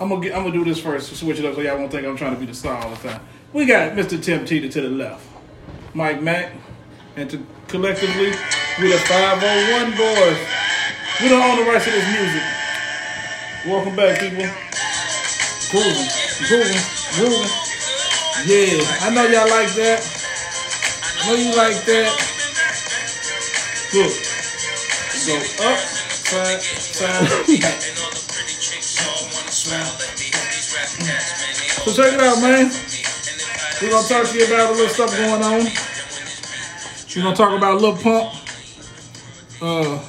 I'm 0.00 0.08
gonna 0.08 0.20
get, 0.20 0.34
I'm 0.36 0.44
gonna 0.44 0.54
do 0.54 0.64
this 0.64 0.80
first. 0.80 1.14
Switch 1.16 1.40
it 1.40 1.44
up 1.44 1.56
so 1.56 1.60
y'all 1.60 1.76
won't 1.76 1.90
think 1.90 2.06
I'm 2.06 2.16
trying 2.16 2.34
to 2.34 2.40
be 2.40 2.46
the 2.46 2.54
star 2.54 2.76
all 2.76 2.90
the 2.90 3.08
time. 3.08 3.20
We 3.52 3.66
got 3.66 3.92
Mr. 3.92 4.22
Tim 4.22 4.44
Tita 4.44 4.68
to 4.68 4.80
the 4.80 4.88
left, 4.88 5.26
Mike 5.92 6.22
Mack, 6.22 6.52
and 7.16 7.28
to 7.30 7.44
collectively 7.66 8.32
we 8.80 8.92
the 8.92 8.98
501 8.98 9.96
boys. 9.96 10.38
We 11.20 11.28
don't 11.28 11.42
own 11.42 11.64
the 11.64 11.68
rights 11.68 11.84
to 11.86 11.90
this 11.90 12.06
music. 12.14 12.42
Welcome 13.66 13.96
back, 13.96 14.20
people. 14.20 14.46
Grooving, 15.70 16.08
grooving, 16.46 16.82
grooving. 17.18 17.50
Yeah, 18.46 18.78
I 19.02 19.10
know 19.12 19.26
y'all 19.26 19.50
like 19.50 19.74
that. 19.74 19.98
I 21.18 21.26
know 21.26 21.34
you 21.34 21.56
like 21.56 21.84
that. 21.86 22.08
Look. 23.94 24.12
So 25.18 25.34
up, 25.66 25.78
side, 25.78 26.62
side, 26.62 27.60
back. 27.60 28.14
So 31.84 31.92
check 31.92 32.14
it 32.14 32.20
out, 32.20 32.40
man. 32.40 32.70
We're 33.82 33.90
gonna 33.90 34.08
talk 34.08 34.26
to 34.26 34.38
you 34.38 34.46
about 34.46 34.70
a 34.70 34.72
little 34.72 34.88
stuff 34.88 35.14
going 35.16 35.42
on. 35.42 35.66
We're 37.14 37.22
gonna 37.22 37.36
talk 37.36 37.56
about 37.56 37.80
Lil 37.80 37.96
Pump 37.96 38.34
uh, 39.60 40.02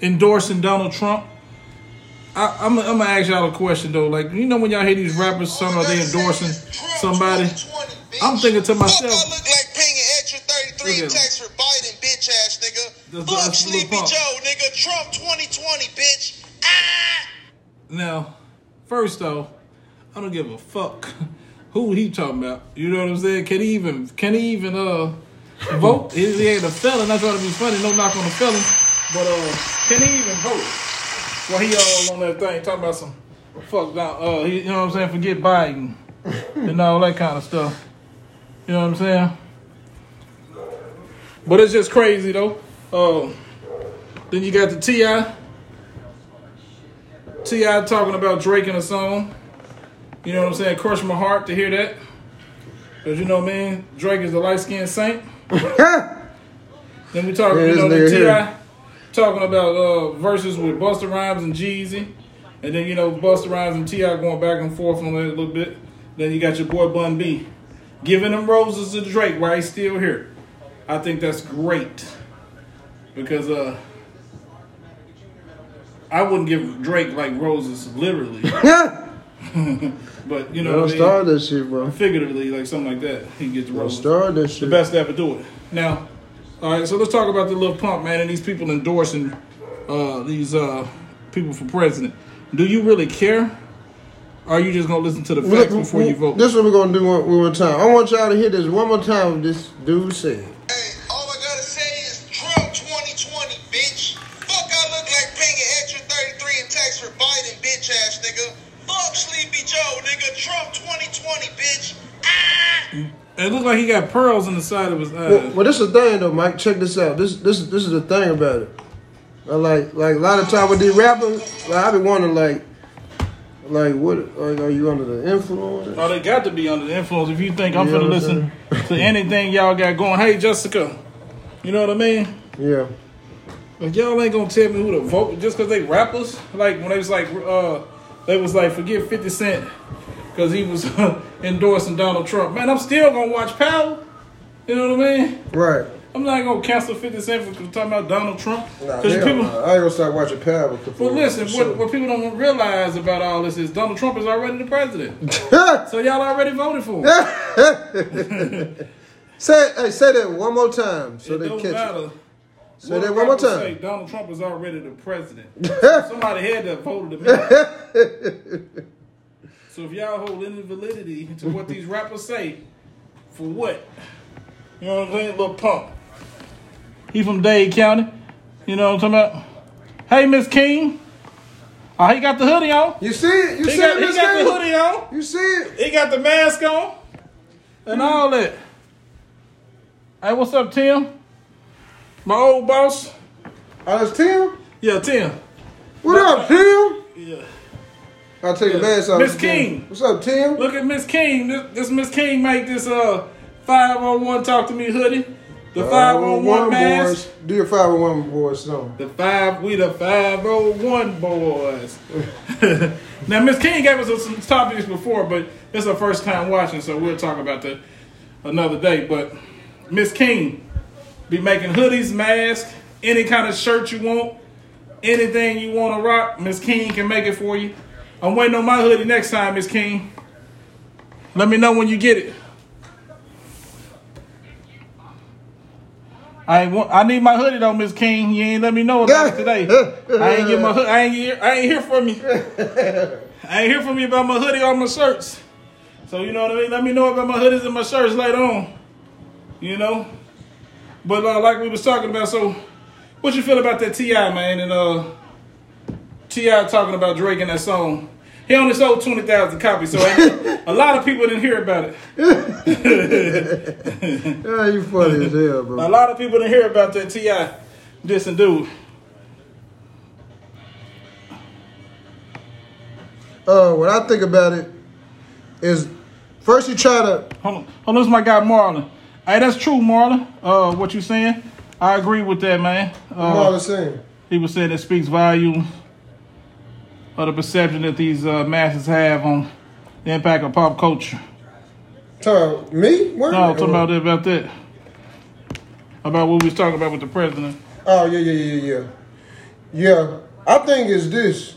endorsing 0.00 0.60
Donald 0.60 0.92
Trump. 0.92 1.24
I, 2.36 2.56
I'm, 2.60 2.78
I'm 2.78 2.98
gonna 2.98 3.04
ask 3.04 3.28
y'all 3.28 3.48
a 3.48 3.52
question 3.52 3.90
though. 3.90 4.08
Like, 4.08 4.32
you 4.32 4.46
know, 4.46 4.58
when 4.58 4.70
y'all 4.70 4.84
hear 4.84 4.94
these 4.94 5.16
rappers, 5.16 5.52
some 5.52 5.76
are 5.76 5.84
they 5.84 6.02
endorsing 6.04 6.48
somebody? 7.00 7.50
I'm 8.22 8.38
thinking 8.38 8.62
to 8.62 8.74
myself. 8.76 9.12
Fuck, 9.12 9.26
I 9.26 9.30
look 9.30 9.44
like 9.44 9.74
paying 9.74 9.96
an 9.96 10.04
extra 10.18 10.38
33 10.38 11.00
Look 11.02 11.10
tax 11.10 11.38
for 11.38 11.52
Biden, 11.54 12.00
bitch 12.00 12.28
ass 12.28 12.60
nigga. 12.62 13.26
Fuck 13.26 13.54
Sleepy 13.54 13.96
Joe, 13.96 14.38
nigga. 14.44 14.72
Trump 14.74 15.12
2020, 15.12 15.84
bitch. 15.96 16.44
Ah! 16.64 17.28
Now, 17.90 18.36
first 18.86 19.18
though, 19.18 19.48
I 20.14 20.20
don't 20.20 20.32
give 20.32 20.50
a 20.50 20.58
fuck 20.58 21.08
who 21.72 21.92
he 21.92 22.10
talking 22.10 22.44
about. 22.44 22.62
You 22.74 22.88
know 22.88 23.00
what 23.00 23.08
I'm 23.08 23.16
saying? 23.18 23.44
Can 23.44 23.60
he 23.60 23.74
even 23.74 24.08
can 24.08 24.34
he 24.34 24.50
even 24.50 24.74
uh 24.74 25.12
vote? 25.78 26.12
He, 26.12 26.48
ain't 26.48 26.64
a 26.64 26.70
felon. 26.70 27.10
I 27.10 27.18
thought 27.18 27.34
it'd 27.34 27.42
be 27.42 27.48
funny. 27.48 27.82
No 27.82 27.94
knock 27.94 28.16
on 28.16 28.24
the 28.24 28.30
felon, 28.30 28.62
but 29.12 29.26
uh, 29.26 29.56
can 29.88 30.02
he 30.02 30.18
even 30.20 30.36
vote? 30.38 30.64
Well, 31.48 31.58
he 31.60 31.76
all 31.76 32.14
on 32.14 32.20
that 32.20 32.40
thing 32.40 32.62
talking 32.62 32.80
about 32.80 32.94
some 32.94 33.14
fuck 33.68 33.94
down. 33.94 34.22
Uh, 34.22 34.44
you 34.44 34.64
know 34.64 34.86
what 34.86 34.88
I'm 34.88 34.90
saying? 34.92 35.08
Forget 35.10 35.38
Biden 35.38 35.94
and 36.54 36.80
all 36.80 37.00
that 37.00 37.16
kind 37.16 37.36
of 37.36 37.44
stuff. 37.44 37.88
You 38.66 38.74
know 38.74 38.80
what 38.82 38.88
I'm 38.88 38.96
saying? 38.96 39.38
But 41.46 41.60
it's 41.60 41.72
just 41.72 41.90
crazy 41.90 42.32
though. 42.32 42.58
Um, 42.92 43.34
then 44.30 44.42
you 44.42 44.50
got 44.50 44.70
the 44.70 44.80
Ti. 44.80 45.32
T.I. 47.46 47.84
talking 47.84 48.14
about 48.14 48.40
Drake 48.40 48.66
in 48.66 48.76
a 48.76 48.82
song. 48.82 49.34
You 50.24 50.32
know 50.32 50.42
what 50.42 50.48
I'm 50.48 50.54
saying? 50.54 50.78
Crush 50.78 51.02
my 51.02 51.14
heart 51.14 51.46
to 51.46 51.54
hear 51.54 51.70
that. 51.70 51.96
Because 52.98 53.18
you 53.18 53.24
know 53.24 53.40
man, 53.40 53.84
Drake 53.96 54.20
is 54.22 54.32
the 54.32 54.40
light 54.40 54.60
skinned 54.60 54.88
saint. 54.88 55.22
Then 57.12 57.24
we 57.24 57.32
talking, 57.32 57.58
Yeah, 57.60 57.66
you 57.66 57.76
know, 57.76 57.88
the. 57.88 58.10
T.I. 58.10 58.56
talking 59.12 59.42
about 59.42 59.74
uh, 59.74 60.12
verses 60.14 60.58
with 60.58 60.78
Busta 60.78 61.10
Rhymes 61.10 61.44
and 61.44 61.54
Jeezy. 61.54 62.12
And 62.62 62.74
then, 62.74 62.86
you 62.86 62.94
know, 62.94 63.10
Busta 63.10 63.48
Rhymes 63.48 63.76
and 63.76 63.88
T.I. 63.88 64.16
going 64.16 64.38
back 64.38 64.60
and 64.60 64.76
forth 64.76 64.98
on 64.98 65.14
that 65.14 65.20
a 65.20 65.28
little 65.28 65.46
bit. 65.46 65.78
Then 66.18 66.32
you 66.32 66.40
got 66.40 66.58
your 66.58 66.66
boy 66.66 66.88
Bun 66.88 67.16
B 67.16 67.46
giving 68.04 68.32
them 68.32 68.48
roses 68.48 68.92
to 68.92 69.00
Drake 69.08 69.40
while 69.40 69.54
he's 69.54 69.70
still 69.70 69.98
here. 69.98 70.30
I 70.88 70.98
think 70.98 71.20
that's 71.20 71.40
great. 71.40 72.06
Because 73.14 73.50
uh 73.50 73.76
I 76.16 76.22
wouldn't 76.22 76.48
give 76.48 76.82
Drake 76.82 77.12
like 77.14 77.38
roses 77.40 77.94
literally. 77.94 78.40
Yeah. 78.64 79.02
But 80.28 80.52
you 80.52 80.62
know, 80.64 80.80
Don't 80.80 80.88
start 80.88 81.26
that 81.26 81.38
shit, 81.40 81.68
bro. 81.70 81.88
figuratively, 81.88 82.50
like 82.50 82.66
something 82.66 82.90
like 82.92 83.00
that, 83.02 83.26
he 83.38 83.48
gets 83.48 83.68
the 83.68 83.74
Don't 83.74 83.82
roses. 83.82 83.98
start 83.98 84.34
that 84.34 84.48
The 84.50 84.66
best 84.66 84.90
to 84.92 84.98
ever 84.98 85.12
do 85.12 85.38
it. 85.38 85.46
Now, 85.70 86.08
all 86.60 86.72
right, 86.72 86.88
so 86.88 86.96
let's 86.96 87.12
talk 87.12 87.28
about 87.28 87.48
the 87.48 87.54
little 87.54 87.76
pump, 87.76 88.02
man, 88.02 88.20
and 88.20 88.28
these 88.28 88.40
people 88.40 88.70
endorsing 88.70 89.32
uh, 89.88 90.22
these 90.24 90.52
uh, 90.54 90.84
people 91.30 91.52
for 91.52 91.64
president. 91.66 92.12
Do 92.54 92.64
you 92.66 92.82
really 92.82 93.06
care? 93.06 93.56
Or 94.46 94.54
are 94.56 94.60
you 94.60 94.72
just 94.72 94.88
gonna 94.88 95.04
listen 95.04 95.22
to 95.24 95.34
the 95.36 95.42
facts 95.42 95.74
before 95.74 96.02
you 96.02 96.16
vote? 96.16 96.38
This 96.38 96.50
is 96.50 96.54
what 96.56 96.64
we're 96.64 96.72
gonna 96.72 96.92
do 96.92 97.04
one, 97.04 97.20
one 97.20 97.36
more 97.44 97.54
time. 97.54 97.78
I 97.78 97.86
want 97.86 98.10
y'all 98.10 98.30
to 98.30 98.36
hear 98.36 98.50
this 98.50 98.66
one 98.66 98.88
more 98.88 99.02
time. 99.02 99.42
This 99.42 99.68
dude 99.84 100.12
said. 100.12 100.44
It 113.38 113.52
looked 113.52 113.66
like 113.66 113.78
he 113.78 113.86
got 113.86 114.10
pearls 114.10 114.48
in 114.48 114.54
the 114.54 114.62
side 114.62 114.92
of 114.92 115.00
his 115.00 115.12
eyes. 115.12 115.30
Well, 115.30 115.50
well, 115.50 115.66
this 115.66 115.78
is 115.78 115.92
the 115.92 116.00
thing 116.00 116.20
though, 116.20 116.32
Mike. 116.32 116.56
Check 116.56 116.76
this 116.76 116.96
out. 116.96 117.18
This 117.18 117.36
this 117.36 117.66
this 117.66 117.84
is 117.84 117.90
the 117.90 118.00
thing 118.00 118.30
about 118.30 118.62
it. 118.62 118.70
Like 119.44 119.94
like 119.94 120.16
a 120.16 120.18
lot 120.18 120.40
of 120.40 120.48
time 120.48 120.70
with 120.70 120.80
these 120.80 120.94
rappers, 120.94 121.68
like 121.68 121.84
I 121.84 121.90
be 121.92 121.98
wondering 121.98 122.34
like 122.34 122.64
like 123.68 123.94
what 123.94 124.18
like 124.38 124.58
are 124.60 124.70
you 124.70 124.90
under 124.90 125.04
the 125.04 125.30
influence? 125.30 125.96
Oh, 125.98 126.08
they 126.08 126.20
got 126.20 126.44
to 126.44 126.50
be 126.50 126.68
under 126.68 126.86
the 126.86 126.96
influence. 126.96 127.30
If 127.30 127.40
you 127.40 127.52
think 127.52 127.76
I'm 127.76 127.86
You 127.86 127.92
gonna 127.92 128.08
listen 128.08 128.50
to 128.70 128.94
anything 128.96 129.52
y'all 129.52 129.74
got 129.74 129.96
going, 129.96 130.18
hey 130.18 130.38
Jessica, 130.38 130.98
you 131.62 131.72
know 131.72 131.80
what 131.80 131.90
I 131.90 131.94
mean? 131.94 132.42
Yeah. 132.58 132.86
Like 133.78 133.94
y'all 133.94 134.20
ain't 134.20 134.32
gonna 134.32 134.48
tell 134.48 134.72
me 134.72 134.80
who 134.80 134.92
to 134.92 135.00
vote 135.00 135.38
just 135.40 135.58
because 135.58 135.68
they 135.70 135.82
rappers. 135.82 136.40
Like 136.54 136.78
when 136.78 136.88
they 136.88 136.96
was 136.96 137.10
like, 137.10 137.28
uh, 137.28 137.82
they 138.26 138.40
was 138.40 138.54
like, 138.54 138.72
forget 138.72 139.08
Fifty 139.08 139.28
Cent 139.28 139.68
because 140.36 140.52
he 140.52 140.64
was 140.64 140.84
uh, 140.84 141.20
endorsing 141.42 141.96
Donald 141.96 142.26
Trump. 142.26 142.54
Man, 142.54 142.68
I'm 142.68 142.78
still 142.78 143.10
gonna 143.10 143.32
watch 143.32 143.56
Power. 143.58 144.04
You 144.66 144.76
know 144.76 144.94
what 144.94 145.06
I 145.06 145.16
mean? 145.18 145.44
Right. 145.52 145.86
I'm 146.14 146.24
not 146.24 146.44
gonna 146.44 146.60
cancel 146.60 146.94
Fifty 146.94 147.20
Cent 147.22 147.44
for 147.44 147.54
talking 147.72 147.92
about 147.92 148.08
Donald 148.08 148.38
Trump 148.38 148.66
Nah, 148.82 149.00
people. 149.00 149.24
I 149.24 149.74
ain't 149.74 149.80
gonna 149.80 149.90
start 149.90 150.12
watching 150.14 150.40
Power. 150.40 150.76
But 150.76 151.12
listen, 151.12 151.48
what, 151.48 151.76
what 151.78 151.90
people 151.92 152.08
don't 152.08 152.36
realize 152.36 152.96
about 152.96 153.22
all 153.22 153.42
this 153.42 153.56
is 153.56 153.70
Donald 153.70 153.96
Trump 153.98 154.18
is 154.18 154.26
already 154.26 154.58
the 154.58 154.66
president. 154.66 155.32
so 155.50 155.98
y'all 156.00 156.20
already 156.20 156.50
voted 156.50 156.84
for 156.84 157.00
him. 157.00 157.06
say 159.38 159.72
hey, 159.76 159.90
say 159.90 160.12
that 160.12 160.30
one 160.30 160.54
more 160.54 160.72
time 160.72 161.18
so 161.18 161.34
it 161.34 161.38
they 161.38 161.48
catch 161.48 161.96
it. 161.96 162.10
Say 162.78 162.92
What 162.92 163.02
that 163.02 163.14
one 163.14 163.26
more 163.26 163.36
time. 163.36 163.58
Say, 163.58 163.74
Donald 163.74 164.10
Trump 164.10 164.30
is 164.30 164.42
already 164.42 164.80
the 164.80 164.90
president. 164.90 165.48
Somebody 166.08 166.52
had 166.52 166.64
to 166.64 166.76
vote 166.76 167.12
him. 167.12 168.92
So 169.76 169.82
if 169.82 169.92
y'all 169.92 170.26
hold 170.26 170.42
any 170.42 170.62
validity 170.62 171.26
to 171.36 171.50
what 171.50 171.68
these 171.68 171.84
rappers 171.84 172.26
say, 172.26 172.60
for 173.32 173.42
what? 173.42 173.86
You 174.80 174.86
know 174.86 175.00
what 175.00 175.08
I'm 175.08 175.12
saying? 175.12 175.30
Little 175.32 175.52
pump. 175.52 175.90
He 177.12 177.22
from 177.22 177.42
Dade 177.42 177.74
County. 177.74 178.08
You 178.64 178.76
know 178.76 178.94
what 178.94 179.04
I'm 179.04 179.12
talking 179.12 179.36
about? 179.36 179.44
Hey, 180.08 180.24
Miss 180.24 180.48
King. 180.48 180.98
Oh, 181.98 182.06
he 182.06 182.20
got 182.20 182.38
the 182.38 182.46
hoodie 182.46 182.70
on. 182.70 182.96
You 183.02 183.12
see 183.12 183.26
it? 183.26 183.58
You 183.58 183.66
He 183.66 183.72
see 183.72 183.76
got, 183.76 184.02
it? 184.02 184.08
he 184.08 184.16
got 184.16 184.38
the 184.38 184.50
hoodie 184.50 184.74
on. 184.74 185.14
You 185.14 185.20
see 185.20 185.36
it? 185.36 185.78
He 185.78 185.90
got 185.90 186.10
the 186.10 186.20
mask 186.20 186.62
on. 186.62 186.94
And 187.84 188.00
hmm. 188.00 188.00
all 188.00 188.30
that. 188.30 188.54
Hey, 190.22 190.32
what's 190.32 190.54
up, 190.54 190.72
Tim? 190.72 191.08
My 192.24 192.34
old 192.34 192.66
boss. 192.66 193.12
Oh, 193.86 193.98
that's 193.98 194.16
Tim. 194.16 194.56
Yeah, 194.80 195.00
Tim. 195.00 195.38
What 196.00 196.16
up, 196.18 196.48
Tim? 196.48 197.02
Yeah. 197.14 197.44
I'll 198.46 198.54
take 198.56 198.72
the 198.72 198.78
Yeah. 198.78 198.82
mask 198.96 199.10
off. 199.10 199.18
Miss 199.20 199.34
King. 199.36 199.84
What's 199.88 200.02
up, 200.02 200.22
Tim? 200.22 200.56
Look 200.56 200.74
at 200.74 200.84
Miss 200.86 201.04
King. 201.04 201.48
This, 201.48 201.62
this 201.74 201.90
Miss 201.90 202.10
King 202.10 202.42
make 202.42 202.66
this 202.66 202.86
uh 202.86 203.24
501 203.64 204.42
talk 204.44 204.68
to 204.68 204.74
me 204.74 204.86
hoodie. 204.90 205.24
The 205.74 205.84
501 205.84 206.70
mask. 206.70 207.08
boys. 207.26 207.28
Do 207.46 207.54
your 207.54 207.66
501 207.66 208.30
boys 208.30 208.64
song. 208.64 208.94
The 208.96 209.08
five, 209.10 209.62
we 209.62 209.76
the 209.76 209.90
501 209.90 211.20
boys. 211.20 211.98
now, 213.28 213.40
Miss 213.42 213.58
King 213.58 213.82
gave 213.82 213.98
us 213.98 214.24
some 214.24 214.40
topics 214.40 214.86
before, 214.86 215.24
but 215.24 215.46
it's 215.74 215.84
her 215.84 215.94
first 215.94 216.24
time 216.24 216.48
watching, 216.48 216.80
so 216.80 216.96
we'll 216.96 217.18
talk 217.18 217.36
about 217.38 217.60
that 217.62 217.78
another 218.44 218.80
day. 218.80 219.06
But 219.06 219.34
Miss 219.90 220.12
King 220.12 220.66
be 221.28 221.38
making 221.38 221.74
hoodies, 221.74 222.10
masks, 222.10 222.72
any 223.02 223.24
kind 223.24 223.46
of 223.46 223.54
shirt 223.54 223.92
you 223.92 223.98
want, 224.00 224.34
anything 225.02 225.58
you 225.58 225.72
want 225.72 226.00
to 226.00 226.08
rock. 226.08 226.40
Miss 226.40 226.58
King 226.58 226.90
can 226.92 227.06
make 227.06 227.26
it 227.26 227.34
for 227.34 227.54
you. 227.56 227.74
I'm 228.22 228.34
waiting 228.34 228.54
on 228.54 228.64
my 228.64 228.80
hoodie 228.80 229.04
next 229.04 229.30
time, 229.30 229.54
Miss 229.54 229.66
King. 229.66 230.12
Let 231.34 231.48
me 231.48 231.58
know 231.58 231.72
when 231.72 231.88
you 231.88 231.98
get 231.98 232.16
it. 232.16 232.34
I 236.48 236.68
want, 236.68 236.90
I 236.92 237.02
need 237.02 237.22
my 237.22 237.36
hoodie 237.36 237.58
though, 237.58 237.72
Miss 237.72 237.92
King. 237.92 238.32
You 238.32 238.44
ain't 238.44 238.62
let 238.62 238.72
me 238.72 238.84
know 238.84 239.02
about 239.02 239.34
it 239.34 239.36
today. 239.36 239.66
I 240.18 240.36
ain't 240.36 240.48
get 240.48 240.60
my 240.60 240.72
hood. 240.72 240.86
I 240.86 241.02
ain't 241.02 241.14
hear. 241.14 241.38
I 241.42 241.54
ain't 241.54 241.64
hear 241.64 241.82
from 241.82 242.08
you. 242.08 242.22
I 243.48 243.62
ain't 243.62 243.72
hear 243.72 243.82
from 243.82 243.98
you 243.98 244.06
about 244.06 244.26
my 244.26 244.38
hoodie 244.38 244.62
or 244.62 244.74
my 244.74 244.86
shirts. 244.86 245.40
So 246.06 246.22
you 246.22 246.32
know 246.32 246.42
what 246.42 246.52
I 246.52 246.54
mean. 246.54 246.70
Let 246.70 246.84
me 246.84 246.92
know 246.92 247.12
about 247.12 247.26
my 247.26 247.38
hoodies 247.38 247.64
and 247.64 247.74
my 247.74 247.82
shirts 247.82 248.14
later 248.14 248.38
on. 248.38 248.72
You 249.60 249.76
know. 249.76 250.06
But 251.04 251.24
uh, 251.24 251.40
like 251.40 251.60
we 251.60 251.68
was 251.68 251.82
talking 251.82 252.10
about, 252.10 252.28
so 252.28 252.54
what 253.20 253.34
you 253.34 253.42
feel 253.42 253.58
about 253.58 253.80
that 253.80 253.94
Ti 253.94 254.12
man 254.12 254.60
and 254.60 254.72
uh 254.72 255.04
Ti 256.36 256.50
talking 256.68 256.94
about 256.94 257.16
Drake 257.16 257.38
in 257.40 257.48
that 257.48 257.60
song? 257.60 258.10
He 258.46 258.54
only 258.54 258.74
sold 258.74 259.00
twenty 259.02 259.22
thousand 259.22 259.58
copies, 259.58 259.90
so 259.92 259.98
a 260.66 260.72
lot 260.74 260.98
of 260.98 261.04
people 261.04 261.26
didn't 261.26 261.40
hear 261.40 261.62
about 261.62 261.84
it. 261.84 261.96
Yeah, 264.44 264.68
you 264.68 264.82
funny 264.82 265.24
as 265.26 265.32
hell, 265.32 265.64
bro. 265.64 265.86
A 265.86 265.88
lot 265.88 266.10
of 266.10 266.18
people 266.18 266.38
didn't 266.38 266.52
hear 266.52 266.66
about 266.66 266.92
that 266.92 267.08
Ti 267.10 267.48
dissing 268.06 268.36
dude. 268.36 268.68
Uh, 273.46 273.74
what 273.74 273.88
I 273.88 274.06
think 274.06 274.22
about 274.22 274.52
it 274.52 274.70
is 275.62 275.88
first 276.40 276.68
you 276.68 276.74
try 276.74 277.00
to 277.02 277.26
Hold 277.42 277.54
on, 277.56 277.64
hold 277.64 277.68
on, 277.86 277.94
this 277.96 278.02
is 278.06 278.10
my 278.10 278.20
guy 278.20 278.40
Marlon. 278.40 278.88
Hey, 279.24 279.38
that's 279.40 279.56
true, 279.56 279.78
Marlon. 279.80 280.26
Uh, 280.42 280.74
what 280.74 280.92
you 280.94 281.00
saying? 281.00 281.42
I 281.80 281.96
agree 281.96 282.22
with 282.22 282.40
that, 282.42 282.60
man. 282.60 282.94
all 283.14 283.50
the 283.52 283.56
Uh, 283.56 283.60
same. 283.60 284.00
he 284.28 284.38
was 284.38 284.52
saying 284.52 284.70
it 284.72 284.78
speaks 284.78 285.08
volume 285.08 285.66
of 287.16 287.26
the 287.26 287.32
perception 287.32 287.82
that 287.82 287.96
these 287.96 288.26
uh, 288.26 288.44
masses 288.44 288.86
have 288.86 289.24
on 289.24 289.50
the 290.04 290.12
impact 290.12 290.44
of 290.44 290.52
pop 290.52 290.78
culture. 290.78 291.20
Tell 292.20 292.70
me? 292.72 293.14
Where? 293.14 293.32
No, 293.32 293.54
talking 293.54 293.68
about 293.68 293.88
that, 293.88 293.96
about 293.96 294.24
that. 294.24 294.50
About 296.04 296.28
what 296.28 296.42
we 296.42 296.48
was 296.48 296.54
talking 296.54 296.76
about 296.76 296.92
with 296.92 297.00
the 297.00 297.06
president. 297.06 297.60
Oh 297.86 298.06
yeah, 298.06 298.18
yeah, 298.18 298.32
yeah, 298.32 298.74
yeah. 298.74 298.86
Yeah, 299.72 300.18
I 300.46 300.58
think 300.58 300.88
it's 300.88 301.08
this. 301.08 301.56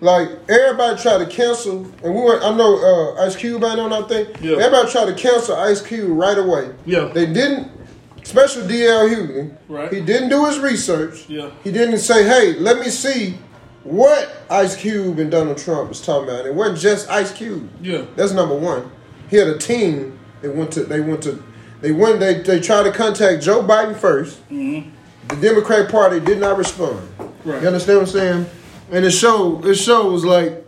Like 0.00 0.28
everybody 0.48 1.00
try 1.00 1.18
to 1.18 1.26
cancel, 1.26 1.84
and 2.04 2.14
we 2.14 2.20
were. 2.20 2.40
I 2.42 2.54
know 2.54 3.16
uh, 3.18 3.24
Ice 3.26 3.34
Cube 3.34 3.64
ain't 3.64 3.80
on 3.80 3.90
that 3.90 4.08
thing. 4.08 4.26
Yeah. 4.40 4.56
Everybody 4.58 4.90
try 4.90 5.06
to 5.06 5.14
cancel 5.14 5.56
Ice 5.56 5.82
Cube 5.82 6.16
right 6.16 6.38
away. 6.38 6.72
Yeah. 6.86 7.06
They 7.06 7.26
didn't. 7.26 7.72
Special 8.22 8.62
DL 8.62 9.08
Hughley. 9.08 9.56
Right. 9.68 9.92
He 9.92 10.00
didn't 10.02 10.28
do 10.28 10.44
his 10.44 10.58
research. 10.58 11.28
Yeah. 11.28 11.50
He 11.64 11.72
didn't 11.72 11.98
say, 11.98 12.24
"Hey, 12.24 12.58
let 12.58 12.78
me 12.78 12.90
see 12.90 13.38
what 13.88 14.30
Ice 14.50 14.76
Cube 14.76 15.18
and 15.18 15.30
Donald 15.30 15.58
Trump 15.58 15.88
was 15.88 16.00
talking 16.00 16.28
about." 16.28 16.46
It 16.46 16.54
wasn't 16.54 16.78
just 16.78 17.08
Ice 17.10 17.32
Cube. 17.32 17.68
Yeah. 17.80 18.04
That's 18.16 18.32
number 18.32 18.54
one. 18.54 18.90
He 19.28 19.36
had 19.36 19.48
a 19.48 19.58
team. 19.58 20.18
They 20.42 20.48
went 20.48 20.72
to. 20.72 20.84
They 20.84 21.00
went 21.00 21.22
to. 21.24 21.42
They 21.80 21.92
went. 21.92 22.20
They 22.20 22.42
they 22.42 22.60
tried 22.60 22.84
to 22.84 22.92
contact 22.92 23.42
Joe 23.42 23.62
Biden 23.62 23.94
1st 23.94 24.36
mm-hmm. 24.50 24.90
The 25.28 25.36
Democrat 25.36 25.90
Party 25.90 26.20
did 26.20 26.38
not 26.38 26.56
respond. 26.56 27.06
Right. 27.44 27.60
You 27.60 27.68
understand 27.68 27.98
what 27.98 28.08
I'm 28.08 28.12
saying? 28.12 28.46
And 28.90 29.04
it 29.04 29.10
shows. 29.10 29.64
It 29.66 29.76
shows 29.76 30.24
like. 30.24 30.64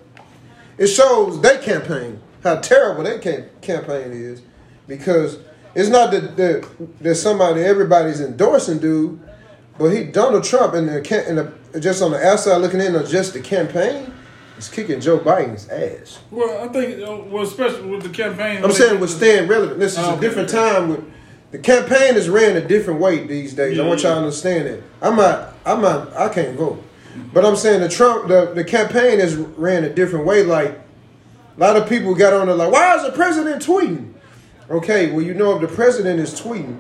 It 0.78 0.86
shows 0.86 1.40
their 1.42 1.58
campaign 1.58 2.20
how 2.42 2.56
terrible 2.56 3.02
their 3.02 3.18
cam- 3.18 3.50
campaign 3.60 4.12
is, 4.12 4.42
because 4.86 5.38
it's 5.74 5.88
not 5.88 6.10
that 6.10 6.36
that, 6.36 6.68
that 7.00 7.14
somebody 7.16 7.62
everybody's 7.62 8.20
endorsing, 8.20 8.78
dude. 8.78 9.20
But 9.78 9.90
he 9.90 10.04
Donald 10.04 10.44
Trump 10.44 10.74
and 10.74 10.88
the, 10.88 11.24
and 11.28 11.38
the 11.38 11.80
just 11.80 12.02
on 12.02 12.10
the 12.10 12.22
outside 12.24 12.56
looking 12.58 12.80
in 12.80 12.94
on 12.96 13.06
just 13.06 13.32
the 13.32 13.40
campaign 13.40 14.12
is 14.58 14.68
kicking 14.68 15.00
Joe 15.00 15.18
Biden's 15.18 15.68
ass. 15.68 16.20
Well, 16.30 16.68
I 16.68 16.72
think, 16.72 17.00
uh, 17.06 17.16
well, 17.28 17.44
especially 17.44 17.88
with 17.88 18.02
the 18.02 18.10
campaign. 18.10 18.62
I'm 18.62 18.72
saying 18.72 19.00
with 19.00 19.10
staying 19.10 19.48
relevant. 19.48 19.78
This 19.80 19.92
is 19.92 19.98
Oh, 20.00 20.18
a 20.18 20.20
different 20.20 20.52
okay. 20.52 20.58
time. 20.58 20.88
With 20.90 21.04
the 21.52 21.58
campaign 21.58 22.16
is 22.16 22.28
ran 22.28 22.56
a 22.56 22.60
different 22.66 23.00
way 23.00 23.26
these 23.26 23.54
days. 23.54 23.78
I 23.78 23.86
want 23.86 24.02
y'all 24.02 24.12
to 24.12 24.18
understand 24.18 24.66
that. 24.68 24.80
I'm 25.00 25.16
not. 25.16 25.54
I'm 25.64 25.80
not. 25.80 26.14
I 26.14 26.28
can't 26.28 26.56
vote. 26.56 26.82
But 27.32 27.44
I'm 27.44 27.56
saying 27.56 27.80
the 27.80 27.88
Trump, 27.88 28.28
the, 28.28 28.52
the 28.54 28.62
campaign 28.64 29.18
is 29.18 29.34
ran 29.34 29.84
a 29.84 29.92
different 29.92 30.26
way. 30.26 30.44
Like 30.44 30.70
a 31.56 31.60
lot 31.60 31.76
of 31.76 31.88
people 31.88 32.14
got 32.14 32.32
on 32.32 32.46
there 32.46 32.54
like, 32.56 32.70
why 32.72 32.94
is 32.96 33.02
the 33.02 33.12
president 33.12 33.64
tweeting? 33.64 34.12
Okay, 34.68 35.10
well 35.10 35.22
you 35.22 35.34
know 35.34 35.54
if 35.56 35.60
the 35.60 35.74
president 35.74 36.20
is 36.20 36.38
tweeting, 36.40 36.78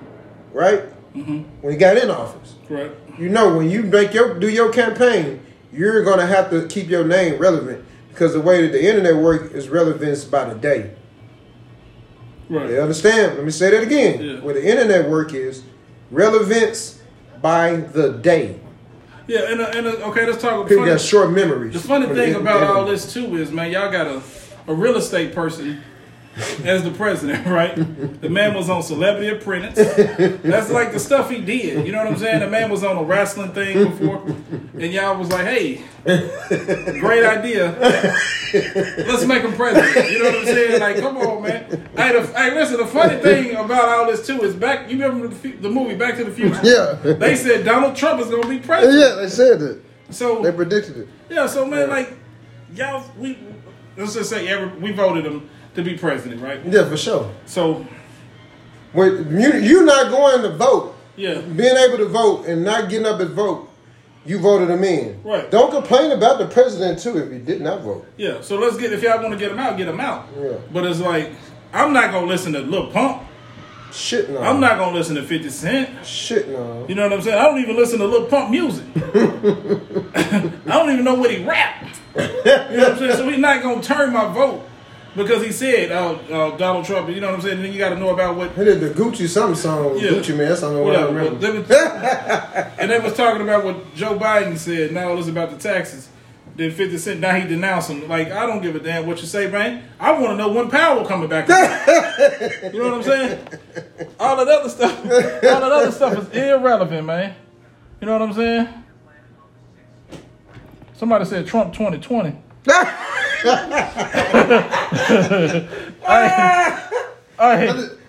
right? 0.52 0.84
Mm-hmm. 1.14 1.38
When 1.62 1.72
he 1.72 1.78
got 1.78 1.96
in 1.96 2.08
office, 2.10 2.54
Right. 2.68 2.92
you 3.18 3.28
know 3.28 3.56
when 3.56 3.68
you 3.68 3.82
make 3.82 4.14
your 4.14 4.38
do 4.38 4.48
your 4.48 4.72
campaign, 4.72 5.40
you're 5.72 6.04
gonna 6.04 6.26
have 6.26 6.50
to 6.50 6.66
keep 6.68 6.88
your 6.88 7.04
name 7.04 7.38
relevant 7.38 7.84
because 8.10 8.32
the 8.32 8.40
way 8.40 8.62
that 8.62 8.72
the 8.72 8.84
internet 8.88 9.16
work 9.16 9.52
is 9.52 9.68
relevance 9.68 10.24
by 10.24 10.44
the 10.44 10.54
day. 10.54 10.92
Right. 12.48 12.70
You 12.70 12.80
understand? 12.80 13.36
Let 13.36 13.44
me 13.44 13.50
say 13.50 13.70
that 13.70 13.82
again. 13.82 14.20
Yeah. 14.22 14.40
Where 14.40 14.54
the 14.54 14.64
internet 14.68 15.08
work 15.08 15.32
is 15.34 15.62
relevance 16.10 17.00
by 17.40 17.76
the 17.76 18.12
day. 18.12 18.58
Yeah, 19.26 19.50
and, 19.52 19.60
uh, 19.60 19.70
and 19.74 19.86
uh, 19.86 19.90
okay, 20.10 20.26
let's 20.26 20.42
talk. 20.42 20.66
People 20.68 20.82
funny- 20.84 20.92
got 20.92 21.00
short 21.00 21.30
memories. 21.30 21.74
The 21.74 21.78
funny 21.80 22.06
thing 22.06 22.34
about 22.34 22.62
all 22.64 22.84
this 22.84 23.12
too 23.12 23.36
is, 23.36 23.52
man, 23.52 23.70
y'all 23.70 23.90
got 23.90 24.06
a, 24.08 24.20
a 24.66 24.74
real 24.74 24.96
estate 24.96 25.34
person 25.34 25.80
as 26.64 26.84
the 26.84 26.90
president, 26.92 27.44
right? 27.46 27.74
The 28.20 28.28
man 28.28 28.54
was 28.54 28.70
on 28.70 28.82
Celebrity 28.84 29.28
Apprentice. 29.28 29.74
That's 30.42 30.70
like 30.70 30.92
the 30.92 31.00
stuff 31.00 31.28
he 31.28 31.40
did. 31.40 31.84
You 31.84 31.92
know 31.92 31.98
what 31.98 32.06
I'm 32.06 32.16
saying? 32.18 32.40
The 32.40 32.48
man 32.48 32.70
was 32.70 32.84
on 32.84 32.96
a 32.96 33.02
wrestling 33.02 33.52
thing 33.52 33.90
before, 33.90 34.22
and 34.74 34.92
y'all 34.92 35.18
was 35.18 35.28
like, 35.30 35.44
"Hey, 35.46 35.82
great 37.00 37.24
idea. 37.24 37.72
Let's 38.52 39.24
make 39.24 39.42
him 39.42 39.52
president." 39.54 40.10
You 40.10 40.18
know 40.20 40.24
what 40.30 40.38
I'm 40.38 40.44
saying? 40.46 40.80
Like, 40.80 40.96
come 40.98 41.16
on, 41.18 41.42
man. 41.42 41.64
Hey, 41.96 42.12
the, 42.12 42.26
hey, 42.36 42.54
listen. 42.54 42.76
The 42.78 42.86
funny 42.86 43.20
thing 43.20 43.56
about 43.56 43.88
all 43.88 44.06
this 44.06 44.24
too 44.26 44.40
is 44.42 44.54
back. 44.54 44.88
You 44.88 45.02
remember 45.02 45.28
the, 45.28 45.50
the 45.52 45.68
movie 45.68 45.96
Back 45.96 46.16
to 46.18 46.24
the 46.24 46.30
Future? 46.32 46.60
Yeah. 46.62 46.94
They 47.14 47.34
said 47.34 47.64
Donald 47.64 47.96
Trump 47.96 48.20
is 48.20 48.28
going 48.28 48.42
to 48.42 48.48
be 48.48 48.60
president. 48.60 48.98
yeah, 49.00 49.14
they 49.16 49.28
said 49.28 49.58
that. 49.60 49.82
So 50.10 50.42
They 50.42 50.52
predicted 50.52 50.96
it. 50.96 51.08
yeah, 51.28 51.46
so 51.46 51.64
man, 51.66 51.88
like 51.88 52.12
y'all, 52.74 53.04
we 53.18 53.36
let's 53.96 54.14
just 54.14 54.30
say 54.30 54.48
every, 54.48 54.68
we 54.78 54.92
voted 54.92 55.24
him 55.26 55.48
to 55.74 55.82
be 55.82 55.96
president, 55.96 56.40
right? 56.42 56.60
Yeah, 56.64 56.88
for 56.88 56.96
sure. 56.96 57.30
So 57.46 57.86
When 58.92 59.40
you 59.40 59.52
you 59.54 59.84
not 59.84 60.10
going 60.10 60.42
to 60.42 60.50
vote, 60.56 60.96
yeah, 61.16 61.40
being 61.40 61.76
able 61.76 61.98
to 61.98 62.06
vote 62.06 62.46
and 62.46 62.64
not 62.64 62.88
getting 62.90 63.06
up 63.06 63.20
and 63.20 63.30
vote, 63.30 63.68
you 64.26 64.38
voted 64.38 64.68
him 64.68 64.82
in. 64.84 65.22
Right. 65.22 65.50
Don't 65.50 65.70
complain 65.70 66.10
about 66.12 66.38
the 66.38 66.46
president 66.46 66.98
too 66.98 67.16
if 67.18 67.32
you 67.32 67.38
did 67.38 67.60
not 67.60 67.82
vote. 67.82 68.06
yeah. 68.16 68.40
So 68.40 68.58
let's 68.58 68.76
get 68.76 68.92
if 68.92 69.02
y'all 69.02 69.20
want 69.22 69.32
to 69.32 69.38
get 69.38 69.52
him 69.52 69.58
out, 69.58 69.76
get 69.76 69.88
him 69.88 70.00
out. 70.00 70.28
Yeah. 70.38 70.54
But 70.72 70.84
it's 70.86 71.00
like 71.00 71.32
I'm 71.72 71.92
not 71.92 72.10
gonna 72.12 72.26
listen 72.26 72.52
to 72.54 72.60
Lil 72.60 72.90
Pump. 72.90 73.22
Shit 73.92 74.30
no. 74.30 74.40
I'm 74.40 74.60
not 74.60 74.78
gonna 74.78 74.96
listen 74.96 75.16
to 75.16 75.22
Fifty 75.22 75.50
Cent. 75.50 76.04
Shit 76.06 76.48
no. 76.48 76.84
You 76.88 76.94
know 76.94 77.02
what 77.04 77.12
I'm 77.12 77.22
saying? 77.22 77.38
I 77.38 77.42
don't 77.42 77.58
even 77.60 77.76
listen 77.76 77.98
to 78.00 78.06
Lil 78.06 78.26
Pump 78.26 78.50
music. 78.50 78.84
I 78.96 80.52
don't 80.66 80.90
even 80.90 81.04
know 81.04 81.14
what 81.14 81.30
he 81.30 81.44
rap. 81.44 81.86
You 82.16 82.22
know 82.22 82.32
what 82.44 82.92
I'm 82.92 82.98
saying? 82.98 83.16
So 83.16 83.28
he's 83.28 83.38
not 83.38 83.62
gonna 83.62 83.82
turn 83.82 84.12
my 84.12 84.32
vote 84.32 84.64
because 85.16 85.44
he 85.44 85.52
said, 85.52 85.90
"Oh, 85.92 86.16
uh, 86.30 86.56
Donald 86.56 86.84
Trump." 86.84 87.08
You 87.08 87.20
know 87.20 87.28
what 87.28 87.36
I'm 87.36 87.40
saying? 87.42 87.56
And 87.56 87.64
then 87.64 87.72
you 87.72 87.78
got 87.78 87.90
to 87.90 87.96
know 87.96 88.10
about 88.10 88.36
what 88.36 88.52
He 88.52 88.64
did 88.64 88.80
the 88.80 88.90
Gucci 88.90 89.28
something 89.28 89.56
song. 89.56 89.98
Yeah. 89.98 90.10
Gucci 90.10 90.36
man, 90.36 90.48
that's 90.48 90.60
the 90.60 90.66
only 90.68 90.96
I 90.96 91.04
remember. 91.04 91.34
They 91.36 91.58
was- 91.58 91.70
and 92.78 92.90
they 92.90 92.98
was 93.00 93.14
talking 93.14 93.42
about 93.42 93.64
what 93.64 93.94
Joe 93.94 94.18
Biden 94.18 94.56
said. 94.56 94.92
Now 94.92 95.12
it's 95.16 95.28
about 95.28 95.50
the 95.50 95.56
taxes. 95.58 96.08
Then 96.56 96.72
50 96.72 96.98
Cent, 96.98 97.20
now 97.20 97.34
he 97.36 97.46
denounced 97.48 97.88
him. 97.90 98.06
Like, 98.08 98.30
I 98.32 98.44
don't 98.44 98.60
give 98.60 98.74
a 98.76 98.80
damn 98.80 99.06
what 99.06 99.20
you 99.20 99.26
say, 99.26 99.50
man. 99.50 99.82
I 99.98 100.12
want 100.12 100.26
to 100.32 100.36
know 100.36 100.50
when 100.52 100.68
Power 100.68 101.06
coming 101.06 101.28
back. 101.28 101.48
you 102.72 102.78
know 102.78 102.84
what 102.90 102.94
I'm 102.94 103.02
saying? 103.02 103.48
All 104.18 104.36
that 104.36 104.48
other 104.48 104.68
stuff, 104.68 104.98
all 105.04 105.08
that 105.10 105.62
other 105.62 105.90
stuff 105.92 106.18
is 106.18 106.28
irrelevant, 106.36 107.06
man. 107.06 107.34
You 108.00 108.06
know 108.08 108.12
what 108.12 108.22
I'm 108.22 108.32
saying? 108.34 108.68
Somebody 110.96 111.24
said 111.24 111.46
Trump 111.46 111.72
2020. 111.72 112.36
Hey, 112.66 112.72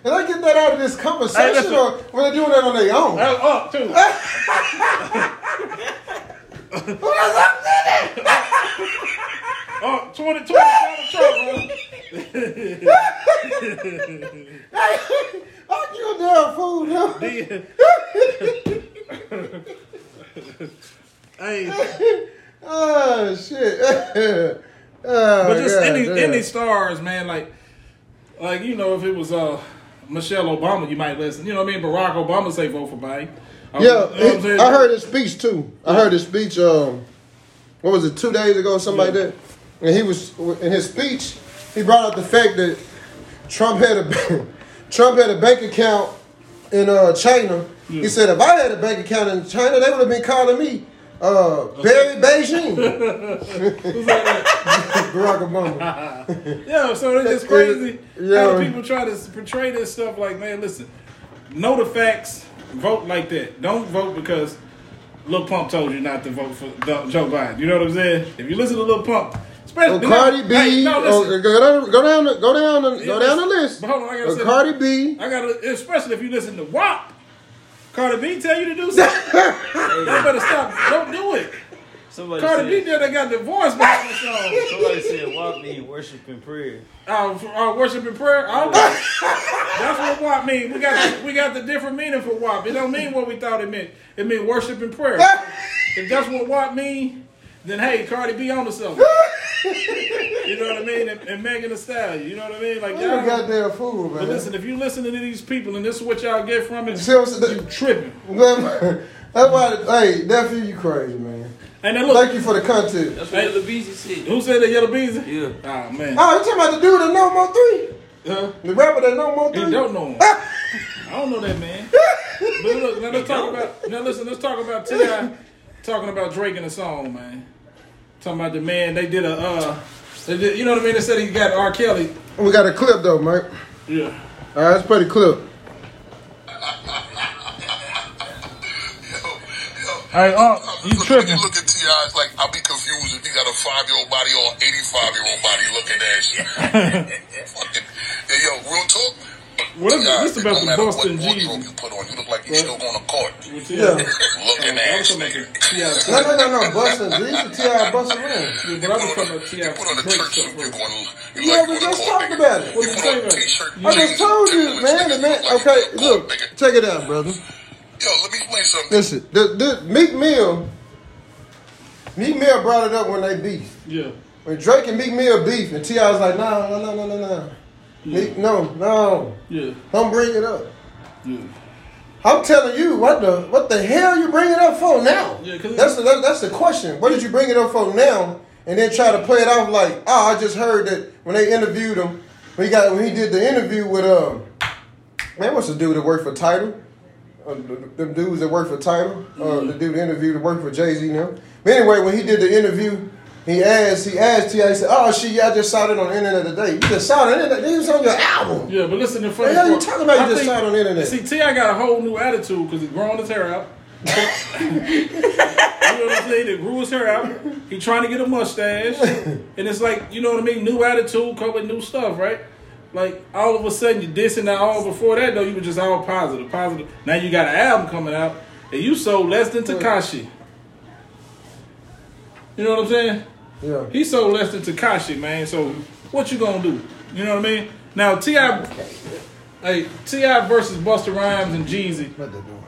Did 0.04 0.12
I 0.12 0.26
get 0.26 0.42
that 0.42 0.56
out 0.56 0.72
of 0.74 0.78
this 0.78 0.94
conversation 0.96 1.72
or 1.72 1.98
were 2.12 2.22
they 2.28 2.32
doing 2.36 2.50
that 2.50 2.64
on 2.64 2.74
their 2.74 2.94
own? 2.94 3.18
Oh, 3.18 3.38
oh, 3.40 3.70
that 3.72 3.88
was 7.00 7.36
up 7.36 7.62
too. 7.62 8.22
Oh, 9.84 10.12
2020 10.14 10.46
Donald 10.46 11.10
Trump, 11.10 11.36
Oh, 15.68 15.84
you 15.98 16.06
damn 16.18 16.54
fool. 16.54 16.84
no. 16.84 17.06
hey, 21.38 21.66
Oh, 22.64 23.34
shit. 23.34 23.80
oh, 25.04 25.48
but 25.48 25.62
just 25.62 25.80
God 25.80 25.84
any 25.84 26.06
damn. 26.06 26.18
any 26.18 26.42
stars, 26.42 27.00
man. 27.00 27.26
Like, 27.26 27.52
like 28.40 28.62
you 28.62 28.76
know, 28.76 28.94
if 28.94 29.04
it 29.04 29.14
was 29.14 29.32
uh 29.32 29.60
Michelle 30.08 30.44
Obama, 30.56 30.88
you 30.88 30.96
might 30.96 31.18
listen. 31.18 31.46
You 31.46 31.54
know 31.54 31.64
what 31.64 31.72
I 31.72 31.76
mean? 31.76 31.84
Barack 31.84 32.14
Obama 32.14 32.52
say 32.52 32.68
vote 32.68 32.90
for 32.90 32.96
Biden. 32.96 33.30
Uh, 33.74 33.78
Yeah, 33.80 34.16
you 34.16 34.56
know? 34.56 34.64
I 34.64 34.70
heard 34.70 34.90
his 34.90 35.02
speech 35.02 35.38
too. 35.40 35.70
I 35.84 35.94
heard 35.94 36.12
his 36.12 36.26
speech. 36.26 36.58
Um, 36.58 37.04
what 37.80 37.92
was 37.92 38.04
it? 38.04 38.16
Two 38.16 38.32
days 38.32 38.56
ago, 38.56 38.78
something 38.78 39.04
like 39.04 39.14
that. 39.14 39.34
And 39.80 39.94
he 39.94 40.02
was 40.02 40.38
in 40.38 40.70
his 40.70 40.88
speech. 40.88 41.36
He 41.74 41.82
brought 41.82 42.04
up 42.04 42.14
the 42.14 42.22
fact 42.22 42.56
that 42.56 42.78
Trump 43.48 43.80
had 43.80 43.96
a 43.96 44.46
Trump 44.90 45.18
had 45.18 45.30
a 45.30 45.40
bank 45.40 45.62
account 45.62 46.10
in 46.70 46.88
uh, 46.88 47.12
China. 47.14 47.66
He 47.88 48.08
said, 48.08 48.30
if 48.30 48.40
I 48.40 48.56
had 48.56 48.72
a 48.72 48.76
bank 48.76 49.04
account 49.04 49.28
in 49.28 49.46
China, 49.46 49.78
they 49.78 49.90
would 49.90 50.00
have 50.00 50.08
been 50.08 50.22
calling 50.22 50.58
me 50.58 50.86
uh, 51.22 51.66
Barry 51.82 52.16
Beijing. 52.20 52.76
Barack 55.12 55.40
Obama. 55.48 56.66
Yeah, 56.66 56.94
so 56.94 57.16
it's 57.18 57.30
just 57.30 57.48
crazy 57.48 57.98
Yeah. 58.20 58.52
how 58.52 58.58
people 58.58 58.82
try 58.82 59.04
to 59.04 59.14
portray 59.32 59.70
this 59.70 59.92
stuff 59.92 60.18
like, 60.18 60.38
man, 60.38 60.60
listen, 60.60 60.88
know 61.54 61.76
the 61.82 61.86
facts, 61.86 62.44
vote 62.72 63.04
like 63.06 63.28
that. 63.30 63.60
Don't 63.62 63.86
vote 63.86 64.16
because 64.16 64.56
Lil 65.26 65.46
Pump 65.46 65.70
told 65.70 65.92
you 65.92 66.00
not 66.00 66.24
to 66.24 66.30
vote 66.30 66.54
for 66.54 66.66
Joe 66.86 67.26
Biden. 67.28 67.58
You 67.58 67.66
know 67.66 67.78
what 67.78 67.88
I'm 67.88 67.94
saying? 67.94 68.32
If 68.38 68.50
you 68.50 68.56
listen 68.56 68.76
to 68.76 68.82
Lil 68.82 69.02
Pump, 69.04 69.36
Especially 69.64 70.04
Or 70.04 70.08
Cardi 70.10 70.42
B. 70.42 70.54
Hey, 70.54 70.84
no, 70.84 71.00
listen. 71.00 71.40
go 71.42 71.60
down, 71.60 71.90
go 71.90 72.02
down, 72.02 72.24
go 72.40 72.52
down, 72.52 72.82
go 73.06 73.18
down 73.20 73.36
the 73.38 73.46
list. 73.46 73.80
But 73.80 73.90
hold 73.90 74.02
on, 74.02 74.08
I 74.10 74.18
gotta 74.18 74.34
say- 74.36 74.42
Cardi 74.42 74.72
B. 74.78 75.16
I 75.18 75.30
gotta, 75.30 75.70
especially 75.72 76.14
if 76.14 76.22
you 76.22 76.30
listen 76.30 76.56
to 76.56 76.64
WAP. 76.64 77.12
Cardi 77.92 78.20
B 78.20 78.40
tell 78.40 78.58
you 78.58 78.66
to 78.66 78.74
do 78.74 78.90
something. 78.90 79.32
Y'all 79.74 80.22
better 80.22 80.40
stop. 80.40 80.90
Don't 80.90 81.12
do 81.12 81.34
it. 81.34 81.52
Somebody 82.10 82.42
Cardi 82.42 82.68
B 82.68 82.84
said, 82.84 82.84
did. 82.84 83.02
They 83.02 83.12
got 83.12 83.30
divorced 83.30 83.78
the 83.78 83.84
song. 83.84 84.66
somebody 84.70 85.00
said, 85.00 85.34
"Walk 85.34 85.62
me 85.62 85.80
worship 85.80 86.28
and 86.28 86.42
prayer." 86.42 86.80
Uh, 87.08 87.32
uh, 87.32 87.74
worship 87.74 88.06
and 88.06 88.16
prayer. 88.16 88.48
I 88.48 88.64
don't. 88.64 88.72
That's 88.72 90.20
what 90.20 90.20
WAP 90.20 90.44
mean. 90.44 90.72
We 90.72 90.78
got 90.78 91.18
the, 91.18 91.24
we 91.24 91.32
got 91.32 91.54
the 91.54 91.62
different 91.62 91.96
meaning 91.96 92.20
for 92.20 92.34
WAP. 92.34 92.66
It 92.66 92.72
don't 92.72 92.92
mean 92.92 93.12
what 93.12 93.26
we 93.26 93.36
thought 93.36 93.62
it 93.62 93.70
meant. 93.70 93.90
It 94.16 94.26
mean 94.26 94.46
worship 94.46 94.82
and 94.82 94.92
prayer. 94.92 95.18
if 95.96 96.10
that's 96.10 96.28
what 96.28 96.48
WAP 96.48 96.74
mean, 96.74 97.26
then 97.64 97.78
hey, 97.78 98.04
Cardi 98.06 98.34
B 98.34 98.50
on 98.50 98.66
to 98.66 98.72
something. 98.72 99.04
You 99.64 100.58
know 100.58 100.74
what 100.74 100.82
I 100.82 100.84
mean? 100.84 101.08
And, 101.08 101.20
and 101.22 101.42
Megan 101.42 101.70
Thee 101.70 101.76
Stallion. 101.76 102.28
You 102.28 102.36
know 102.36 102.44
what 102.48 102.58
I 102.58 102.60
mean? 102.60 102.80
Like 102.80 102.98
You 102.98 103.04
a 103.10 103.16
y'all. 103.16 103.26
goddamn 103.26 103.70
fool, 103.72 104.08
man. 104.08 104.18
But 104.18 104.28
listen, 104.28 104.54
if 104.54 104.64
you 104.64 104.76
listening 104.76 105.12
to 105.12 105.18
these 105.18 105.40
people 105.40 105.76
and 105.76 105.84
this 105.84 105.96
is 105.96 106.02
what 106.02 106.22
y'all 106.22 106.44
get 106.44 106.64
from 106.66 106.88
it, 106.88 106.98
See 106.98 107.14
what 107.14 107.32
I'm 107.50 107.56
you 107.56 107.62
tripping. 107.70 108.12
That's 109.32 109.50
why, 109.50 109.76
hey, 110.04 110.22
nephew, 110.26 110.58
you 110.58 110.76
crazy, 110.76 111.16
man. 111.18 111.48
And 111.82 111.96
then 111.96 112.06
look, 112.06 112.16
Thank 112.16 112.34
you 112.34 112.40
for 112.40 112.54
the 112.54 112.60
content. 112.60 113.16
That's 113.16 113.32
what 113.32 113.44
Lil 113.44 113.64
Beezy 113.64 113.92
said. 113.92 114.26
who 114.28 114.40
said 114.40 114.62
that 114.62 114.68
Yella 114.68 114.88
Beezy? 114.90 115.20
Yeah. 115.26 115.48
Oh 115.64 115.90
man, 115.92 116.16
Oh, 116.18 116.38
you 116.38 116.44
talking 116.44 116.52
about 116.52 116.70
the 116.74 116.80
dude 116.80 117.00
that 117.00 117.12
No 117.12 117.30
More 117.32 117.52
3? 117.52 117.88
huh? 118.26 118.52
The 118.62 118.74
rapper 118.74 119.00
that 119.00 119.16
No 119.16 119.34
More 119.34 119.52
3? 119.52 119.64
He 119.64 119.70
don't 119.70 119.92
know 119.94 120.06
him. 120.06 120.16
Ah! 120.20 120.48
I 121.08 121.10
don't 121.12 121.30
know 121.30 121.40
that 121.40 121.58
man. 121.58 121.88
But 122.62 122.76
look, 122.76 123.00
now 123.02 123.10
let's 123.10 123.28
talk 123.28 123.50
about 123.50 123.88
now. 123.88 124.00
Listen, 124.00 124.26
let's 124.26 124.38
talk 124.40 124.58
about 124.58 124.84
Ti 124.86 125.30
talking 125.84 126.08
about 126.08 126.32
Drake 126.32 126.56
in 126.56 126.64
the 126.64 126.70
song, 126.70 127.14
man. 127.14 127.46
Talking 128.22 128.38
about 128.38 128.52
the 128.52 128.60
man 128.60 128.94
they 128.94 129.06
did 129.06 129.24
a 129.24 129.34
uh, 129.34 129.80
they 130.26 130.36
did, 130.36 130.56
you 130.56 130.64
know 130.64 130.72
what 130.72 130.82
I 130.82 130.84
mean? 130.84 130.94
They 130.94 131.00
said 131.00 131.18
he 131.18 131.28
got 131.30 131.52
R. 131.52 131.72
Kelly. 131.72 132.14
We 132.38 132.52
got 132.52 132.66
a 132.66 132.72
clip, 132.72 133.02
though, 133.02 133.18
Mike. 133.18 133.44
Yeah. 133.88 134.16
All 134.54 134.62
right, 134.62 134.70
let's 134.78 134.86
play 134.86 135.02
the 135.02 135.10
clip. 135.10 135.40
Hey, 140.12 140.34
uh, 140.36 140.60
you 140.84 140.92
look, 140.94 141.06
tripping? 141.08 141.34
You 141.34 141.42
look 141.42 141.56
at 141.56 141.66
T.I.'s 141.66 142.14
like, 142.14 142.30
I'll 142.38 142.52
be 142.52 142.60
confused 142.60 143.16
if 143.16 143.24
he 143.24 143.32
got 143.34 143.48
a 143.48 143.54
five 143.58 143.88
year 143.88 143.96
old 143.98 144.10
body 144.12 144.30
or 144.36 144.54
an 144.54 144.62
85 144.62 145.14
year 145.16 145.26
old 145.26 145.42
body 145.42 145.64
looking 145.72 145.98
at 145.98 146.22
you. 146.30 146.44
Fucking, 147.48 147.86
hey, 148.28 148.38
yo, 148.44 148.52
real 148.70 148.86
talk. 148.86 149.21
Well, 149.78 149.98
this- 149.98 150.34
this 150.34 150.36
it 150.36 150.42
about 150.42 150.52
don't 150.54 150.60
the 150.60 150.66
matter 150.66 150.84
Boston 150.84 151.16
what 151.16 151.24
wardrobe 151.26 151.60
Jeezy. 151.60 151.64
you 151.64 151.72
put 151.76 151.92
on, 151.92 152.04
you 152.10 152.16
look 152.16 152.28
like 152.28 152.48
you 152.48 152.54
still 152.54 152.78
going 152.78 152.94
to 152.98 153.04
court. 153.06 153.32
Yeah. 153.72 153.96
Looking 153.96 154.78
I 154.78 154.96
was 154.98 155.00
ass 155.00 155.08
talking 155.08 155.26
nigga. 155.26 155.42
about 155.48 155.72
No, 156.08 156.36
no, 156.36 156.46
no, 156.50 156.60
no. 156.60 156.74
Bustin' 156.74 157.10
Jeezy, 157.12 157.56
T.I. 157.56 157.90
bustin' 157.92 158.18
around. 158.18 158.80
But 158.82 158.90
I 158.90 158.96
was 158.96 159.14
talking 159.14 159.30
T.I. 159.48 159.66
You 159.66 159.72
put 159.72 159.86
on 159.88 159.98
a 159.98 160.02
church 160.02 160.34
suit, 160.34 160.58
you're 160.58 160.70
going, 160.70 161.06
you 161.36 161.42
Yeah, 161.42 161.64
we 161.66 161.74
you 161.74 161.80
going 161.80 161.80
to 161.80 161.86
just 161.86 162.04
talked 162.08 162.32
about 162.34 162.60
it. 162.62 162.76
What 162.76 162.84
You 162.84 162.90
you 162.90 162.96
put 162.96 163.06
on 163.06 163.14
talking 163.14 163.16
a 163.16 163.26
about? 163.26 163.32
t-shirt, 163.32 163.72
I 163.84 163.92
just 163.94 164.18
told 164.18 164.48
you, 164.50 164.82
man. 164.82 165.08
The 165.08 165.18
man. 165.18 165.38
Okay, 165.52 165.80
you 165.92 165.98
going 165.98 165.98
to 165.98 166.04
look. 166.04 166.28
court. 166.28 166.50
Check 166.56 166.74
it 166.74 166.84
out, 166.84 167.06
brother. 167.06 167.30
Yo, 167.32 168.08
let 168.22 168.32
me 168.32 168.38
explain 168.38 168.64
something. 168.64 168.90
Listen, 168.90 169.26
the, 169.32 169.42
the 169.56 169.80
Meek 169.86 170.12
Mill, 170.14 170.68
Meek 172.16 172.36
Mill 172.36 172.62
brought 172.62 172.86
it 172.88 172.92
up 172.94 173.08
when 173.08 173.20
they 173.22 173.36
beef. 173.40 173.80
Yeah. 173.86 174.10
When 174.44 174.56
Drake 174.58 174.88
and 174.88 174.98
Meek 174.98 175.12
Mill 175.14 175.44
beef, 175.44 175.72
and 175.72 175.84
T.I. 175.84 176.10
was 176.10 176.20
like, 176.20 176.36
no, 176.36 176.68
no, 176.68 176.94
no, 176.94 177.06
no, 177.06 177.16
no, 177.16 177.50
no. 178.04 178.20
Meek, 178.20 178.38
no, 178.38 178.74
no. 178.74 179.36
Yeah. 179.48 179.74
Don't 179.92 180.10
bring 180.10 180.34
it 180.34 180.44
up. 180.44 180.66
Yeah. 181.24 181.38
I'm 182.24 182.44
telling 182.44 182.78
you, 182.78 182.96
what 182.96 183.20
the 183.20 183.42
what 183.42 183.68
the 183.68 183.82
hell 183.82 184.16
you 184.16 184.28
bring 184.30 184.50
it 184.50 184.58
up 184.58 184.78
for 184.78 185.02
now? 185.02 185.40
Yeah, 185.42 185.58
that's 185.58 185.96
the 185.96 186.02
that, 186.02 186.22
that's 186.22 186.40
the 186.40 186.50
question. 186.50 187.00
What 187.00 187.10
did 187.10 187.22
you 187.22 187.28
bring 187.28 187.50
it 187.50 187.56
up 187.56 187.72
for 187.72 187.92
now? 187.94 188.40
And 188.64 188.78
then 188.78 188.92
try 188.94 189.10
to 189.10 189.24
play 189.24 189.40
it 189.40 189.48
off 189.48 189.70
like, 189.70 190.04
oh, 190.06 190.36
I 190.36 190.38
just 190.38 190.56
heard 190.56 190.86
that 190.86 191.12
when 191.24 191.34
they 191.34 191.52
interviewed 191.52 191.98
him, 191.98 192.22
when 192.54 192.68
he 192.68 192.70
got 192.70 192.94
when 192.94 193.04
he 193.04 193.10
did 193.10 193.32
the 193.32 193.48
interview 193.48 193.88
with 193.88 194.04
um, 194.04 194.44
man, 195.38 195.54
what's 195.54 195.66
the 195.66 195.74
dude 195.74 195.96
that 195.96 196.02
worked 196.02 196.22
for 196.22 196.32
Tidal? 196.32 196.80
Uh, 197.44 197.54
the, 197.54 197.90
the 197.96 198.06
dudes 198.06 198.38
that 198.38 198.48
work 198.48 198.68
for 198.68 198.78
Tidal, 198.78 199.26
uh, 199.40 199.60
the 199.64 199.72
dude 199.72 199.96
that 199.96 200.02
interviewed 200.04 200.36
that 200.36 200.42
worked 200.42 200.62
for 200.62 200.70
Jay 200.70 200.94
Z 200.94 201.08
now. 201.08 201.34
But 201.64 201.72
anyway, 201.72 202.00
when 202.00 202.16
he 202.16 202.22
did 202.22 202.40
the 202.40 202.56
interview, 202.56 203.08
he 203.46 203.62
asked 203.62 204.08
he 204.08 204.18
asked 204.18 204.52
T.I. 204.52 204.68
He 204.68 204.74
said, 204.74 204.88
"Oh, 204.90 205.10
shit, 205.12 205.32
yeah, 205.32 205.48
I 205.48 205.54
just 205.54 205.70
saw 205.70 205.90
it 205.90 205.98
on 205.98 206.08
the 206.08 206.16
internet 206.16 206.44
today. 206.46 206.74
You 206.74 206.78
just 206.80 207.06
saw 207.06 207.28
it 207.28 207.32
on 207.32 207.38
the 207.38 207.44
internet. 207.44 207.72
It 207.72 207.76
was 207.78 207.88
on 207.88 208.02
your 208.04 208.16
album." 208.16 208.70
Yeah, 208.70 208.86
but 208.86 208.98
listen, 208.98 209.22
the 209.22 209.30
funny 209.30 209.54
hell 209.54 209.68
you 209.70 209.80
talking 209.80 210.02
about? 210.04 210.18
You 210.18 210.24
I 210.24 210.28
just 210.28 210.42
think- 210.42 210.52
saw 210.52 210.58
it 210.58 210.64
on 210.64 210.72
the 210.72 210.78
internet. 210.78 211.06
See, 211.08 211.22
Ti 211.22 211.38
got 211.38 211.70
a 211.70 211.74
whole 211.74 212.00
new 212.00 212.16
attitude 212.18 212.66
because 212.66 212.80
he's 212.82 212.90
growing 212.90 213.18
his 213.18 213.28
hair 213.28 213.52
out. 213.54 213.66
you 214.60 215.06
know 215.08 216.06
what 216.06 216.22
I'm 216.22 216.28
saying? 216.28 216.46
He 216.48 216.56
grew 216.56 216.80
his 216.80 216.90
hair 216.90 217.08
out. 217.08 217.32
He 217.70 217.78
trying 217.78 218.02
to 218.02 218.08
get 218.08 218.20
a 218.20 218.26
mustache, 218.26 218.98
and 219.00 219.44
it's 219.68 219.80
like 219.80 220.12
you 220.12 220.20
know 220.20 220.32
what 220.32 220.40
I 220.40 220.44
mean. 220.44 220.64
New 220.64 220.82
attitude, 220.84 221.36
come 221.36 221.54
with 221.54 221.66
new 221.66 221.80
stuff, 221.80 222.18
right? 222.18 222.40
Like 222.92 223.24
all 223.34 223.56
of 223.56 223.64
a 223.64 223.70
sudden 223.70 224.02
you're 224.02 224.10
dissing 224.10 224.44
now. 224.44 224.56
All 224.56 224.84
before 224.84 225.16
that 225.16 225.34
though, 225.34 225.42
you 225.42 225.54
were 225.54 225.60
just 225.60 225.78
all 225.78 226.04
positive, 226.04 226.50
positive. 226.50 226.88
Now 227.06 227.14
you 227.14 227.30
got 227.30 227.48
an 227.48 227.54
album 227.56 227.88
coming 227.88 228.14
out, 228.14 228.36
and 228.72 228.80
you 228.82 228.94
sold 228.94 229.28
less 229.30 229.48
than 229.50 229.64
Tekashi. 229.64 230.28
You 232.56 232.64
know 232.64 232.70
what 232.70 232.80
I'm 232.80 232.88
saying? 232.88 233.24
Yeah. 233.62 233.88
He 233.90 234.04
sold 234.04 234.32
less 234.34 234.52
than 234.52 234.62
Tekashi, 234.62 235.18
man. 235.18 235.46
So 235.46 235.68
what 236.10 236.30
you 236.32 236.38
gonna 236.38 236.62
do? 236.62 236.80
You 237.14 237.24
know 237.24 237.36
what 237.36 237.46
I 237.46 237.48
mean? 237.48 237.68
Now 237.94 238.16
Ti, 238.16 238.32
hey 239.62 239.86
Ti 240.06 240.20
versus 240.48 240.78
Busta 240.78 241.14
Rhymes 241.14 241.54
and 241.54 241.66
Jeezy. 241.66 242.16
What 242.18 242.32
they 242.32 242.40
doing? 242.40 242.64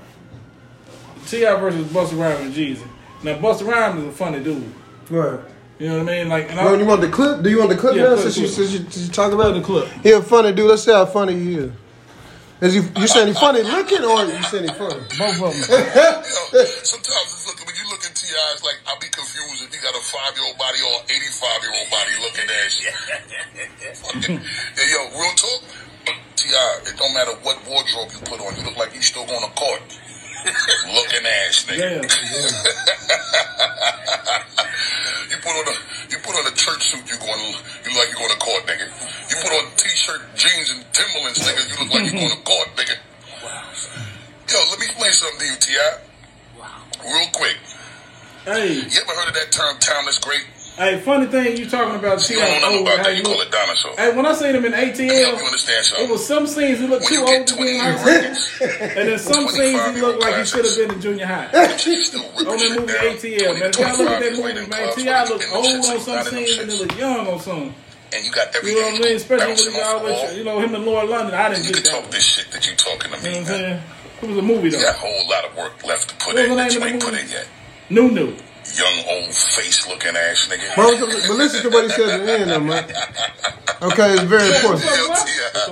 Ti 1.26 1.40
versus 1.60 1.86
Busta 1.88 2.18
Rhymes 2.18 2.40
and 2.46 2.54
Jeezy. 2.54 2.86
Now 3.22 3.38
Busta 3.38 3.66
Rhymes 3.66 4.02
is 4.02 4.08
a 4.08 4.12
funny 4.12 4.42
dude. 4.42 4.62
Right. 5.10 5.40
You 5.78 5.88
know 5.88 5.98
what 6.04 6.08
I 6.08 6.18
mean? 6.18 6.28
Like, 6.28 6.50
and 6.50 6.60
Bro, 6.60 6.74
I, 6.74 6.78
you 6.78 6.86
want 6.86 7.00
the 7.00 7.08
clip? 7.08 7.42
Do 7.42 7.50
you 7.50 7.58
want 7.58 7.70
the 7.70 7.76
clip 7.76 7.96
Yeah, 7.96 8.02
now? 8.04 8.14
play 8.14 8.24
the 8.24 8.30
Since 8.30 8.36
you, 8.38 8.42
clip. 8.46 8.54
since 8.54 8.72
you, 8.72 8.78
since 8.90 9.06
you 9.08 9.12
talk 9.12 9.32
about 9.32 9.54
the 9.54 9.60
clip. 9.60 9.88
he 10.04 10.12
a 10.12 10.22
funny 10.22 10.52
dude. 10.52 10.70
Let's 10.70 10.84
see 10.84 10.92
how 10.92 11.04
funny 11.06 11.34
he 11.34 11.56
is. 11.56 11.72
Is 12.60 12.74
he? 12.74 12.80
You 13.00 13.06
saying 13.08 13.26
he 13.28 13.34
funny 13.34 13.62
looking 13.62 14.04
or 14.04 14.22
you 14.24 14.42
saying 14.44 14.68
he 14.68 14.74
funny? 14.74 14.94
Both 15.18 15.42
of 15.42 15.50
them. 15.50 15.52
Sometimes 16.24 17.26
it's 17.26 17.46
looking 17.48 17.66
when 17.66 17.74
you 17.74 17.90
look 17.90 18.04
at 18.06 18.14
T.I.'s 18.14 18.62
like 18.62 18.76
I'll 18.86 18.98
be 19.00 19.08
confused 19.08 19.26
if 19.26 19.33
he 19.33 19.33
got 19.84 19.92
a 19.94 20.00
five 20.00 20.32
year 20.32 20.48
old 20.48 20.56
body 20.56 20.80
or 20.80 20.96
an 20.96 21.04
eighty 21.12 21.28
five 21.28 21.60
year 21.60 21.76
old 21.76 21.90
body 21.92 22.12
looking 22.24 22.48
at 22.48 22.72
you. 22.80 22.88
Hey, 24.74 24.88
yo, 24.90 25.06
real 25.20 25.30
talk. 25.36 25.60
T.I., 26.36 26.80
it 26.88 26.96
don't 26.96 27.12
matter 27.14 27.32
what 27.42 27.56
wardrobe 27.68 28.10
you 28.12 28.18
put 28.24 28.40
on, 28.40 28.56
you 28.56 28.62
look 28.64 28.76
like 28.76 28.94
you 28.94 29.00
still 29.02 29.24
going 29.26 29.40
to 29.40 29.50
court. 29.52 29.80
looking 30.92 31.24
ass 31.24 31.64
nigga. 31.68 31.78
Yeah. 31.78 32.02
You 35.30 35.36
put 35.40 35.56
on 35.56 35.64
a 35.66 35.72
you 36.12 36.18
put 36.20 36.36
on 36.36 36.44
a 36.46 36.50
church 36.54 36.82
suit, 36.84 37.08
you 37.10 37.16
going 37.18 37.40
you 37.40 37.90
look 37.90 37.96
like 37.96 38.08
you 38.12 38.16
going 38.16 38.30
to 38.30 38.36
court, 38.38 38.66
nigga. 38.66 38.86
You 39.30 39.36
put 39.40 39.52
on 39.52 39.64
t-shirt, 39.76 40.20
jeans, 40.36 40.70
and 40.70 40.84
Timberlands, 40.92 41.40
nigga. 41.40 41.64
You 41.64 41.76
look 41.84 41.94
like 41.94 42.04
you 42.04 42.12
going 42.12 42.30
to 42.30 42.36
court, 42.44 42.68
nigga. 42.76 42.96
Yo, 44.52 44.58
let 44.70 44.78
me 44.78 44.84
explain 44.86 45.12
something 45.12 45.40
to 45.40 45.46
you, 45.46 45.56
Ti. 45.56 45.78
Wow. 46.58 46.82
Real 47.02 47.26
quick. 47.32 47.56
Hey, 48.44 48.74
You 48.74 49.00
ever 49.00 49.12
heard 49.12 49.28
of 49.28 49.34
that 49.34 49.48
term, 49.50 49.76
timeless 49.80 50.18
great? 50.18 50.44
hey, 50.76 51.00
funny 51.00 51.26
thing 51.26 51.56
you 51.56 51.70
talking 51.70 51.94
about 51.94 52.18
Ti 52.20 52.34
You 52.34 52.40
don't 52.40 52.60
know 52.60 52.82
about 52.82 53.04
that. 53.04 53.16
You 53.16 53.22
call 53.22 53.40
it 53.40 53.50
dinosaur. 53.50 53.94
Hey, 53.96 54.14
when 54.14 54.26
I 54.26 54.34
seen 54.34 54.54
him 54.54 54.64
in 54.66 54.72
me 54.72 54.76
help 54.76 54.98
you 54.98 55.06
ATL, 55.08 55.46
understand 55.46 55.86
it 56.00 56.10
was 56.10 56.26
some 56.26 56.46
scenes 56.46 56.78
he 56.80 56.86
looked 56.86 57.04
When 57.08 57.14
too 57.14 57.24
old 57.24 57.46
to 57.46 57.56
be 57.56 57.68
in 57.74 57.80
high 57.80 57.96
school, 58.34 58.68
and 58.82 59.08
then 59.08 59.18
some 59.18 59.48
scenes 59.48 59.80
he 59.96 60.00
looked 60.02 60.20
like 60.20 60.36
he 60.36 60.44
should 60.44 60.64
have 60.66 60.76
been 60.76 60.90
in 60.92 61.00
junior 61.00 61.26
high. 61.26 61.48
you 61.52 61.56
on 61.56 62.58
that 62.58 62.76
movie 62.76 62.92
down. 62.92 63.16
ATL, 63.16 63.60
man. 63.60 63.70
If 63.70 63.78
y'all 63.78 63.96
look 63.96 64.10
at 64.10 64.20
that 64.20 64.32
movie, 64.36 64.66
man, 64.68 64.94
Ti 64.94 65.04
fucking 65.06 65.30
look 65.30 65.52
old 65.54 65.66
on 65.86 66.00
some 66.00 66.22
scenes 66.24 66.58
and 66.58 66.70
he 66.70 66.76
shits. 66.76 66.80
look 66.80 66.98
young 66.98 67.26
on 67.28 67.40
some. 67.40 67.74
And 68.14 68.24
you 68.24 68.30
got 68.30 68.54
everything 68.54 68.76
You 68.76 68.82
know 68.82 68.90
what 68.92 69.00
I 69.00 69.04
mean? 69.08 69.16
Especially 69.16 69.46
when 69.46 69.56
bouncing 69.56 69.72
he 69.72 69.80
off 69.80 69.84
the 69.88 69.98
always, 69.98 70.22
wall. 70.22 70.32
you 70.36 70.44
know, 70.44 70.60
him 70.60 70.74
and 70.74 70.84
Laura 70.84 71.06
London. 71.06 71.34
I 71.34 71.48
didn't 71.48 71.64
You 71.66 71.72
get 71.74 71.84
that. 71.84 71.90
talk 72.02 72.10
this 72.10 72.22
shit 72.22 72.50
that 72.52 72.68
you 72.68 72.76
talking 72.76 73.10
to 73.10 73.16
You 73.18 73.24
know 73.24 73.30
me, 73.30 73.30
what 73.30 73.38
I'm 73.40 73.46
saying? 73.46 73.82
It 74.22 74.28
was 74.28 74.38
a 74.38 74.42
movie 74.42 74.68
You 74.68 74.70
though. 74.76 74.82
got 74.82 74.94
a 74.94 74.98
whole 74.98 75.28
lot 75.30 75.44
of 75.46 75.56
work 75.56 75.82
left 75.86 76.10
to 76.10 76.14
put 76.24 76.36
in 76.36 76.54
that 76.56 76.74
you 76.74 76.84
ain't 76.84 77.02
put 77.02 77.14
in 77.14 77.26
yet. 77.28 77.48
New 77.90 78.10
New. 78.10 78.36
Young 78.74 79.04
old 79.08 79.34
face 79.34 79.86
looking 79.88 80.16
ass 80.16 80.48
nigga. 80.48 80.74
But, 80.74 80.98
but 80.98 81.36
listen 81.36 81.62
to 81.62 81.68
what 81.70 81.84
he 81.84 81.90
said 81.90 82.08
at 82.20 82.24
the 82.26 82.32
end, 82.32 82.50
though, 82.50 82.60
man. 82.60 82.84
Okay, 83.82 84.12
it's 84.14 84.22
very 84.22 84.48
important. 84.56 84.84
Yo, 84.84 85.08
What? 85.08 85.26
T.I. 85.26 85.68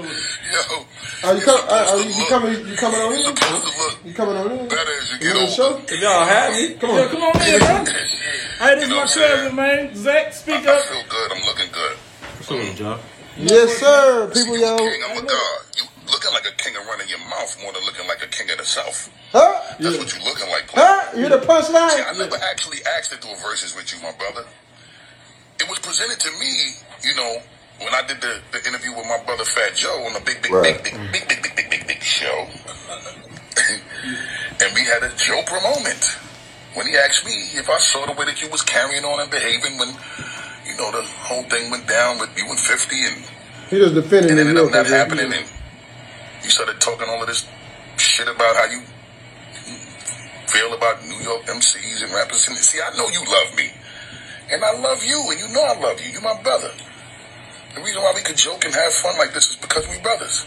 Yo. 0.52 0.84
Are 1.24 1.34
you, 1.36 1.42
com- 1.42 1.68
are, 1.70 1.84
are 1.88 1.96
you, 1.98 2.10
you 2.12 2.26
coming? 2.28 2.66
You 2.68 2.76
coming 2.76 3.00
on 3.00 3.12
You're 3.12 3.30
in? 3.30 3.36
supposed 3.36 3.62
to 3.64 3.78
look 3.78 3.98
You 4.04 4.12
coming 4.12 4.36
on 4.36 4.50
in? 4.52 4.68
better 4.68 4.90
as 5.00 5.10
you 5.10 5.16
You 5.16 5.32
get 5.32 5.36
on 5.36 5.44
the 5.46 5.50
show? 5.50 5.80
If 5.88 6.00
y'all 6.02 6.26
have 6.26 6.52
me, 6.52 6.74
Come 6.74 6.90
Yeah, 6.90 7.02
on. 7.02 7.08
come 7.08 7.22
on 7.22 7.36
in, 7.48 7.58
bro. 7.60 7.84
Hey, 8.60 8.74
this 8.74 8.84
is 8.84 8.90
my 8.90 8.96
what 8.96 9.08
cousin, 9.14 9.56
man. 9.56 9.94
Zach, 9.96 10.32
speak 10.34 10.66
I 10.66 10.76
up. 10.76 10.84
feel 10.84 11.02
good. 11.08 11.32
I'm 11.32 11.42
looking 11.46 11.72
good. 11.72 11.96
what's 11.96 12.50
up, 12.50 12.78
y'all? 12.78 13.00
Yes, 13.38 13.78
sir. 13.78 14.30
People, 14.34 14.58
you 14.58 14.64
a 14.64 14.68
y'all. 14.68 14.88
I'm 15.10 15.24
a 15.24 15.26
god. 15.26 15.58
You 15.78 15.84
looking 16.10 16.32
like 16.32 16.46
a 16.46 16.54
king 16.56 16.74
of 16.76 16.86
running 16.86 17.08
your 17.08 17.22
mouth 17.30 17.52
more 17.62 17.72
than 17.72 17.84
looking 17.84 18.06
like 18.08 18.22
a 18.22 18.28
king 18.28 18.50
of 18.50 18.58
the 18.58 18.64
south. 18.64 19.10
Huh? 19.32 19.54
That's 19.78 19.98
what 19.98 20.10
you 20.12 20.24
looking 20.24 20.48
like. 20.50 20.66
player. 20.68 20.84
Huh? 20.84 21.16
You 21.18 21.28
the 21.28 21.40
See, 21.40 21.46
punchline? 21.46 22.02
I 22.06 22.12
never 22.18 22.36
actually 22.50 22.78
asked 22.98 23.12
to 23.12 23.18
do 23.20 23.28
a 23.32 23.36
verses 23.36 23.74
with 23.76 23.92
you, 23.94 24.02
my 24.02 24.12
brother. 24.18 24.44
It 25.60 25.68
was 25.68 25.78
presented 25.78 26.18
to 26.20 26.30
me, 26.40 26.52
you 27.04 27.14
know, 27.14 27.36
when 27.78 27.94
I 27.94 28.02
did 28.06 28.20
the, 28.20 28.40
the 28.52 28.58
interview 28.66 28.94
with 28.94 29.06
my 29.06 29.18
brother 29.24 29.44
Fat 29.44 29.74
Joe 29.74 30.04
on 30.06 30.14
the 30.14 30.20
big, 30.20 30.42
big, 30.42 30.52
Right. 30.52 30.82
big, 30.82 30.92
big, 30.94 31.12
big, 31.12 31.28
big, 31.28 31.42
big, 31.42 31.54
big, 31.56 31.70
big, 31.70 31.86
big 31.86 32.02
show. 32.02 32.46
and 34.62 34.74
we 34.74 34.82
had 34.84 35.02
a 35.02 35.10
Joker 35.16 35.60
moment 35.62 36.18
when 36.74 36.86
he 36.86 36.96
asked 36.96 37.24
me 37.26 37.32
if 37.54 37.68
I 37.68 37.78
saw 37.78 38.06
the 38.06 38.12
way 38.12 38.24
that 38.26 38.40
you 38.42 38.48
was 38.50 38.62
carrying 38.62 39.04
on 39.04 39.20
and 39.20 39.30
behaving 39.30 39.78
when, 39.78 39.88
you 40.66 40.76
know, 40.76 40.90
the 40.92 41.02
whole 41.02 41.42
thing 41.44 41.70
went 41.70 41.86
down 41.88 42.18
with 42.18 42.30
you 42.36 42.46
and 42.48 42.58
50 42.58 42.96
and 43.04 43.24
He 43.70 43.78
just 43.78 43.94
defending 43.94 44.36
it 44.38 44.40
ended 44.40 44.56
up 44.58 44.70
not 44.72 44.86
happening 44.86 45.32
and 45.32 45.46
you 46.42 46.50
started 46.50 46.80
talking 46.80 47.08
all 47.08 47.20
of 47.20 47.28
this 47.28 47.46
shit 47.96 48.28
about 48.28 48.56
how 48.56 48.66
you 48.66 48.80
feel 50.46 50.74
about 50.74 51.02
New 51.04 51.20
York 51.22 51.42
MCs 51.46 52.04
and 52.04 52.12
rappers. 52.12 52.48
And 52.48 52.56
see, 52.58 52.80
I 52.80 52.96
know 52.96 53.08
you 53.08 53.24
love 53.24 53.56
me. 53.56 53.70
And 54.50 54.62
I 54.62 54.78
love 54.78 55.02
you, 55.02 55.18
and 55.30 55.40
you 55.40 55.48
know 55.54 55.64
I 55.64 55.78
love 55.80 56.00
you. 56.00 56.12
You're 56.12 56.22
my 56.22 56.40
brother. 56.42 56.70
The 57.74 57.80
reason 57.80 58.02
why 58.02 58.12
we 58.14 58.20
could 58.20 58.36
joke 58.36 58.64
and 58.64 58.74
have 58.74 58.92
fun 58.92 59.16
like 59.16 59.32
this 59.32 59.50
is 59.50 59.56
because 59.56 59.88
we 59.88 59.98
brothers. 60.00 60.44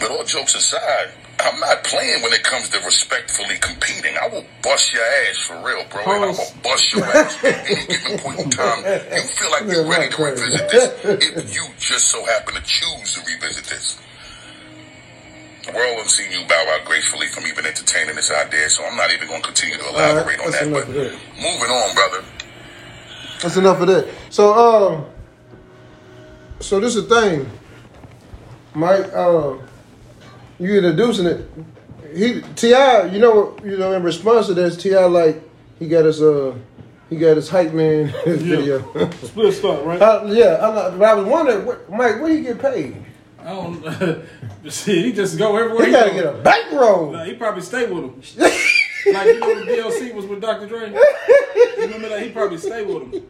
But 0.00 0.10
all 0.10 0.24
jokes 0.24 0.54
aside, 0.54 1.12
I'm 1.40 1.60
not 1.60 1.84
playing 1.84 2.22
when 2.22 2.32
it 2.32 2.42
comes 2.42 2.68
to 2.70 2.78
respectfully 2.80 3.56
competing. 3.60 4.16
I 4.20 4.28
will 4.28 4.44
bust 4.62 4.92
your 4.92 5.02
ass 5.02 5.38
for 5.38 5.56
real, 5.56 5.84
bro. 5.90 6.02
And 6.02 6.24
I'm 6.24 6.34
gonna 6.34 6.62
bust 6.62 6.92
your 6.94 7.04
ass 7.04 7.44
at 7.44 7.70
any 7.70 7.86
given 7.86 8.18
point 8.18 8.40
in 8.40 8.50
time. 8.50 8.84
You 8.84 9.22
feel 9.22 9.50
like 9.50 9.64
you're 9.64 9.86
ready 9.86 10.14
to 10.14 10.22
revisit 10.22 10.70
this 10.70 11.04
if 11.04 11.54
you 11.54 11.66
just 11.78 12.08
so 12.08 12.24
happen 12.24 12.54
to 12.54 12.62
choose 12.62 13.14
to 13.14 13.20
revisit 13.26 13.64
this. 13.64 14.00
The 15.66 15.72
world 15.72 15.96
has 15.98 16.14
seen 16.14 16.30
you 16.30 16.46
bow 16.46 16.76
out 16.76 16.84
gracefully 16.84 17.26
from 17.28 17.46
even 17.46 17.64
entertaining 17.64 18.16
this 18.16 18.30
idea, 18.30 18.68
so 18.68 18.84
I'm 18.84 18.96
not 18.96 19.12
even 19.12 19.28
going 19.28 19.40
to 19.40 19.46
continue 19.46 19.78
to 19.78 19.88
elaborate 19.88 20.38
on 20.40 20.50
that. 20.50 20.70
But 20.70 20.86
that. 20.88 21.18
moving 21.36 21.70
on, 21.70 21.94
brother. 21.94 22.24
That's 23.40 23.56
enough 23.56 23.80
of 23.80 23.86
that. 23.88 24.08
So, 24.28 24.52
um, 24.52 25.06
so 26.60 26.80
this 26.80 26.96
is 26.96 27.08
the 27.08 27.20
thing, 27.20 27.50
Mike. 28.74 29.10
Uh, 29.14 29.56
you 30.58 30.74
introducing 30.76 31.26
it. 31.26 31.48
He 32.14 32.42
Ti, 32.54 32.68
you 33.12 33.18
know, 33.18 33.56
you 33.64 33.76
know, 33.76 33.92
in 33.92 34.02
response 34.02 34.46
to 34.46 34.54
this, 34.54 34.76
Ti 34.76 34.96
like 35.06 35.42
he 35.78 35.88
got 35.88 36.04
his 36.04 36.22
uh, 36.22 36.54
he 37.10 37.16
got 37.16 37.36
his 37.36 37.48
hype 37.48 37.72
man 37.72 38.08
his 38.24 38.42
Yeah. 38.46 38.56
video. 38.56 39.10
Split 39.10 39.54
start, 39.54 39.84
right? 39.84 40.00
Uh, 40.00 40.24
yeah, 40.28 40.58
I'm 40.66 40.98
but 40.98 41.02
I 41.08 41.14
was 41.14 41.26
wondering, 41.26 41.66
what, 41.66 41.90
Mike, 41.90 42.20
where 42.20 42.28
he 42.32 42.42
get 42.42 42.58
paid? 42.60 42.96
I 43.40 43.46
don't. 43.50 44.24
see, 44.70 45.02
he 45.02 45.12
just 45.12 45.36
go 45.36 45.56
everywhere. 45.56 45.86
He 45.86 45.92
gotta 45.92 46.10
go. 46.10 46.16
get 46.16 46.26
a 46.34 46.38
bankroll. 46.38 47.10
Nah, 47.12 47.24
he 47.24 47.34
probably 47.34 47.62
stay 47.62 47.90
with 47.90 48.04
him. 48.04 48.22
like 49.12 49.26
you 49.34 49.40
know, 49.40 49.48
when 49.54 49.66
D.O.C. 49.66 50.12
was 50.12 50.24
with 50.26 50.40
Dr. 50.40 50.66
Dre. 50.66 50.90
You 50.90 51.82
remember 51.82 52.08
that? 52.08 52.22
He 52.22 52.30
probably 52.30 52.56
stay 52.58 52.82
with 52.84 53.02
him. 53.12 53.26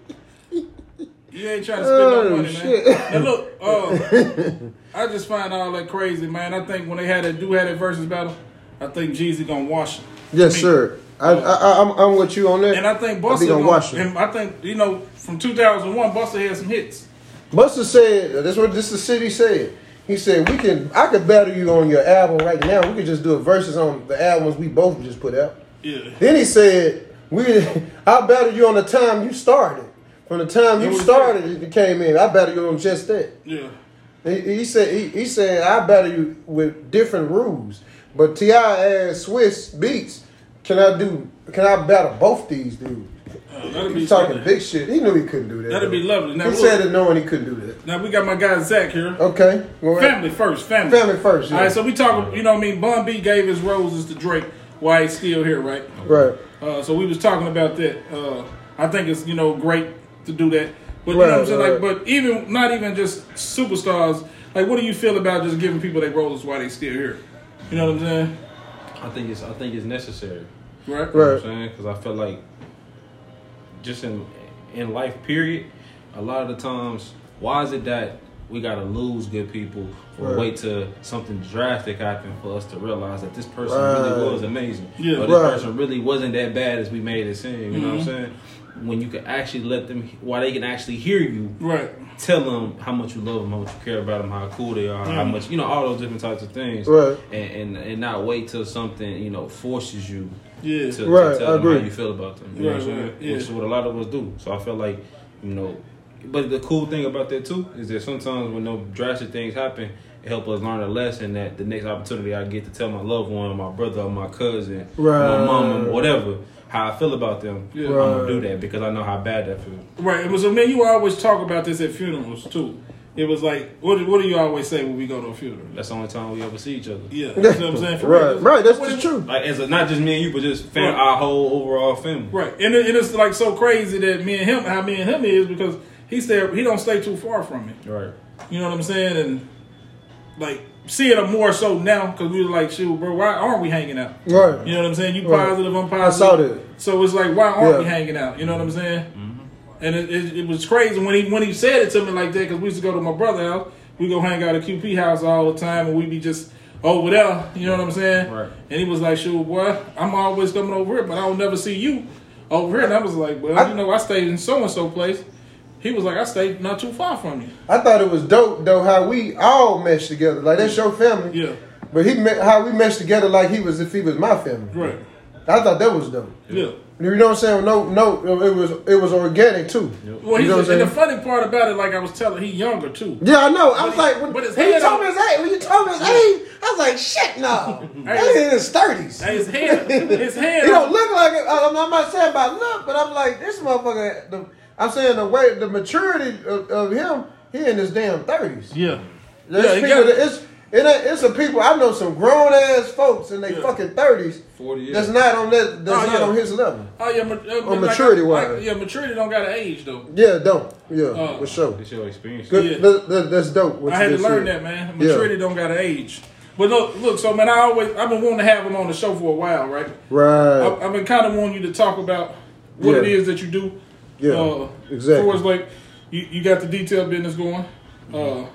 You 1.32 1.48
ain't 1.48 1.64
trying 1.66 1.78
to 1.80 1.84
spend 1.84 2.00
Oh, 2.00 2.22
no 2.28 2.36
money, 2.36 2.48
shit. 2.52 2.86
man. 2.86 3.12
Now 3.12 3.18
look, 3.30 3.52
uh, 3.60 4.68
I 4.94 5.08
just 5.08 5.26
find 5.26 5.52
all 5.52 5.72
that 5.72 5.88
crazy, 5.88 6.26
man. 6.26 6.54
I 6.54 6.64
think 6.64 6.88
when 6.88 6.98
they 6.98 7.06
had 7.06 7.24
that 7.24 7.40
do 7.40 7.52
had 7.52 7.66
it 7.66 7.76
versus 7.76 8.06
battle, 8.06 8.36
I 8.80 8.86
think 8.86 9.14
Jeezy 9.14 9.46
gonna 9.46 9.64
wash 9.64 9.98
it. 9.98 10.04
Yes, 10.32 10.52
I 10.52 10.54
mean, 10.54 10.62
sir. 10.62 10.98
I, 11.20 11.30
I, 11.30 11.34
I, 11.34 11.80
I'm, 11.82 11.90
I'm 11.98 12.16
with 12.16 12.36
you 12.36 12.48
on 12.48 12.62
that. 12.62 12.76
And 12.76 12.86
I 12.86 12.94
think 12.94 13.20
think 13.20 13.24
I'm 13.24 13.48
gonna, 13.48 13.66
watching. 13.66 13.98
and 13.98 14.18
I 14.18 14.30
think 14.30 14.62
you 14.62 14.74
know 14.74 15.00
from 15.16 15.38
2001, 15.38 16.12
Busta 16.12 16.46
had 16.46 16.56
some 16.56 16.66
hits. 16.66 17.08
Buster 17.52 17.84
said, 17.84 18.44
"That's 18.44 18.56
what 18.56 18.72
this 18.72 18.90
the 18.90 18.98
city 18.98 19.30
said." 19.30 19.76
He 20.06 20.16
said, 20.16 20.48
"We 20.48 20.58
can, 20.58 20.90
I 20.92 21.06
could 21.06 21.26
battle 21.26 21.54
you 21.54 21.70
on 21.70 21.88
your 21.88 22.06
album 22.06 22.44
right 22.46 22.60
now. 22.60 22.86
We 22.86 22.94
could 22.94 23.06
just 23.06 23.22
do 23.22 23.34
a 23.34 23.38
verses 23.38 23.76
on 23.76 24.06
the 24.06 24.22
albums 24.22 24.56
we 24.56 24.68
both 24.68 25.02
just 25.02 25.20
put 25.20 25.34
out." 25.34 25.54
Yeah. 25.82 26.10
Then 26.18 26.36
he 26.36 26.44
said, 26.44 27.14
"We, 27.30 27.44
I 28.06 28.26
battle 28.26 28.52
you 28.52 28.68
on 28.68 28.74
the 28.74 28.82
time 28.82 29.24
you 29.24 29.32
started. 29.32 29.86
From 30.28 30.38
the 30.38 30.46
time 30.46 30.80
you 30.82 30.98
started, 30.98 31.60
you 31.60 31.68
came 31.68 32.00
in. 32.02 32.16
I 32.16 32.32
battle 32.32 32.54
you 32.54 32.68
on 32.68 32.78
just 32.78 33.08
that." 33.08 33.30
Yeah. 33.44 33.68
He, 34.24 34.40
he 34.40 34.64
said, 34.64 34.92
he, 34.94 35.08
he 35.08 35.26
said, 35.26 35.62
I 35.62 35.86
battle 35.86 36.10
you 36.10 36.42
with 36.46 36.90
different 36.90 37.30
rules. 37.30 37.80
But 38.16 38.36
Ti 38.36 38.52
asked 38.52 39.26
Swizz 39.28 39.74
Beatz, 39.74 40.20
"Can 40.62 40.78
I 40.78 40.96
do? 40.96 41.28
Can 41.52 41.66
I 41.66 41.84
battle 41.84 42.16
both 42.18 42.48
these 42.48 42.76
dudes?" 42.76 43.10
That'd 43.72 43.96
He's 43.96 44.08
talking 44.08 44.36
something. 44.36 44.44
big 44.44 44.62
shit. 44.62 44.88
He 44.88 45.00
knew 45.00 45.14
he 45.14 45.24
couldn't 45.24 45.48
do 45.48 45.62
that. 45.62 45.68
That'd 45.70 45.90
be 45.90 46.02
lovely. 46.02 46.36
Now, 46.36 46.44
he 46.44 46.50
look- 46.50 46.58
said 46.60 46.80
it 46.80 46.90
knowing 46.90 47.16
he 47.16 47.22
couldn't 47.24 47.46
do 47.46 47.54
that. 47.66 47.86
Now 47.86 48.02
we 48.02 48.10
got 48.10 48.24
my 48.26 48.34
guy 48.36 48.60
Zach 48.62 48.90
here. 48.92 49.16
Okay. 49.18 49.66
Family 49.80 50.30
first, 50.30 50.66
family. 50.66 50.90
Family 50.96 51.16
first, 51.16 51.50
yeah. 51.50 51.56
All 51.56 51.62
right, 51.64 51.72
so 51.72 51.82
we 51.82 51.92
talk. 51.92 52.34
You 52.34 52.42
know, 52.42 52.54
what 52.54 52.58
I 52.64 52.70
mean, 52.70 52.80
Bun 52.80 53.04
B 53.04 53.20
gave 53.20 53.46
his 53.46 53.60
roses 53.60 54.04
to 54.06 54.14
Drake 54.14 54.44
while 54.80 55.02
he's 55.02 55.16
still 55.16 55.42
here, 55.44 55.60
right? 55.60 55.82
Right. 56.06 56.34
Uh, 56.62 56.82
so 56.82 56.94
we 56.94 57.06
was 57.06 57.18
talking 57.18 57.48
about 57.48 57.76
that. 57.76 57.96
Uh, 58.12 58.44
I 58.78 58.88
think 58.88 59.08
it's 59.08 59.26
you 59.26 59.34
know 59.34 59.54
great 59.54 59.88
to 60.26 60.32
do 60.32 60.50
that, 60.50 60.70
but 61.04 61.12
you 61.12 61.18
know 61.18 61.26
what 61.26 61.40
I'm 61.40 61.46
saying. 61.46 61.60
Like, 61.60 61.82
right. 61.82 61.98
but 61.98 62.08
even 62.08 62.52
not 62.52 62.72
even 62.72 62.94
just 62.94 63.28
superstars. 63.34 64.26
Like, 64.54 64.68
what 64.68 64.78
do 64.78 64.86
you 64.86 64.94
feel 64.94 65.18
about 65.18 65.42
just 65.42 65.58
giving 65.58 65.80
people 65.80 66.00
their 66.00 66.10
roses 66.10 66.44
while 66.44 66.60
they 66.60 66.68
still 66.68 66.92
here? 66.92 67.18
You 67.70 67.78
know 67.78 67.86
what 67.86 67.94
I'm 67.94 68.00
saying? 68.00 68.38
I 69.02 69.08
think 69.10 69.30
it's 69.30 69.42
I 69.42 69.52
think 69.54 69.74
it's 69.74 69.84
necessary. 69.84 70.46
Right. 70.86 70.88
You 70.88 70.94
know 70.94 71.00
what 71.00 71.10
I'm 71.14 71.32
Right. 71.32 71.42
saying? 71.42 71.68
Because 71.70 71.86
I 71.86 71.94
feel 71.94 72.14
like 72.14 72.40
just 73.82 74.04
in 74.04 74.24
in 74.74 74.92
life, 74.92 75.22
period, 75.22 75.66
a 76.16 76.22
lot 76.22 76.42
of 76.42 76.48
the 76.48 76.56
times, 76.56 77.12
why 77.40 77.62
is 77.62 77.72
it 77.72 77.84
that 77.84 78.18
we 78.50 78.60
gotta 78.60 78.82
lose 78.82 79.26
good 79.26 79.52
people 79.52 79.86
or 80.20 80.28
Right. 80.28 80.38
wait 80.38 80.56
till 80.56 80.86
something 81.02 81.38
drastic 81.50 81.98
happen 81.98 82.32
for 82.42 82.56
us 82.56 82.64
to 82.66 82.78
realize 82.78 83.22
that 83.22 83.34
this 83.34 83.46
person 83.46 83.78
Right. 83.78 84.16
really 84.16 84.32
was 84.32 84.42
amazing, 84.42 84.86
Yeah. 84.98 85.18
or 85.18 85.26
this 85.26 85.30
Right. 85.30 85.52
person 85.54 85.76
really 85.76 85.98
wasn't 86.00 86.34
that 86.34 86.54
bad 86.54 86.78
as 86.78 86.90
we 86.90 87.00
made 87.00 87.26
it 87.26 87.36
seem. 87.36 87.72
You 87.72 87.80
know 87.80 87.88
what 87.88 87.94
I'm 87.94 88.00
mm-hmm. 88.00 88.08
saying? 88.08 88.30
When 88.82 89.00
you 89.00 89.08
can 89.08 89.24
actually 89.26 89.64
let 89.64 89.86
them, 89.86 90.08
while 90.20 90.40
they 90.40 90.52
can 90.52 90.64
actually 90.64 90.96
hear 90.96 91.20
you, 91.20 91.54
Right. 91.60 91.90
tell 92.18 92.40
them 92.40 92.76
how 92.78 92.92
much 92.92 93.14
you 93.14 93.20
love 93.20 93.42
them, 93.42 93.50
how 93.52 93.58
much 93.58 93.72
you 93.72 93.80
care 93.84 93.98
about 94.00 94.22
them, 94.22 94.30
how 94.32 94.48
cool 94.48 94.74
they 94.74 94.88
are, 94.88 95.04
how 95.04 95.24
Mm. 95.24 95.30
much 95.32 95.48
you 95.48 95.56
know, 95.56 95.64
all 95.64 95.88
those 95.88 96.00
different 96.00 96.20
types 96.20 96.42
of 96.42 96.50
things, 96.50 96.88
Right. 96.88 97.16
And, 97.32 97.50
and 97.52 97.76
and 97.76 98.00
not 98.00 98.24
wait 98.24 98.48
till 98.48 98.64
something 98.64 99.22
you 99.22 99.30
know 99.30 99.48
forces 99.48 100.10
you 100.10 100.28
Yeah. 100.62 100.90
to, 100.90 101.08
Right, 101.08 101.32
to 101.34 101.38
tell 101.38 101.48
I 101.48 101.52
them 101.52 101.60
agree. 101.60 101.78
how 101.78 101.84
you 101.84 101.90
feel 101.90 102.10
about 102.10 102.36
them. 102.38 102.50
You 102.56 102.62
know 102.62 102.68
Right, 102.70 102.74
what 102.80 102.88
I'm 102.88 102.94
saying? 102.96 103.02
right, 103.04 103.14
yeah. 103.22 103.32
Which 103.32 103.42
is 103.42 103.50
what 103.50 103.64
a 103.64 103.68
lot 103.68 103.86
of 103.86 103.96
us 103.96 104.06
do. 104.06 104.32
So 104.38 104.52
I 104.52 104.58
feel 104.58 104.74
like 104.74 104.98
you 105.42 105.54
know, 105.54 105.76
but 106.26 106.50
the 106.50 106.58
cool 106.58 106.86
thing 106.86 107.04
about 107.04 107.28
that 107.28 107.44
too 107.44 107.66
is 107.76 107.88
that 107.88 108.02
sometimes 108.02 108.52
when 108.52 108.64
no 108.64 108.78
drastic 108.92 109.30
things 109.30 109.54
happen, 109.54 109.90
it 110.22 110.28
help 110.28 110.48
us 110.48 110.60
learn 110.62 110.80
a 110.80 110.88
lesson 110.88 111.34
that 111.34 111.58
the 111.58 111.64
next 111.64 111.84
opportunity 111.84 112.34
I 112.34 112.44
get 112.44 112.64
to 112.64 112.70
tell 112.70 112.88
my 112.90 113.02
loved 113.02 113.30
one, 113.30 113.54
my 113.56 113.70
brother, 113.70 114.00
or 114.02 114.10
my 114.10 114.26
cousin, 114.28 114.88
Right. 114.96 115.28
my 115.28 115.44
mom, 115.44 115.72
or 115.72 115.92
whatever. 115.92 116.38
How 116.74 116.90
I 116.90 116.96
feel 116.98 117.14
about 117.14 117.40
them, 117.40 117.68
Yeah. 117.72 117.86
I'm 117.86 117.92
gonna 117.94 118.26
do 118.26 118.40
that 118.40 118.58
because 118.60 118.82
I 118.82 118.90
know 118.90 119.04
how 119.04 119.18
bad 119.18 119.46
that 119.46 119.60
feels. 119.60 119.78
Right. 119.98 120.24
It 120.26 120.30
was. 120.30 120.44
I 120.44 120.48
mean, 120.50 120.68
you 120.70 120.84
always 120.84 121.16
talk 121.22 121.40
about 121.40 121.64
this 121.64 121.80
at 121.80 121.92
funerals 121.92 122.44
too. 122.48 122.80
It 123.16 123.26
was 123.26 123.44
like, 123.44 123.78
what, 123.80 123.98
do- 123.98 124.06
what 124.10 124.20
do 124.20 124.26
you 124.28 124.36
always 124.36 124.66
say 124.66 124.82
when 124.82 124.96
we 124.96 125.06
go 125.06 125.20
to 125.20 125.28
a 125.28 125.34
funeral? 125.34 125.68
That's 125.72 125.88
the 125.90 125.94
only 125.94 126.08
time 126.08 126.32
we 126.32 126.42
ever 126.42 126.58
see 126.58 126.74
each 126.74 126.88
other. 126.88 127.04
Yeah, 127.12 127.28
you 127.36 127.42
know 127.42 127.50
what 127.50 127.62
I'm 127.62 127.76
saying. 127.76 127.98
For 128.00 128.08
real. 128.08 128.34
Right. 128.34 128.42
Right. 128.42 128.64
That's 128.64 128.78
What 128.80 128.90
the 128.90 129.00
truth. 129.00 129.24
Like 129.26 129.44
as 129.44 129.60
a, 129.60 129.68
not 129.68 129.88
just 129.88 130.00
me 130.00 130.14
and 130.16 130.24
you, 130.24 130.32
but 130.32 130.42
just 130.42 130.64
fam- 130.66 130.92
Right. 130.92 131.00
our 131.00 131.16
whole 131.16 131.62
overall 131.62 131.94
family. 131.94 132.28
Right, 132.32 132.52
and, 132.60 132.74
it, 132.74 132.86
and 132.88 132.96
it's 132.96 133.14
like 133.14 133.34
so 133.34 133.54
crazy 133.54 133.98
that 133.98 134.24
me 134.24 134.38
and 134.38 134.50
him, 134.50 134.64
how 134.64 134.82
me 134.82 135.00
and 135.00 135.08
him 135.08 135.24
is 135.24 135.46
because 135.46 135.76
he 136.10 136.20
stay, 136.20 136.52
he 136.56 136.64
don't 136.64 136.80
stay 136.80 137.00
too 137.00 137.16
far 137.16 137.44
from 137.44 137.66
me. 137.68 137.74
Right. 137.86 138.12
You 138.50 138.58
know 138.58 138.64
what 138.68 138.74
I'm 138.74 138.82
saying? 138.82 139.16
And 139.16 139.48
like 140.38 140.60
seeing 140.86 141.16
him 141.18 141.30
more 141.32 141.52
so 141.52 141.78
now 141.78 142.10
because 142.12 142.30
we 142.30 142.44
were 142.44 142.50
like, 142.50 142.70
shoot, 142.70 142.96
bro, 142.98 143.14
why 143.14 143.28
aren't 143.34 143.62
we 143.62 143.70
hanging 143.70 143.98
out? 143.98 144.12
Right. 144.26 144.66
You 144.66 144.74
know 144.74 144.82
what 144.82 144.88
I'm 144.88 144.94
saying? 144.94 145.14
You 145.16 145.28
Right. 145.28 145.48
positive, 145.48 145.74
I'm 145.74 145.88
positive. 145.88 146.00
I 146.00 146.04
positive. 146.06 146.48
saw 146.58 146.64
that. 146.64 146.80
So 146.80 147.02
it's 147.02 147.14
like, 147.14 147.34
why 147.36 147.48
aren't 147.48 147.78
we 147.78 147.84
hanging 147.84 148.16
out? 148.16 148.38
You 148.38 148.46
know 148.46 148.52
what 148.52 148.60
I'm 148.62 148.70
saying? 148.70 149.04
Mm-hmm. 149.06 149.30
And 149.80 149.96
it, 149.96 150.10
it, 150.10 150.36
it 150.40 150.48
was 150.48 150.64
crazy 150.66 150.98
when 151.04 151.14
he 151.14 151.30
when 151.30 151.42
he 151.42 151.52
said 151.52 151.82
it 151.82 151.90
to 151.90 152.04
me 152.04 152.12
like 152.12 152.32
that 152.32 152.38
because 152.40 152.58
we 152.58 152.64
used 152.66 152.76
to 152.76 152.82
go 152.82 152.92
to 152.92 153.00
my 153.00 153.12
brother's 153.12 153.50
house. 153.52 153.72
We 153.98 154.08
go 154.08 154.20
hang 154.20 154.42
out 154.42 154.54
at 154.54 154.62
QP 154.62 154.96
house 154.96 155.22
all 155.22 155.52
the 155.52 155.58
time, 155.58 155.86
and 155.88 155.96
we'd 155.96 156.10
be 156.10 156.20
just 156.20 156.50
over 156.82 157.10
there. 157.10 157.50
You 157.54 157.66
know 157.66 157.72
what 157.72 157.80
I'm 157.82 157.90
saying? 157.92 158.32
Right. 158.32 158.48
And 158.70 158.80
he 158.80 158.86
was 158.86 159.00
like, 159.00 159.18
"Sure, 159.18 159.44
boy, 159.44 159.76
I'm 159.98 160.14
always 160.14 160.52
coming 160.52 160.72
over 160.72 160.94
here, 160.94 161.02
but 161.04 161.14
I 161.18 161.26
don't 161.26 161.38
never 161.38 161.56
see 161.56 161.74
you 161.78 162.06
over 162.50 162.76
here." 162.76 162.86
And 162.86 162.94
I 162.94 162.98
was 163.02 163.14
like, 163.14 163.42
"Well, 163.42 163.58
I- 163.58 163.68
you 163.68 163.74
know, 163.74 163.90
I 163.90 163.98
stayed 163.98 164.26
in 164.28 164.38
so 164.38 164.62
and 164.62 164.70
so 164.70 164.88
place." 164.88 165.22
He 165.84 165.92
was 165.92 166.02
like, 166.02 166.16
"I 166.16 166.24
stayed 166.24 166.60
not 166.60 166.78
too 166.80 166.92
far 166.92 167.16
from 167.16 167.42
you." 167.42 167.48
I 167.68 167.78
thought 167.78 168.00
it 168.00 168.10
was 168.10 168.22
dope 168.24 168.64
though 168.64 168.82
how 168.82 169.06
we 169.06 169.36
all 169.36 169.78
meshed 169.84 170.08
together. 170.08 170.40
Like 170.40 170.58
that's 170.58 170.76
your 170.76 170.90
family. 170.90 171.38
Yeah. 171.42 171.52
But 171.92 172.06
he 172.06 172.14
me- 172.14 172.30
how 172.42 172.64
we 172.66 172.72
meshed 172.72 172.98
together 172.98 173.28
like 173.28 173.50
he 173.50 173.60
was 173.60 173.78
if 173.80 173.92
he 173.92 174.00
was 174.00 174.16
my 174.16 174.36
family. 174.36 174.68
Right. 174.74 174.98
I 175.46 175.60
thought 175.60 175.78
that 175.78 175.92
was 175.92 176.08
dope. 176.08 176.30
Yeah. 176.48 176.70
You 177.00 177.16
know 177.16 177.26
what 177.26 177.30
I'm 177.32 177.36
saying? 177.36 177.64
No, 177.64 177.88
no, 177.88 178.40
it 178.42 178.54
was 178.54 178.70
it 178.86 178.94
was 178.94 179.12
organic 179.12 179.68
too. 179.68 179.90
Well, 180.22 180.40
you 180.40 180.46
he's 180.46 180.48
know 180.48 180.56
what 180.58 180.66
I'm 180.66 180.72
and 180.72 180.80
the 180.80 180.86
funny 180.86 181.22
part 181.22 181.44
about 181.44 181.70
it, 181.70 181.74
like 181.76 181.92
I 181.92 181.98
was 181.98 182.12
telling, 182.12 182.42
he 182.42 182.50
younger 182.50 182.88
too. 182.88 183.18
Yeah, 183.20 183.46
I 183.46 183.48
know. 183.50 183.72
I 183.72 183.84
was 183.86 183.96
But 183.96 183.98
like, 183.98 184.16
he- 184.16 184.22
when, 184.22 184.32
but 184.32 184.42
his 184.44 184.56
when 184.56 184.66
you 184.68 184.72
head 184.74 184.82
told 184.82 185.00
me 185.02 185.06
on- 185.08 185.12
his 185.14 185.22
age, 185.32 185.40
when 185.40 185.50
you 185.50 185.58
told 185.58 185.86
me 185.88 185.92
his 185.92 186.02
age, 186.02 186.42
I 186.62 186.70
was 186.70 186.78
like, 186.78 186.96
shit, 186.98 187.38
no. 187.42 187.90
Hey, 188.06 188.16
That 188.16 188.36
in 188.46 188.50
his 188.52 188.68
thirties. 188.70 189.20
Hey, 189.20 189.36
his 189.36 189.48
hand, 189.48 189.90
his 189.90 190.34
hand. 190.44 190.62
He 190.64 190.68
don't 190.70 190.90
look 190.92 191.10
like 191.12 191.32
it. 191.34 191.44
I'm, 191.48 191.76
I'm 191.76 191.90
not 191.90 192.10
saying 192.12 192.30
about 192.30 192.58
look, 192.58 192.86
but 192.86 192.96
I'm 192.96 193.12
like 193.12 193.38
this 193.40 193.58
motherfucker. 193.58 194.30
The, 194.30 194.46
I'm 194.78 194.90
saying 194.90 195.16
the 195.16 195.26
way 195.26 195.54
the 195.54 195.68
maturity 195.68 196.38
of, 196.46 196.70
of 196.70 196.92
him, 196.92 197.24
he 197.52 197.58
in 197.58 197.76
his 197.78 197.90
damn 197.92 198.24
thirties. 198.24 198.72
yeah. 198.76 198.98
There's 199.48 199.64
Yeah, 199.82 199.88
people 199.88 200.04
got- 200.04 200.18
it's 200.26 200.42
it 200.72 200.84
ain't, 200.84 201.04
it's 201.06 201.20
some 201.20 201.34
people 201.34 201.60
I 201.60 201.76
know 201.76 201.92
some 201.92 202.14
grown 202.14 202.52
ass 202.52 202.90
folks 202.90 203.30
in 203.30 203.40
their 203.42 203.52
Yeah. 203.52 203.60
fucking 203.60 203.90
thirties 203.90 204.42
40 204.58 204.80
years. 204.80 204.94
that's 204.94 205.08
not 205.08 205.34
on 205.36 205.50
that 205.50 205.84
that's 205.84 206.02
Oh, 206.02 206.06
not 206.10 206.18
yeah. 206.20 206.26
on 206.26 206.34
his 206.34 206.52
level. 206.54 206.86
Oh 206.98 207.10
yeah, 207.10 207.22
ma- 207.22 207.34
uh, 207.34 207.60
Or 207.60 207.70
like, 207.76 207.80
maturity-wise. 207.82 208.48
like, 208.54 208.62
yeah, 208.64 208.72
maturity 208.74 209.14
don't 209.14 209.28
got 209.30 209.42
an 209.46 209.54
age 209.54 209.84
though. 209.84 210.06
Yeah, 210.14 210.38
don't. 210.38 210.72
Yeah, 210.90 211.04
Oh. 211.14 211.36
for 211.38 211.46
sure. 211.46 211.76
It's 211.80 211.92
your 211.92 212.08
experience. 212.08 212.48
Good. 212.48 212.64
Yeah. 212.64 212.78
that- 212.78 213.08
that- 213.08 213.30
that's 213.30 213.50
dope. 213.50 213.76
what 213.80 213.92
I 213.92 214.04
you 214.06 214.10
had 214.10 214.16
to 214.18 214.22
learn 214.24 214.46
said. 214.46 214.56
that, 214.56 214.62
man. 214.64 214.94
Yeah. 214.98 215.06
Maturity 215.08 215.36
don't 215.36 215.54
got 215.54 215.70
an 215.70 215.78
age. 215.78 216.22
But 216.58 216.70
look, 216.70 216.96
look. 217.00 217.18
So 217.18 217.32
man, 217.34 217.48
I 217.48 217.58
always 217.60 217.90
I've 217.96 218.08
been 218.08 218.22
wanting 218.22 218.38
to 218.38 218.44
have 218.44 218.64
him 218.64 218.74
on 218.74 218.88
the 218.88 218.94
show 218.94 219.14
for 219.14 219.30
a 219.32 219.36
while, 219.36 219.66
right? 219.68 219.88
Right. 220.10 220.60
I, 220.62 220.86
I've 220.86 220.92
been 220.92 221.04
kind 221.04 221.26
of 221.26 221.34
wanting 221.34 221.62
you 221.62 221.68
to 221.68 221.72
talk 221.74 221.98
about 221.98 222.34
what 222.78 222.96
it 222.96 223.06
Yeah. 223.06 223.16
is 223.18 223.26
that 223.26 223.40
you 223.42 223.48
do. 223.48 223.72
Yeah, 224.24 224.32
Uh, 224.40 224.68
exactly. 224.90 225.30
So 225.30 225.32
it's 225.32 225.42
like 225.42 225.68
you, 226.10 226.26
you 226.30 226.42
got 226.42 226.60
the 226.60 226.66
detail 226.66 227.06
business 227.06 227.34
going. 227.34 227.64
Uh, 228.12 228.46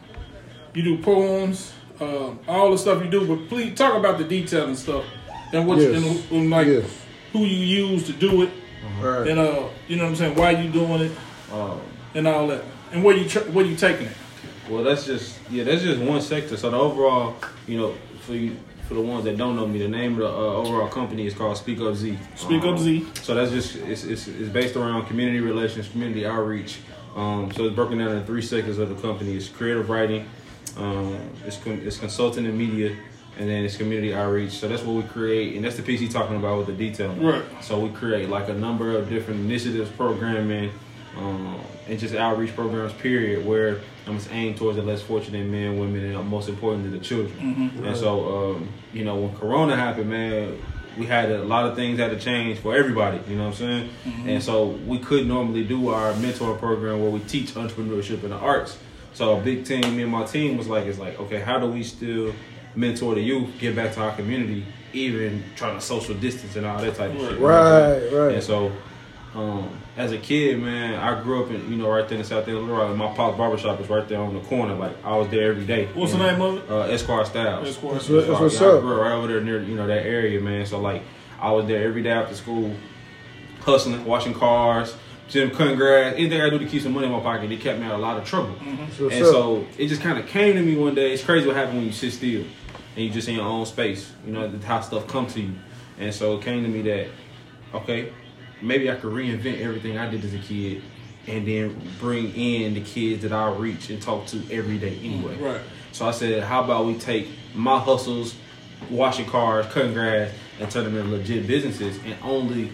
you 0.73 0.83
do 0.83 0.97
poems, 0.97 1.73
uh, 2.01 2.31
all 2.47 2.71
the 2.71 2.77
stuff 2.77 3.03
you 3.03 3.09
do. 3.09 3.27
But 3.27 3.49
please 3.49 3.75
talk 3.77 3.93
about 3.95 4.17
the 4.17 4.23
detail 4.23 4.65
and 4.65 4.77
stuff 4.77 5.03
and 5.53 5.67
what 5.67 5.77
you, 5.77 5.91
Yes. 5.91 6.03
and, 6.31 6.31
and 6.41 6.49
like 6.49 6.67
Yes. 6.67 6.85
who 7.33 7.39
you 7.45 7.85
use 7.87 8.05
to 8.07 8.13
do 8.13 8.43
it, 8.43 8.49
Right. 9.01 9.27
and 9.27 9.39
uh, 9.39 9.63
you 9.87 9.97
know 9.97 10.03
what 10.05 10.09
I'm 10.09 10.15
saying, 10.15 10.35
why 10.35 10.51
you 10.51 10.69
doing 10.71 11.01
it, 11.01 11.11
Um, 11.51 11.79
and 12.15 12.27
all 12.27 12.47
that, 12.47 12.63
and 12.91 13.03
where 13.03 13.15
you 13.15 13.27
tr- 13.29 13.49
where 13.51 13.65
you 13.65 13.75
taking 13.75 14.07
it. 14.07 14.13
Well, 14.69 14.83
that's 14.83 15.05
just 15.05 15.37
yeah, 15.51 15.63
that's 15.65 15.81
just 15.83 15.99
one 15.99 16.21
sector. 16.21 16.57
So 16.57 16.69
the 16.71 16.77
overall, 16.77 17.35
you 17.67 17.77
know, 17.77 17.93
for 18.21 18.33
you 18.33 18.55
for 18.89 18.95
the 18.95 19.01
ones 19.01 19.23
that 19.23 19.37
don't 19.37 19.55
know 19.55 19.67
me, 19.67 19.77
the 19.77 19.87
name 19.87 20.13
of 20.13 20.17
the 20.17 20.27
uh, 20.27 20.31
overall 20.31 20.87
company 20.87 21.27
is 21.27 21.35
called 21.35 21.55
Speak 21.55 21.79
Up 21.79 21.93
Z. 21.93 22.17
Speak 22.35 22.63
Up 22.63 22.69
Um, 22.69 22.77
Z. 22.79 23.07
So 23.21 23.35
that's 23.35 23.51
just 23.51 23.75
it's, 23.75 24.03
it's, 24.03 24.27
it's 24.27 24.49
based 24.49 24.75
around 24.75 25.05
community 25.05 25.39
relations, 25.41 25.87
community 25.89 26.25
outreach. 26.25 26.79
Um, 27.15 27.51
so 27.51 27.65
it's 27.65 27.75
broken 27.75 27.99
down 27.99 28.09
into 28.09 28.25
three 28.25 28.41
sectors 28.41 28.79
of 28.79 28.89
the 28.89 28.95
company. 28.95 29.35
It's 29.35 29.47
creative 29.47 29.91
writing, 29.91 30.27
um, 30.75 31.19
it's 31.45 31.57
con- 31.57 31.81
it's 31.85 31.97
consulting 31.97 32.47
and 32.47 32.57
media, 32.57 32.95
and 33.37 33.47
then 33.47 33.63
it's 33.63 33.77
community 33.77 34.11
outreach. 34.11 34.53
So 34.53 34.67
that's 34.67 34.81
what 34.81 34.95
we 34.95 35.03
create, 35.03 35.55
and 35.55 35.63
that's 35.63 35.75
the 35.77 35.83
piece 35.83 35.99
he's 35.99 36.11
talking 36.11 36.37
about 36.37 36.57
with 36.57 36.67
the 36.67 36.73
detailing. 36.73 37.23
Right. 37.23 37.43
So 37.61 37.79
we 37.79 37.89
create 37.89 38.27
like 38.27 38.49
a 38.49 38.55
number 38.55 38.97
of 38.97 39.07
different 39.07 39.41
initiatives, 39.41 39.91
programming, 39.91 40.71
um, 41.17 41.59
and 41.87 41.99
just 41.99 42.13
outreach 42.15 42.55
programs. 42.55 42.93
Period, 42.93 43.45
where 43.45 43.81
um, 44.07 44.15
it's 44.17 44.29
aimed 44.31 44.57
towards 44.57 44.77
the 44.77 44.83
less 44.83 45.01
fortunate 45.01 45.45
men, 45.45 45.79
women, 45.79 46.03
and 46.05 46.17
uh, 46.17 46.23
most 46.23 46.49
importantly, 46.49 46.97
the 46.97 47.03
children. 47.03 47.71
And 47.85 47.97
so, 47.97 48.55
um, 48.55 48.69
you 48.93 49.03
know, 49.05 49.15
when 49.17 49.35
Corona 49.35 49.75
happened, 49.75 50.09
man, 50.09 50.57
we 50.97 51.05
had 51.05 51.31
a 51.31 51.43
lot 51.43 51.65
of 51.65 51.75
things 51.75 51.99
had 51.99 52.11
to 52.11 52.19
change 52.19 52.59
for 52.59 52.75
everybody. 52.75 53.19
You 53.29 53.37
know 53.37 53.45
what 53.49 53.49
I'm 53.49 53.55
saying? 53.55 53.89
And 54.25 54.43
so 54.43 54.67
we 54.67 54.99
could 54.99 55.27
normally 55.27 55.63
do 55.63 55.89
our 55.89 56.13
mentor 56.15 56.55
program 56.57 57.01
where 57.01 57.09
we 57.11 57.19
teach 57.21 57.53
entrepreneurship 57.53 58.23
and 58.23 58.31
the 58.31 58.37
arts. 58.37 58.77
So 59.13 59.37
a 59.37 59.41
big 59.41 59.65
team, 59.65 59.81
me 59.95 60.03
and 60.03 60.11
my 60.11 60.25
team 60.25 60.57
was 60.57 60.67
like, 60.67 60.85
it's 60.85 60.99
like, 60.99 61.19
okay, 61.19 61.39
how 61.39 61.59
do 61.59 61.67
we 61.67 61.83
still 61.83 62.33
mentor 62.75 63.15
the 63.15 63.21
youth, 63.21 63.49
give 63.59 63.75
back 63.75 63.93
to 63.93 64.01
our 64.01 64.15
community, 64.15 64.65
even 64.93 65.43
trying 65.55 65.75
to 65.75 65.81
social 65.81 66.15
distance 66.15 66.55
and 66.55 66.65
all 66.65 66.79
that 66.79 66.95
type 66.95 67.11
of 67.11 67.17
shit. 67.17 67.31
you 67.33 67.39
know 67.39 67.43
what 67.43 67.53
I'm 67.53 67.99
saying? 67.99 68.13
Right, 68.13 68.25
right. 68.25 68.35
And 68.35 68.43
so, 68.43 68.71
um, 69.35 69.69
as 69.95 70.11
a 70.11 70.17
kid, 70.17 70.59
man, 70.59 70.95
I 70.99 71.21
grew 71.21 71.43
up 71.43 71.51
in 71.51 71.71
you 71.71 71.77
know 71.77 71.89
right 71.89 72.07
there 72.07 72.17
in 72.17 72.23
South 72.23 72.47
End 72.47 72.57
of 72.57 72.63
Little 72.63 72.77
Rock. 72.77 72.95
My 72.95 73.13
pop's 73.13 73.37
barbershop 73.37 73.79
is 73.79 73.87
right 73.89 74.07
there 74.07 74.19
on 74.19 74.33
the 74.33 74.39
corner. 74.41 74.73
Like 74.75 74.95
I 75.05 75.15
was 75.17 75.27
there 75.29 75.51
every 75.51 75.65
day. 75.65 75.85
What's 75.93 76.13
the 76.13 76.17
name 76.17 76.41
of 76.41 76.57
it? 76.57 76.69
Uh, 76.69 76.79
Esquire 76.81 77.25
Styles. 77.25 77.67
Esquire 77.67 77.93
That's 77.93 78.05
Styles. 78.05 78.09
what- 78.09 78.27
that's 78.27 78.41
what's 78.41 78.59
yeah, 78.61 78.67
I 78.67 78.71
up. 78.71 78.81
grew 78.81 78.95
up 78.95 79.01
right 79.01 79.11
over 79.13 79.27
there 79.27 79.41
near 79.41 79.61
you 79.61 79.75
know 79.75 79.85
that 79.87 80.05
area, 80.05 80.39
man. 80.41 80.65
So 80.65 80.79
like 80.79 81.03
I 81.39 81.51
was 81.51 81.65
there 81.67 81.83
every 81.87 82.01
day 82.01 82.09
after 82.11 82.33
school, 82.35 82.75
hustling, 83.61 84.03
washing 84.05 84.33
cars, 84.33 84.95
just 85.27 85.53
cutting 85.53 85.75
grass, 85.75 86.15
anything 86.17 86.41
I 86.41 86.49
do 86.49 86.57
to 86.59 86.65
keep 86.65 86.81
some 86.81 86.93
money 86.93 87.05
in 87.05 87.13
my 87.13 87.19
pocket. 87.19 87.51
It 87.51 87.61
kept 87.61 87.79
me 87.79 87.85
out 87.85 87.93
of 87.93 87.99
a 87.99 88.01
lot 88.01 88.17
of 88.17 88.25
trouble. 88.25 88.55
That's 88.59 88.99
what's 88.99 89.15
and 89.15 89.25
up. 89.25 89.31
so 89.31 89.65
it 89.77 89.87
just 89.87 90.01
kind 90.01 90.17
of 90.17 90.25
came 90.27 90.55
to 90.55 90.61
me 90.61 90.75
one 90.75 90.95
day. 90.95 91.13
It's 91.13 91.23
crazy 91.23 91.45
what 91.47 91.55
happens 91.55 91.75
when 91.75 91.85
you 91.85 91.91
sit 91.91 92.13
still 92.13 92.43
and 92.95 93.05
you 93.05 93.09
just 93.11 93.27
in 93.27 93.35
your 93.35 93.45
own 93.45 93.65
space. 93.67 94.11
You 94.25 94.33
know 94.33 94.47
the- 94.49 94.65
how 94.65 94.81
stuff 94.81 95.07
come 95.07 95.27
to 95.27 95.39
you. 95.41 95.51
And 95.99 96.13
so 96.13 96.37
it 96.37 96.43
came 96.43 96.63
to 96.63 96.69
me 96.69 96.81
that 96.83 97.07
okay, 97.75 98.11
maybe 98.61 98.89
I 98.91 98.95
could 98.95 99.11
reinvent 99.13 99.61
everything 99.61 99.97
I 99.97 100.09
did 100.09 100.23
as 100.25 100.33
a 100.33 100.39
kid. 100.39 100.81
And 101.27 101.47
then 101.47 101.79
bring 101.99 102.33
in 102.33 102.73
the 102.73 102.81
kids 102.81 103.21
that 103.21 103.31
I 103.31 103.51
reach 103.51 103.91
and 103.91 104.01
talk 104.01 104.25
to 104.27 104.41
every 104.51 104.79
day 104.79 104.97
anyway. 105.03 105.35
Mm, 105.37 105.41
right. 105.53 105.61
So 105.91 106.07
I 106.07 106.11
said, 106.11 106.43
how 106.43 106.63
about 106.63 106.85
we 106.87 106.95
take 106.95 107.27
my 107.53 107.77
hustles, 107.77 108.33
washing 108.89 109.25
cars, 109.27 109.67
cutting 109.67 109.93
grass, 109.93 110.31
and 110.59 110.71
turn 110.71 110.85
them 110.85 110.97
into 110.97 111.11
legit 111.17 111.45
businesses 111.45 111.99
and 112.03 112.15
only 112.23 112.71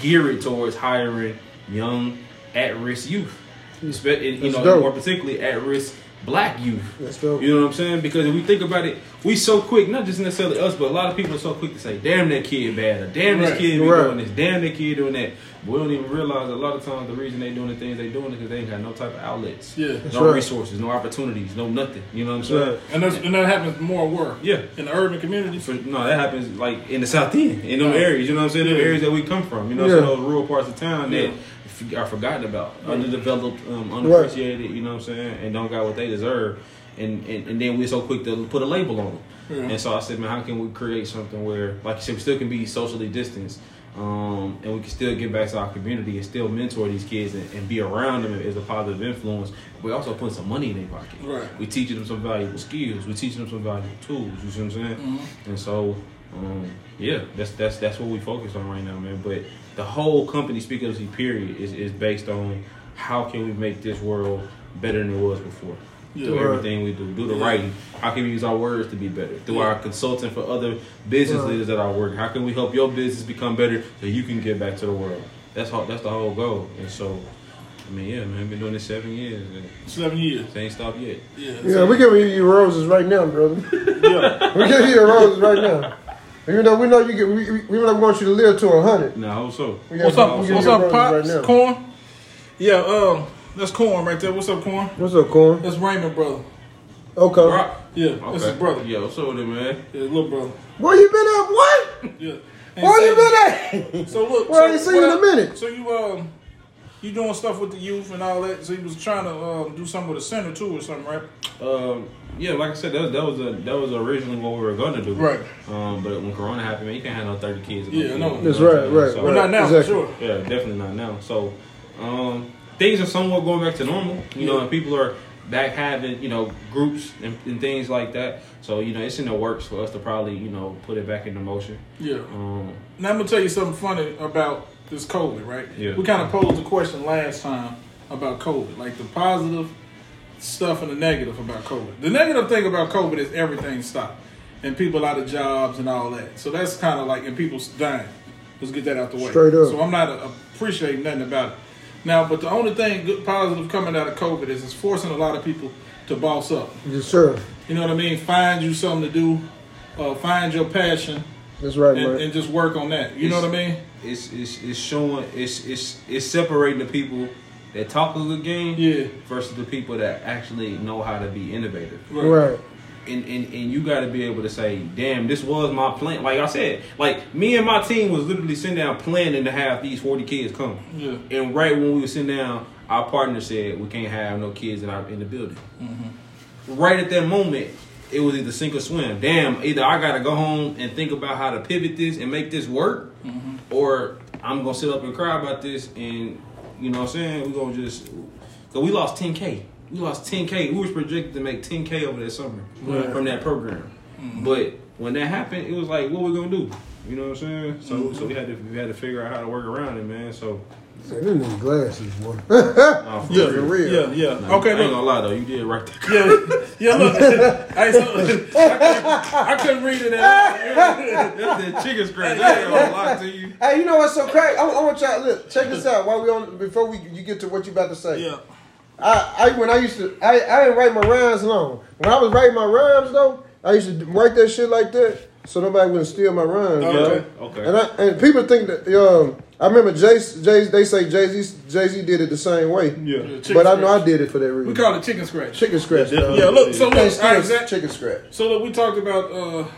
gear 0.00 0.30
it 0.30 0.40
towards 0.40 0.74
hiring 0.74 1.38
young, 1.68 2.18
at-risk 2.54 3.10
youth. 3.10 3.38
Mm. 3.82 3.88
Espe- 3.90 4.40
You 4.42 4.52
know, 4.52 4.64
dope. 4.64 4.80
more 4.80 4.92
particularly 4.92 5.42
at-risk 5.42 5.94
black 6.24 6.60
youth. 6.60 6.82
That's 7.00 7.16
dope. 7.20 7.42
You 7.42 7.54
know 7.54 7.60
what 7.62 7.68
I'm 7.68 7.72
saying? 7.72 8.00
Because 8.00 8.26
if 8.26 8.34
we 8.34 8.42
think 8.42 8.62
about 8.62 8.84
it, 8.86 8.98
we 9.24 9.36
so 9.36 9.60
quick, 9.60 9.88
not 9.88 10.04
just 10.04 10.20
necessarily 10.20 10.58
us, 10.58 10.74
but 10.74 10.90
a 10.90 10.94
lot 10.94 11.10
of 11.10 11.16
people 11.16 11.34
are 11.34 11.38
so 11.38 11.54
quick 11.54 11.72
to 11.74 11.78
say, 11.78 11.98
damn 11.98 12.28
that 12.30 12.44
kid 12.44 12.76
bad, 12.76 13.00
or 13.02 13.06
damn 13.08 13.40
this 13.40 13.50
Right. 13.50 13.58
kid 13.58 13.80
be 13.80 13.86
Right. 13.88 14.04
doing 14.04 14.18
this, 14.18 14.30
damn 14.30 14.60
that 14.62 14.74
kid 14.74 14.96
doing 14.96 15.12
that. 15.14 15.30
We 15.64 15.78
don't 15.78 15.92
even 15.92 16.10
realize 16.10 16.48
a 16.48 16.56
lot 16.56 16.74
of 16.74 16.84
times 16.84 17.06
the 17.06 17.14
reason 17.14 17.38
they 17.38 17.50
doing 17.50 17.68
the 17.68 17.76
things 17.76 17.96
they 17.96 18.08
doing 18.08 18.26
is 18.26 18.32
because 18.32 18.48
they 18.50 18.56
ain't 18.58 18.70
got 18.70 18.80
no 18.80 18.90
type 18.90 19.14
of 19.14 19.20
outlets. 19.22 19.78
Yeah. 19.78 19.92
That's 20.02 20.14
no 20.14 20.24
right. 20.26 20.34
resources, 20.34 20.80
no 20.80 20.90
opportunities, 20.90 21.54
no 21.54 21.68
nothing. 21.68 22.02
You 22.12 22.24
know 22.24 22.32
what 22.32 22.36
I'm 22.38 22.44
saying? 22.44 22.60
right. 22.68 22.78
And, 22.92 23.02
that's, 23.02 23.16
and 23.16 23.32
that 23.36 23.46
happens 23.46 23.80
more 23.80 24.08
where? 24.08 24.34
Yeah. 24.42 24.62
In 24.76 24.86
the 24.86 24.92
urban 24.96 25.20
communities? 25.20 25.64
For, 25.64 25.74
no, 25.74 26.02
that 26.04 26.18
happens 26.18 26.58
like 26.58 26.90
in 26.90 27.00
the 27.00 27.06
South 27.06 27.32
End, 27.36 27.64
in 27.64 27.78
those 27.78 27.94
Right. 27.94 28.02
areas. 28.02 28.28
You 28.28 28.34
know 28.34 28.40
what 28.40 28.46
I'm 28.46 28.50
saying? 28.50 28.66
Them 28.66 28.76
Yeah. 28.76 28.82
areas 28.82 29.02
that 29.02 29.12
we 29.12 29.22
come 29.22 29.44
from. 29.44 29.68
You 29.70 29.76
know, 29.76 29.84
Yeah. 29.86 29.92
so 29.92 30.00
those 30.00 30.18
rural 30.18 30.42
parts 30.48 30.68
of 30.68 30.74
town 30.74 31.12
Yeah. 31.12 31.20
that 31.22 31.28
f- 31.28 31.34
are 31.96 32.06
forgotten 32.06 32.44
about, 32.44 32.74
underdeveloped, 32.86 33.60
um, 33.68 34.06
Right. 34.06 34.36
You 34.36 34.80
know 34.82 34.94
what 34.94 34.96
I'm 34.96 35.00
saying? 35.02 35.44
And 35.44 35.54
don't 35.54 35.70
got 35.70 35.84
what 35.84 35.96
they 35.96 36.08
deserve. 36.08 36.58
And 36.98 37.26
and, 37.26 37.48
and 37.48 37.60
then 37.60 37.78
we're 37.78 37.88
so 37.88 38.02
quick 38.02 38.24
to 38.24 38.46
put 38.46 38.62
a 38.62 38.66
label 38.66 39.00
on 39.00 39.06
them. 39.06 39.22
Yeah. 39.50 39.62
And 39.70 39.80
so 39.80 39.94
I 39.94 40.00
said, 40.00 40.18
man, 40.18 40.30
how 40.30 40.42
can 40.42 40.58
we 40.58 40.72
create 40.72 41.06
something 41.06 41.44
where, 41.44 41.78
like 41.84 41.96
you 41.96 42.02
said, 42.02 42.14
we 42.14 42.20
still 42.20 42.38
can 42.38 42.48
be 42.48 42.64
socially 42.66 43.08
distanced, 43.08 43.60
um, 43.96 44.58
and 44.62 44.74
we 44.74 44.80
can 44.80 44.90
still 44.90 45.14
get 45.14 45.32
back 45.32 45.48
to 45.50 45.58
our 45.58 45.70
community 45.72 46.16
and 46.16 46.24
still 46.24 46.48
mentor 46.48 46.88
these 46.88 47.04
kids 47.04 47.34
and, 47.34 47.50
and 47.52 47.68
be 47.68 47.80
around 47.80 48.22
them 48.22 48.34
as 48.34 48.56
a 48.56 48.60
positive 48.60 49.02
influence. 49.02 49.52
We 49.82 49.92
also 49.92 50.14
put 50.14 50.32
some 50.32 50.48
money 50.48 50.70
in 50.70 50.76
their 50.78 50.86
pocket. 50.86 51.18
Right. 51.22 51.58
We 51.58 51.66
teaching 51.66 51.96
them 51.96 52.06
some 52.06 52.22
valuable 52.22 52.58
skills. 52.58 53.06
We 53.06 53.14
teaching 53.14 53.40
them 53.40 53.50
some 53.50 53.62
valuable 53.62 53.96
tools. 54.00 54.32
You 54.44 54.50
see 54.50 54.62
what 54.62 54.64
I'm 54.64 54.70
saying? 54.70 54.96
Mm-hmm. 54.96 55.50
And 55.50 55.58
so, 55.58 55.96
um, 56.34 56.70
yeah, 56.98 57.24
that's 57.36 57.50
that's 57.52 57.76
that's 57.78 57.98
what 57.98 58.08
we 58.08 58.20
focus 58.20 58.54
on 58.54 58.68
right 58.68 58.82
now, 58.84 58.98
man. 58.98 59.20
But 59.22 59.42
the 59.76 59.84
whole 59.84 60.26
company, 60.26 60.60
Speak 60.60 60.82
Up 60.82 60.94
Z 60.94 61.06
period, 61.16 61.56
is 61.60 61.72
is 61.72 61.92
based 61.92 62.28
on 62.28 62.64
how 62.94 63.24
can 63.24 63.44
we 63.46 63.52
make 63.52 63.82
this 63.82 64.00
world 64.00 64.46
better 64.80 64.98
than 64.98 65.14
it 65.14 65.20
was 65.20 65.40
before. 65.40 65.76
Yeah. 66.14 66.26
Through 66.26 66.40
everything 66.40 66.82
we 66.84 66.92
do, 66.92 67.10
do 67.14 67.26
the 67.26 67.34
writing. 67.36 67.72
How 68.00 68.10
can 68.10 68.24
we 68.24 68.30
use 68.30 68.44
our 68.44 68.56
words 68.56 68.90
to 68.90 68.96
be 68.96 69.08
better? 69.08 69.38
Through 69.46 69.56
Yeah. 69.56 69.68
our 69.68 69.74
consulting 69.76 70.30
for 70.30 70.42
other 70.46 70.76
business 71.08 71.40
Right. 71.40 71.50
leaders 71.52 71.66
that 71.68 71.78
are 71.78 71.90
working. 71.92 72.18
How 72.18 72.28
can 72.28 72.44
we 72.44 72.52
help 72.52 72.74
your 72.74 72.88
business 72.90 73.22
become 73.22 73.56
better 73.56 73.82
so 74.00 74.06
you 74.06 74.22
can 74.22 74.40
get 74.40 74.58
back 74.58 74.76
to 74.78 74.86
the 74.86 74.92
world? 74.92 75.22
That's 75.54 75.70
how, 75.70 75.84
that's 75.86 76.02
the 76.02 76.10
whole 76.10 76.34
goal. 76.34 76.68
And 76.78 76.90
so, 76.90 77.18
I 77.88 77.90
mean, 77.94 78.08
yeah, 78.10 78.24
man, 78.26 78.46
been 78.48 78.58
doing 78.60 78.74
this 78.74 78.84
seven 78.84 79.10
years 79.16 79.40
and 79.54 79.64
Seven 79.86 80.18
years. 80.18 80.46
it 80.54 80.58
ain't 80.58 80.72
stopped 80.72 80.98
yet. 80.98 81.16
Yeah. 81.36 81.52
Yeah, 81.64 81.84
we 81.84 81.96
giving 81.96 82.28
you 82.30 82.44
roses 82.50 82.86
right 82.86 83.06
now, 83.06 83.24
brother. 83.26 83.56
yeah. 84.02 84.54
we 84.56 84.68
giving 84.68 84.90
you 84.90 85.00
roses 85.02 85.38
right 85.40 85.58
now. 85.62 85.94
Even 86.48 86.64
though 86.64 86.76
we 86.76 86.88
know 86.88 86.98
you 87.00 87.12
get, 87.12 87.28
we, 87.28 87.34
we, 87.50 87.60
even 87.62 87.82
though 87.86 87.94
we 87.94 88.00
want 88.00 88.20
you 88.20 88.26
to 88.26 88.32
live 88.32 88.58
to 88.60 88.68
a 88.68 88.82
hundred. 88.82 89.16
Nah, 89.16 89.30
I 89.30 89.34
hope 89.34 89.52
so. 89.52 89.72
What's 89.88 90.16
up? 90.18 90.40
we 90.40 90.52
What's 90.52 90.66
up, 90.66 90.90
Pops? 90.90 91.28
right. 91.30 91.44
Corn? 91.44 91.84
Yeah, 92.58 92.74
um, 92.82 93.26
that's 93.56 93.70
Corn 93.70 94.04
right 94.04 94.18
there. 94.18 94.32
What's 94.32 94.48
up, 94.48 94.62
Corn? 94.62 94.88
What's 94.88 95.14
up, 95.14 95.28
Corn? 95.28 95.62
That's 95.62 95.76
Raymond, 95.76 96.14
brother. 96.16 96.42
Okay. 97.16 97.44
Rock. 97.46 97.80
Yeah, 97.94 98.08
Okay. 98.10 98.32
that's 98.32 98.44
his 98.44 98.56
brother. 98.56 98.82
Yeah, 98.84 99.00
what's 99.00 99.18
up 99.18 99.28
with 99.28 99.40
it, 99.40 99.46
man? 99.46 99.84
Yeah, 99.92 100.00
his 100.00 100.10
little 100.10 100.28
brother. 100.28 100.50
Where 100.78 100.96
you 100.96 101.08
been 101.10 101.26
at? 101.26 101.46
What? 101.52 102.20
Yeah. 102.20 102.34
And 102.74 102.84
Where 102.86 103.00
so- 103.00 103.06
you 103.06 103.82
been 103.92 104.00
at? 104.02 104.08
So 104.08 104.26
look, 104.26 104.48
Well, 104.48 104.62
I 104.64 104.66
so 104.68 104.72
ain't 104.72 104.80
seen 104.82 104.94
you 104.96 105.04
in 105.12 105.18
a 105.18 105.20
minute. 105.20 105.58
So 105.58 105.68
you 105.68 105.88
um, 105.90 106.28
you 107.02 107.12
doing 107.12 107.34
stuff 107.34 107.60
with 107.60 107.72
the 107.72 107.78
youth 107.78 108.12
and 108.12 108.22
all 108.22 108.40
that. 108.42 108.64
So 108.64 108.72
you 108.72 108.82
was 108.82 109.02
trying 109.02 109.24
to 109.24 109.34
um, 109.36 109.74
do 109.76 109.84
something 109.86 110.08
with 110.14 110.18
the 110.18 110.24
center 110.24 110.52
too, 110.54 110.76
or 110.76 110.80
something, 110.80 111.04
right? 111.04 111.22
Um, 111.60 112.08
yeah, 112.38 112.52
like 112.52 112.70
I 112.70 112.74
said, 112.74 112.92
that 112.92 113.02
was, 113.02 113.12
that 113.12 113.24
was 113.24 113.40
a, 113.40 113.52
that 113.62 113.76
was 113.78 113.92
originally 113.92 114.38
what 114.38 114.52
we 114.54 114.60
were 114.60 114.74
gonna 114.74 115.02
do. 115.02 115.12
Right. 115.14 115.40
Um, 115.68 116.02
but 116.02 116.20
when 116.22 116.34
Corona 116.34 116.62
happened, 116.62 116.86
man, 116.86 116.96
you 116.96 117.02
can't 117.02 117.14
have 117.16 117.26
no 117.26 117.36
thirty 117.36 117.60
kids. 117.60 117.88
in 117.88 117.94
Yeah, 117.94 118.06
the 118.08 118.14
I 118.14 118.18
know. 118.18 118.30
field, 118.30 118.44
That's 118.44 118.58
you 118.58 118.64
what 118.64 118.74
right, 118.74 118.84
I'm 118.84 118.94
right, 118.94 119.12
So- 119.12 119.22
But 119.22 119.34
not 119.34 119.50
now, 119.50 119.64
exactly. 119.64 119.94
for 119.94 120.06
sure. 120.06 120.14
Yeah, 120.20 120.38
definitely 120.38 120.76
not 120.78 120.94
now. 120.94 121.18
So, 121.20 121.52
um, 122.00 122.50
things 122.78 123.00
are 123.00 123.06
somewhat 123.06 123.40
going 123.44 123.64
back 123.64 123.74
to 123.76 123.84
normal. 123.84 124.22
You 124.34 124.46
know, 124.46 124.60
and 124.60 124.70
people 124.70 124.96
are 124.96 125.14
back 125.50 125.72
having 125.72 126.22
you 126.22 126.28
know 126.30 126.52
groups 126.72 127.12
and, 127.22 127.36
and 127.44 127.60
things 127.60 127.90
like 127.90 128.12
that. 128.14 128.42
So 128.62 128.78
you 128.80 128.94
know, 128.94 129.00
it's 129.00 129.18
in 129.18 129.26
the 129.26 129.34
works 129.34 129.66
for 129.66 129.82
us 129.82 129.90
to 129.90 129.98
probably 129.98 130.36
you 130.36 130.48
know 130.48 130.76
put 130.86 130.96
it 130.96 131.06
back 131.06 131.26
into 131.26 131.40
motion. 131.40 131.78
Yeah. 132.00 132.14
Um, 132.32 132.72
Now 132.98 133.10
I'm 133.10 133.18
gonna 133.18 133.28
tell 133.28 133.40
you 133.40 133.48
something 133.50 133.74
funny 133.74 134.16
about 134.18 134.68
this 134.92 135.06
COVID, 135.06 135.46
right? 135.46 135.66
Yeah. 135.76 135.94
We 135.96 136.04
kind 136.04 136.22
of 136.22 136.30
posed 136.30 136.56
the 136.56 136.62
question 136.62 137.04
last 137.04 137.42
time 137.42 137.76
about 138.10 138.38
COVID, 138.40 138.76
like 138.78 138.96
the 138.98 139.04
positive 139.04 139.70
stuff 140.38 140.82
and 140.82 140.90
the 140.90 140.94
negative 140.96 141.38
about 141.38 141.64
COVID. 141.64 142.00
The 142.00 142.10
negative 142.10 142.48
thing 142.48 142.66
about 142.66 142.90
COVID 142.90 143.18
is 143.18 143.32
everything 143.32 143.82
stopped 143.82 144.20
and 144.62 144.76
people 144.76 145.04
out 145.04 145.18
of 145.18 145.26
jobs 145.26 145.78
and 145.78 145.88
all 145.88 146.10
that. 146.10 146.38
So 146.38 146.50
that's 146.50 146.76
kind 146.76 147.00
of 147.00 147.06
like 147.06 147.24
and 147.24 147.36
people's 147.36 147.68
dying. 147.68 148.08
Let's 148.60 148.72
get 148.72 148.84
that 148.84 148.96
out 148.96 149.10
the 149.10 149.16
way. 149.16 149.30
Straight 149.30 149.54
up. 149.54 149.68
So 149.68 149.80
I'm 149.80 149.90
not 149.90 150.10
appreciating 150.54 151.02
nothing 151.02 151.22
about 151.22 151.52
it. 151.52 151.58
Now, 152.04 152.28
but 152.28 152.40
the 152.40 152.50
only 152.50 152.74
thing 152.74 153.06
good 153.06 153.24
positive 153.24 153.68
coming 153.68 153.96
out 153.96 154.08
of 154.08 154.16
COVID 154.16 154.48
is 154.48 154.62
it's 154.62 154.72
forcing 154.72 155.10
a 155.10 155.16
lot 155.16 155.36
of 155.36 155.44
people 155.44 155.72
to 156.08 156.16
boss 156.16 156.50
up. 156.52 156.70
Yes, 156.86 157.04
sir. 157.04 157.40
You 157.68 157.74
know 157.74 157.82
what 157.82 157.90
I 157.90 157.94
mean? 157.94 158.18
Find 158.18 158.62
you 158.62 158.74
something 158.74 159.10
to 159.10 159.12
do. 159.12 159.40
Uh, 159.98 160.14
find 160.16 160.52
your 160.54 160.64
passion 160.64 161.22
That's 161.60 161.76
right, 161.76 161.96
and, 161.96 162.14
man. 162.14 162.22
and 162.22 162.32
just 162.32 162.48
work 162.48 162.76
on 162.76 162.88
that. 162.90 163.16
You 163.16 163.28
know 163.28 163.40
what 163.40 163.48
I 163.48 163.52
mean? 163.52 163.76
It's 164.04 164.32
it's 164.32 164.62
it's 164.62 164.78
showing 164.78 165.24
it's 165.34 165.64
it's 165.66 166.00
it's 166.08 166.26
separating 166.26 166.78
the 166.78 166.84
people 166.86 167.28
that 167.74 167.88
talk 167.88 168.16
a 168.16 168.18
good 168.18 168.42
game 168.44 168.74
Yeah. 168.78 169.06
versus 169.26 169.54
the 169.56 169.64
people 169.64 169.96
that 169.98 170.22
actually 170.24 170.76
know 170.78 171.02
how 171.02 171.18
to 171.18 171.28
be 171.28 171.54
innovative. 171.54 172.00
right. 172.12 172.58
and, 173.08 173.24
and, 173.24 173.46
and 173.46 173.72
you 173.72 173.82
got 173.82 174.00
to 174.00 174.08
be 174.08 174.24
able 174.24 174.42
to 174.42 174.50
say, 174.50 174.76
damn, 174.94 175.26
this 175.26 175.42
was 175.42 175.72
my 175.72 175.90
plan. 175.92 176.22
Like 176.22 176.38
I 176.38 176.46
said, 176.46 176.82
like 176.98 177.34
me 177.34 177.56
and 177.56 177.64
my 177.66 177.80
team 177.82 178.12
was 178.12 178.26
literally 178.26 178.54
sitting 178.54 178.76
down 178.76 178.98
planning 178.98 179.44
to 179.44 179.50
have 179.50 179.82
these 179.82 180.00
40 180.00 180.24
kids 180.24 180.54
come. 180.54 180.78
Yeah. 180.94 181.16
And 181.30 181.54
right 181.54 181.72
when 181.72 181.94
we 181.94 182.00
were 182.02 182.06
sitting 182.06 182.36
down, 182.36 182.66
our 182.90 183.08
partner 183.10 183.40
said, 183.40 183.80
we 183.80 183.88
can't 183.88 184.08
have 184.12 184.38
no 184.38 184.50
kids 184.50 184.82
in 184.82 184.90
our 184.90 185.08
in 185.08 185.18
the 185.18 185.24
building. 185.24 185.56
Mm-hmm. 185.80 186.76
Right 186.76 187.00
at 187.00 187.08
that 187.10 187.26
moment, 187.26 187.68
it 188.12 188.20
was 188.20 188.34
either 188.36 188.52
sink 188.52 188.74
or 188.74 188.80
swim. 188.80 189.18
Damn, 189.20 189.64
either 189.64 189.82
I 189.82 189.98
got 190.00 190.12
to 190.12 190.20
go 190.20 190.34
home 190.36 190.76
and 190.78 190.92
think 190.92 191.10
about 191.10 191.38
how 191.38 191.50
to 191.52 191.60
pivot 191.60 191.96
this 191.96 192.18
and 192.18 192.30
make 192.30 192.50
this 192.50 192.68
work, 192.68 193.10
mm-hmm. 193.24 193.51
Or 193.72 194.18
I'm 194.42 194.62
going 194.62 194.74
to 194.74 194.80
sit 194.80 194.90
up 194.90 195.02
and 195.02 195.14
cry 195.14 195.40
about 195.40 195.62
this 195.62 195.88
and, 195.96 196.40
you 196.80 196.90
know 196.90 197.00
what 197.00 197.08
I'm 197.08 197.12
saying, 197.12 197.42
we're 197.52 197.58
going 197.58 197.74
to 197.74 197.84
just, 197.84 198.06
because 198.06 198.82
we 198.82 198.90
lost 198.90 199.22
10K. 199.22 199.62
We 199.90 199.98
lost 199.98 200.30
10K. 200.30 200.72
We 200.72 200.78
was 200.78 200.90
projected 200.90 201.34
to 201.34 201.40
make 201.40 201.62
10K 201.62 202.04
over 202.04 202.22
that 202.24 202.30
summer 202.30 202.62
Right. 202.82 203.10
from 203.12 203.24
that 203.26 203.42
program. 203.42 203.90
Mm-hmm. 204.20 204.44
But 204.44 204.74
when 204.98 205.12
that 205.14 205.26
happened, 205.26 205.66
it 205.66 205.72
was 205.72 205.88
like, 205.88 206.10
what 206.10 206.22
we 206.22 206.34
gonna 206.34 206.48
do? 206.48 206.70
You 207.08 207.16
know 207.16 207.22
what 207.28 207.30
I'm 207.30 207.36
saying? 207.36 207.80
So 207.82 207.94
mm-hmm. 207.96 208.14
so 208.14 208.26
we 208.26 208.34
had 208.34 208.46
to 208.46 208.54
we 208.54 208.76
had 208.76 208.88
to 208.88 208.94
figure 208.94 209.22
out 209.22 209.34
how 209.34 209.40
to 209.40 209.48
work 209.48 209.64
around 209.64 209.98
it, 209.98 210.04
man. 210.04 210.32
So 210.32 210.60
Man, 211.10 211.24
them 211.24 211.40
niggas 211.40 211.60
glasses, 211.60 212.14
boy. 212.16 212.36
uh, 212.50 213.20
for 213.26 213.32
Yeah, 213.32 213.46
real. 213.48 213.62
real. 213.66 214.14
Yeah, 214.14 214.30
yeah. 214.34 214.38
Nah, 214.40 214.56
okay, 214.56 214.70
I 214.70 214.72
ain't 214.72 214.80
look. 214.80 214.90
gonna 214.90 215.02
lie 215.02 215.20
though, 215.20 215.30
you 215.32 215.44
did 215.44 215.64
right 215.64 215.86
there. 215.86 216.14
Yeah, 216.14 216.66
yeah. 216.78 216.94
Look, 216.96 217.16
hey, 217.72 217.92
so, 217.92 218.00
I, 218.00 218.24
couldn't, 218.24 218.56
I 218.56 219.56
couldn't 219.60 219.84
read 219.84 220.02
it. 220.02 220.12
At 220.12 220.74
That's 220.74 221.64
that 221.72 221.82
chicken 221.84 222.06
scratch. 222.06 222.38
I 222.38 222.60
ain't 222.62 222.70
gonna 222.70 222.92
lie 222.92 223.16
to 223.16 223.28
you. 223.28 223.52
Hey, 223.60 223.78
you 223.78 223.84
know 223.84 223.98
what's 223.98 224.14
so 224.14 224.26
crazy? 224.28 224.56
I, 224.56 224.62
I 224.64 224.82
want 224.82 225.00
y'all 225.00 225.20
look. 225.20 225.50
Check 225.50 225.68
this 225.68 225.84
out. 225.86 226.06
While 226.06 226.22
we 226.22 226.30
on, 226.30 226.56
before 226.56 226.86
we 226.86 226.98
you 226.98 227.22
get 227.22 227.40
to 227.40 227.48
what 227.48 227.66
you 227.66 227.72
about 227.72 227.90
to 227.90 227.96
say. 227.96 228.22
yeah. 228.24 228.38
I, 228.98 229.34
I 229.54 229.58
when 229.58 229.68
I 229.70 229.76
used 229.78 229.96
to 229.96 230.16
I, 230.22 230.34
I 230.34 230.64
didn't 230.64 230.78
write 230.78 230.94
my 230.94 231.00
rhymes 231.00 231.42
long. 231.42 231.82
When 231.98 232.10
I 232.12 232.20
was 232.20 232.30
writing 232.32 232.54
my 232.54 232.64
rhymes 232.66 233.10
though, 233.10 233.42
I 233.64 233.72
used 233.72 233.98
to 233.98 234.04
write 234.06 234.34
that 234.36 234.48
shit 234.48 234.68
like 234.68 234.92
that 234.92 235.18
so 235.44 235.60
nobody 235.60 235.90
wouldn't 235.90 236.06
steal 236.08 236.32
my 236.32 236.44
rhymes. 236.44 236.84
Okay. 236.84 237.24
bro. 237.38 237.46
Okay. 237.48 237.66
And 237.66 237.76
I, 237.76 237.86
and 237.98 238.20
people 238.20 238.46
think 238.46 238.68
that 238.68 238.86
um 238.96 239.42
I 239.62 239.66
remember 239.68 239.92
Jay 239.92 240.18
Jay 240.42 240.64
they 240.64 240.84
say 240.84 241.08
Jay 241.08 241.28
Z 241.28 241.56
Jay 241.68 241.86
Z 241.86 242.02
did 242.02 242.20
it 242.20 242.30
the 242.30 242.36
same 242.36 242.68
way. 242.70 242.96
Yeah, 242.96 243.38
chicken 243.38 243.54
But 243.54 243.68
I 243.68 243.80
know. 243.80 243.86
I 243.86 244.04
did 244.04 244.20
it 244.20 244.28
for 244.32 244.40
that 244.40 244.52
reason. 244.52 244.66
We 244.66 244.74
call 244.74 244.96
it 244.96 245.04
chicken 245.04 245.24
scratch. 245.24 245.56
chicken 245.56 245.78
scratch. 245.78 246.10
Yeah. 246.10 246.34
Yeah, 246.34 246.46
look. 246.46 246.74
So 246.74 246.86
look, 246.88 246.94
Hey, 246.94 247.16
all 247.20 247.34
right, 247.36 247.44
Zach, 247.44 247.68
chicken 247.68 247.88
scratch. 247.88 248.22
So 248.32 248.48
look, 248.48 248.64
we 248.64 248.72
talked 248.72 248.98
about 248.98 249.30
uh, 249.30 249.68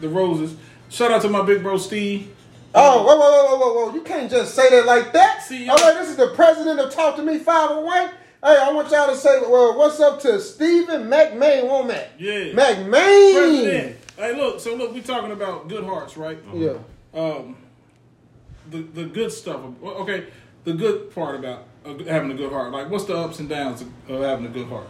the 0.00 0.10
roses. 0.10 0.54
Shout 0.90 1.10
out 1.10 1.22
to 1.22 1.30
my 1.30 1.42
big 1.42 1.62
bro 1.62 1.78
Steve. 1.78 2.36
Oh, 2.74 3.02
whoa, 3.02 3.16
whoa, 3.16 3.56
whoa, 3.56 3.56
whoa, 3.56 3.86
whoa! 3.86 3.94
You 3.94 4.02
can't 4.02 4.30
just 4.30 4.54
say 4.54 4.68
that 4.70 4.84
like 4.84 5.14
that. 5.14 5.42
See, 5.42 5.66
All 5.70 5.76
right, 5.76 5.94
this 5.94 6.10
is 6.10 6.16
the 6.16 6.28
president 6.34 6.78
of 6.78 6.92
Talk 6.92 7.16
to 7.16 7.22
Me 7.22 7.38
501. 7.38 8.08
Hey, 8.08 8.14
I 8.42 8.72
want 8.72 8.90
y'all 8.90 9.08
to 9.08 9.16
say, 9.16 9.40
well, 9.40 9.76
what's 9.76 9.98
up 10.00 10.20
to 10.20 10.38
Stephen 10.38 11.04
McMahon 11.04 11.64
Womack? 11.64 12.08
Yeah. 12.18 12.52
McMahon. 12.52 13.32
President. 13.32 13.96
Hey, 14.16 14.36
look. 14.36 14.60
So 14.60 14.74
look, 14.74 14.92
we 14.92 15.00
talking 15.00 15.32
about 15.32 15.68
good 15.68 15.84
hearts, 15.84 16.18
right? 16.18 16.38
Yeah. 16.54 16.74
Um, 17.14 17.56
the 18.70 18.82
the 18.82 19.04
good 19.04 19.32
stuff. 19.32 19.60
Okay, 19.82 20.26
the 20.64 20.72
good 20.72 21.14
part 21.14 21.36
about 21.36 21.64
uh, 21.84 21.94
having 22.04 22.30
a 22.30 22.34
good 22.34 22.52
heart. 22.52 22.72
Like, 22.72 22.90
what's 22.90 23.04
the 23.04 23.16
ups 23.16 23.38
and 23.40 23.48
downs 23.48 23.82
of, 23.82 23.88
of 24.10 24.22
having 24.22 24.46
a 24.46 24.50
good 24.50 24.68
heart? 24.68 24.86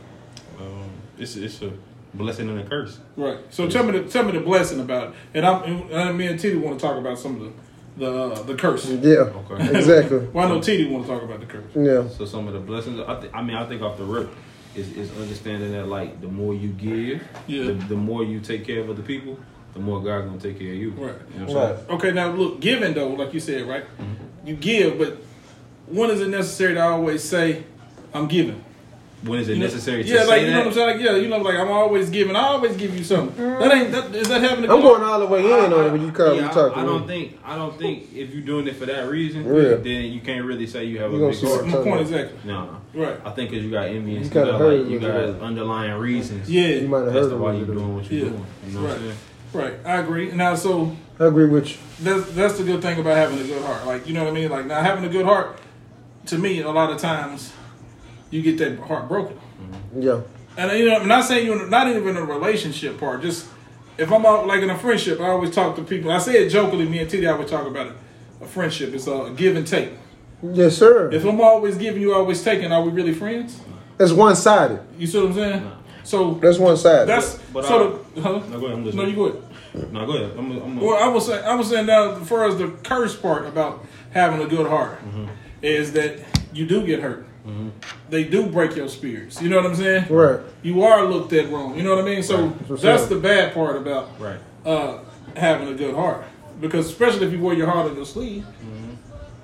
Um, 0.60 0.90
it's 1.18 1.36
it's 1.36 1.62
a 1.62 1.72
blessing 2.14 2.48
and 2.48 2.60
a 2.60 2.64
curse. 2.64 2.98
Right. 3.16 3.38
So 3.50 3.68
tell 3.68 3.84
me 3.84 3.98
the 3.98 4.08
tell 4.08 4.24
me 4.24 4.32
the 4.32 4.40
blessing 4.40 4.80
about 4.80 5.08
it. 5.08 5.14
And 5.34 5.46
I'm 5.46 5.90
and 5.92 6.18
me 6.18 6.26
and 6.26 6.38
Titi 6.38 6.56
want 6.56 6.78
to 6.78 6.86
talk 6.86 6.96
about 6.98 7.18
some 7.18 7.36
of 7.36 7.42
the 7.42 7.52
the 7.96 8.12
uh, 8.12 8.42
the 8.42 8.54
curse. 8.54 8.86
Yeah. 8.86 9.30
Okay. 9.50 9.68
Exactly. 9.78 10.18
Why 10.18 10.44
I 10.44 10.48
know 10.48 10.60
Titi 10.60 10.86
want 10.90 11.06
to 11.06 11.12
talk 11.12 11.22
about 11.22 11.40
the 11.40 11.46
curse. 11.46 11.70
Yeah. 11.74 12.08
So 12.08 12.24
some 12.24 12.46
of 12.48 12.54
the 12.54 12.60
blessings, 12.60 13.00
I, 13.00 13.20
th- 13.20 13.32
I 13.34 13.42
mean, 13.42 13.56
I 13.56 13.66
think 13.66 13.82
off 13.82 13.96
the 13.98 14.04
rip 14.04 14.30
is, 14.74 14.96
is 14.96 15.10
understanding 15.18 15.72
that 15.72 15.86
like 15.88 16.20
the 16.20 16.28
more 16.28 16.54
you 16.54 16.68
give, 16.70 17.22
Yeah. 17.46 17.64
the, 17.64 17.72
the 17.74 17.96
more 17.96 18.24
you 18.24 18.40
take 18.40 18.64
care 18.64 18.80
of 18.80 18.90
other 18.90 19.02
people, 19.02 19.38
the 19.74 19.80
more 19.80 20.02
God's 20.02 20.26
gonna 20.26 20.40
take 20.40 20.58
care 20.58 20.70
of 20.72 20.76
you. 20.78 20.90
Right. 20.90 21.14
You 21.34 21.40
know 21.46 21.52
what 21.52 21.56
I'm 21.64 21.76
Right. 21.76 21.90
Okay, 21.90 22.12
now 22.12 22.30
look, 22.32 22.60
giving 22.60 22.94
though, 22.94 23.08
like 23.08 23.32
you 23.34 23.40
said, 23.40 23.66
right? 23.68 23.84
Mm-hmm. 23.84 24.46
You 24.48 24.56
give, 24.56 24.98
but 24.98 25.18
when 25.86 26.10
is 26.10 26.20
it 26.20 26.28
necessary 26.28 26.74
to 26.74 26.80
always 26.82 27.22
say, 27.22 27.64
"I'm 28.14 28.26
giving"? 28.26 28.64
When 29.22 29.38
is 29.38 29.50
it 29.50 29.52
You 29.52 29.58
know- 29.58 29.66
necessary 29.66 30.02
to 30.02 30.08
yeah, 30.08 30.22
say 30.22 30.26
like 30.28 30.40
you 30.40 30.46
that? 30.46 30.52
know 30.52 30.58
what 30.60 30.66
I'm 30.68 30.72
saying. 30.72 30.96
Like, 30.96 31.06
yeah, 31.06 31.16
you 31.16 31.28
know, 31.28 31.36
like 31.38 31.58
I'm 31.58 31.70
always 31.70 32.08
giving. 32.08 32.34
I 32.34 32.40
always 32.40 32.74
give 32.74 32.96
you 32.96 33.04
something. 33.04 33.36
That 33.58 33.70
ain't 33.70 33.92
that. 33.92 34.14
Is 34.14 34.28
that 34.28 34.40
having 34.40 34.64
a 34.64 34.74
I'm 34.74 34.80
going 34.80 35.02
all 35.02 35.20
the 35.20 35.26
way 35.26 35.44
in 35.44 35.72
on 35.74 35.86
it 35.88 35.92
when 35.92 36.00
you 36.00 36.10
come. 36.10 36.36
Yeah, 36.36 36.46
you 36.46 36.48
talk 36.54 36.72
to 36.72 36.78
I, 36.78 36.82
I 36.82 36.86
don't 36.86 37.06
think 37.06 37.38
I 37.44 37.54
don't 37.56 37.78
think 37.78 38.14
if 38.14 38.32
you're 38.32 38.40
doing 38.46 38.66
it 38.66 38.76
for 38.76 38.86
that 38.86 39.10
reason, 39.10 39.44
Yeah. 39.44 39.74
then 39.74 40.04
you 40.10 40.20
can't 40.22 40.46
really 40.46 40.66
say 40.66 40.86
you 40.86 41.00
have 41.00 41.10
You 41.10 41.18
a 41.18 41.20
gonna 41.20 41.32
big 41.32 41.40
see 41.40 41.46
heart. 41.48 41.66
My 41.66 41.72
point 41.82 42.00
exactly. 42.00 42.38
No, 42.46 42.76
Right. 42.94 43.20
I 43.22 43.30
think 43.32 43.50
because 43.50 43.62
you 43.62 43.70
got 43.70 43.88
envy 43.88 44.16
and 44.16 44.24
You 44.24 44.24
you, 44.24 44.30
got 44.30 44.58
like 44.60 44.88
you 44.88 44.98
got 44.98 45.40
underlying 45.42 45.92
reasons. 46.00 46.50
Yeah. 46.50 46.68
You 46.68 46.88
might 46.88 47.04
have 47.04 47.12
heard 47.12 47.28
the 47.28 47.34
of 47.34 47.40
why 47.42 47.52
you're 47.52 47.66
doing 47.66 47.94
what 47.94 48.10
you're 48.10 48.24
Yeah. 48.24 48.30
doing. 48.30 48.46
You 48.68 48.72
know 48.74 48.82
what 48.84 48.90
I'm 48.92 48.98
saying? 49.02 49.14
Right. 49.52 49.74
I 49.84 49.98
agree. 49.98 50.30
Now, 50.32 50.54
so 50.54 50.96
I 51.18 51.26
agree 51.26 51.46
with 51.46 51.70
you. 51.70 51.76
that's 52.00 52.32
that's 52.32 52.58
the 52.58 52.64
good 52.64 52.82
thing 52.82 52.98
about 52.98 53.16
having 53.16 53.38
a 53.38 53.44
good 53.44 53.62
heart. 53.62 53.86
Like 53.86 54.06
you 54.06 54.14
know 54.14 54.24
what 54.24 54.30
I 54.30 54.34
mean. 54.34 54.50
Like 54.50 54.66
now 54.66 54.80
having 54.80 55.04
a 55.04 55.08
good 55.08 55.24
heart, 55.24 55.58
to 56.26 56.38
me, 56.38 56.60
a 56.60 56.70
lot 56.70 56.90
of 56.90 56.98
times, 56.98 57.52
you 58.30 58.42
get 58.42 58.58
that 58.58 58.78
heart 58.78 59.08
broken. 59.08 59.36
Mm-hmm. 59.36 60.02
Yeah. 60.02 60.20
And 60.56 60.78
you 60.78 60.86
know, 60.86 60.96
I'm 60.96 61.08
not 61.08 61.24
saying 61.24 61.46
you're 61.46 61.68
not 61.68 61.88
even 61.88 62.08
in 62.08 62.16
a 62.16 62.24
relationship 62.24 62.98
part. 62.98 63.22
Just 63.22 63.48
if 63.98 64.10
I'm 64.12 64.24
out 64.24 64.46
like 64.46 64.62
in 64.62 64.70
a 64.70 64.78
friendship, 64.78 65.20
I 65.20 65.28
always 65.28 65.54
talk 65.54 65.76
to 65.76 65.82
people. 65.82 66.10
I 66.10 66.18
say 66.18 66.44
it 66.44 66.50
jokingly. 66.50 66.88
Me 66.88 67.00
and 67.00 67.10
Titi 67.10 67.26
would 67.26 67.48
talk 67.48 67.66
about 67.66 67.88
it. 67.88 67.94
A 68.40 68.46
friendship 68.46 68.94
is 68.94 69.06
a 69.06 69.32
give 69.36 69.56
and 69.56 69.66
take. 69.66 69.90
Yes, 70.42 70.78
sir. 70.78 71.10
If 71.12 71.24
I'm 71.24 71.40
always 71.40 71.76
giving, 71.76 72.00
you 72.00 72.14
always 72.14 72.42
taking, 72.42 72.72
are 72.72 72.82
we 72.82 72.90
really 72.90 73.12
friends? 73.12 73.60
That's 73.98 74.12
one 74.12 74.34
sided. 74.34 74.80
You 74.98 75.06
see 75.06 75.18
what 75.18 75.26
I'm 75.26 75.34
saying? 75.34 75.72
So 76.10 76.34
That's 76.34 76.58
one 76.58 76.76
side. 76.76 77.06
that's 77.06 77.38
But 77.52 77.64
so. 77.66 78.04
The, 78.16 78.20
huh? 78.20 78.42
No, 78.48 78.58
go 78.58 78.66
ahead. 78.66 78.78
I'm 78.78 78.96
No, 78.96 79.04
you 79.04 79.14
go 79.14 79.26
ahead. 79.26 79.92
No, 79.92 80.06
go 80.06 80.14
ahead. 80.14 80.36
I'm, 80.36 80.50
I'm, 80.60 80.80
Well, 80.80 81.00
I 81.00 81.06
was 81.06 81.26
saying, 81.26 81.44
I 81.44 81.54
was 81.54 81.68
saying 81.68 81.86
now, 81.86 82.16
as 82.16 82.28
far 82.28 82.48
as 82.48 82.58
the 82.58 82.66
curse 82.82 83.16
part 83.16 83.46
about 83.46 83.86
having 84.10 84.42
a 84.42 84.48
good 84.48 84.66
heart, 84.66 84.98
mm-hmm. 84.98 85.26
is 85.62 85.92
that 85.92 86.18
you 86.52 86.66
do 86.66 86.84
get 86.84 86.98
hurt. 86.98 87.26
Mm-hmm. 87.46 87.68
They 88.08 88.24
do 88.24 88.46
break 88.46 88.74
your 88.74 88.88
spirits. 88.88 89.40
You 89.40 89.50
know 89.50 89.58
what 89.58 89.66
I'm 89.66 89.76
saying? 89.76 90.06
right. 90.10 90.40
You 90.64 90.82
are 90.82 91.06
looked 91.06 91.32
at 91.32 91.48
wrong. 91.48 91.76
You 91.76 91.84
know 91.84 91.94
what 91.94 92.04
I 92.04 92.08
mean? 92.08 92.24
So 92.24 92.48
What's 92.48 92.82
that's 92.82 93.04
up? 93.04 93.08
the 93.10 93.20
bad 93.20 93.54
part 93.54 93.76
about 93.76 94.20
right. 94.20 94.40
uh, 94.66 95.04
having 95.36 95.68
a 95.68 95.74
good 95.74 95.94
heart. 95.94 96.24
Because 96.60 96.86
especially 96.86 97.28
if 97.28 97.32
you 97.32 97.40
wear 97.40 97.54
your 97.54 97.70
heart 97.70 97.88
on 97.88 97.94
your 97.94 98.04
sleeve, 98.04 98.42
mm-hmm. 98.42 98.94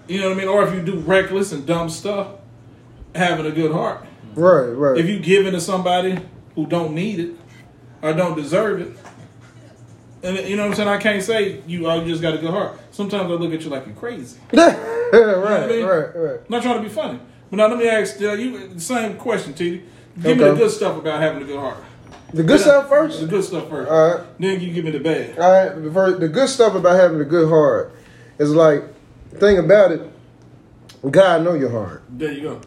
you 0.09 0.19
know 0.19 0.31
what 0.31 0.37
I 0.37 0.41
mean? 0.41 0.49
Or 0.49 0.67
if 0.67 0.75
you 0.75 0.83
do 0.83 0.99
reckless 0.99 1.53
and 1.53 1.65
dumb 1.65 1.89
stuff, 1.91 2.33
having 3.15 3.47
a 3.47 3.53
good 3.53 3.71
heart. 3.71 4.05
Right. 4.35 4.67
Right. 4.67 4.99
If 4.99 5.07
you 5.07 5.21
give 5.21 5.47
it 5.47 5.53
to 5.53 5.61
somebody 5.61 6.19
who 6.57 6.67
don't 6.67 6.95
need 6.95 7.21
it 7.21 7.37
or 8.03 8.13
don't 8.13 8.37
deserve 8.37 8.81
it, 8.81 8.97
and 10.27 10.49
you 10.49 10.57
know 10.57 10.63
what 10.63 10.71
I'm 10.71 10.75
saying? 10.75 10.89
I 10.89 10.99
can't 10.99 11.23
say 11.23 11.63
you, 11.67 11.87
oh, 11.87 12.03
you 12.03 12.11
just 12.11 12.23
got 12.23 12.35
a 12.35 12.39
good 12.39 12.51
heart. 12.51 12.79
Sometimes 12.91 13.31
I 13.31 13.35
look 13.35 13.53
at 13.53 13.63
you 13.63 13.71
like 13.71 13.87
you're 13.87 13.95
crazy. 13.95 14.39
right. 14.53 14.75
I 14.75 15.67
mean? 15.69 15.85
Right. 15.85 16.17
Right. 16.17 16.41
I'm 16.41 16.47
not 16.49 16.63
trying 16.63 16.77
to 16.77 16.83
be 16.83 16.89
funny. 16.89 17.21
But 17.49 17.59
now 17.59 17.69
let 17.69 17.79
me 17.79 17.89
ask 17.89 18.21
uh, 18.21 18.33
you 18.33 18.69
the 18.69 18.81
same 18.81 19.17
question, 19.17 19.55
T. 19.55 19.83
Give 20.21 20.37
me 20.37 20.45
the 20.45 20.55
good 20.55 20.71
stuff 20.71 20.99
about 20.99 21.21
having 21.21 21.43
a 21.43 21.47
good 21.47 21.61
heart. 21.61 21.79
The 22.33 22.43
good 22.43 22.59
stuff 22.59 22.89
first. 22.89 23.21
The 23.21 23.27
good 23.27 23.45
stuff 23.45 23.69
first. 23.69 23.91
All 23.91 24.17
right. 24.17 24.41
Then 24.41 24.61
you 24.61 24.73
give 24.73 24.85
me 24.85 24.91
the 24.91 25.01
bad. 25.01 25.39
All 25.39 25.53
right, 25.53 26.19
the, 26.19 26.29
good 26.29 26.49
stuff 26.49 26.75
about 26.75 26.99
having 26.99 27.21
a 27.21 27.25
good 27.25 27.49
heart 27.49 27.95
is 28.39 28.53
like, 28.53 28.83
the 29.31 29.39
thing 29.39 29.59
about 29.59 29.93
it, 29.93 30.11
God 31.09 31.45
know 31.45 31.55
your 31.55 31.71
heart. 31.71 32.03
There 32.09 32.33
you 32.33 32.43
go. 32.43 32.61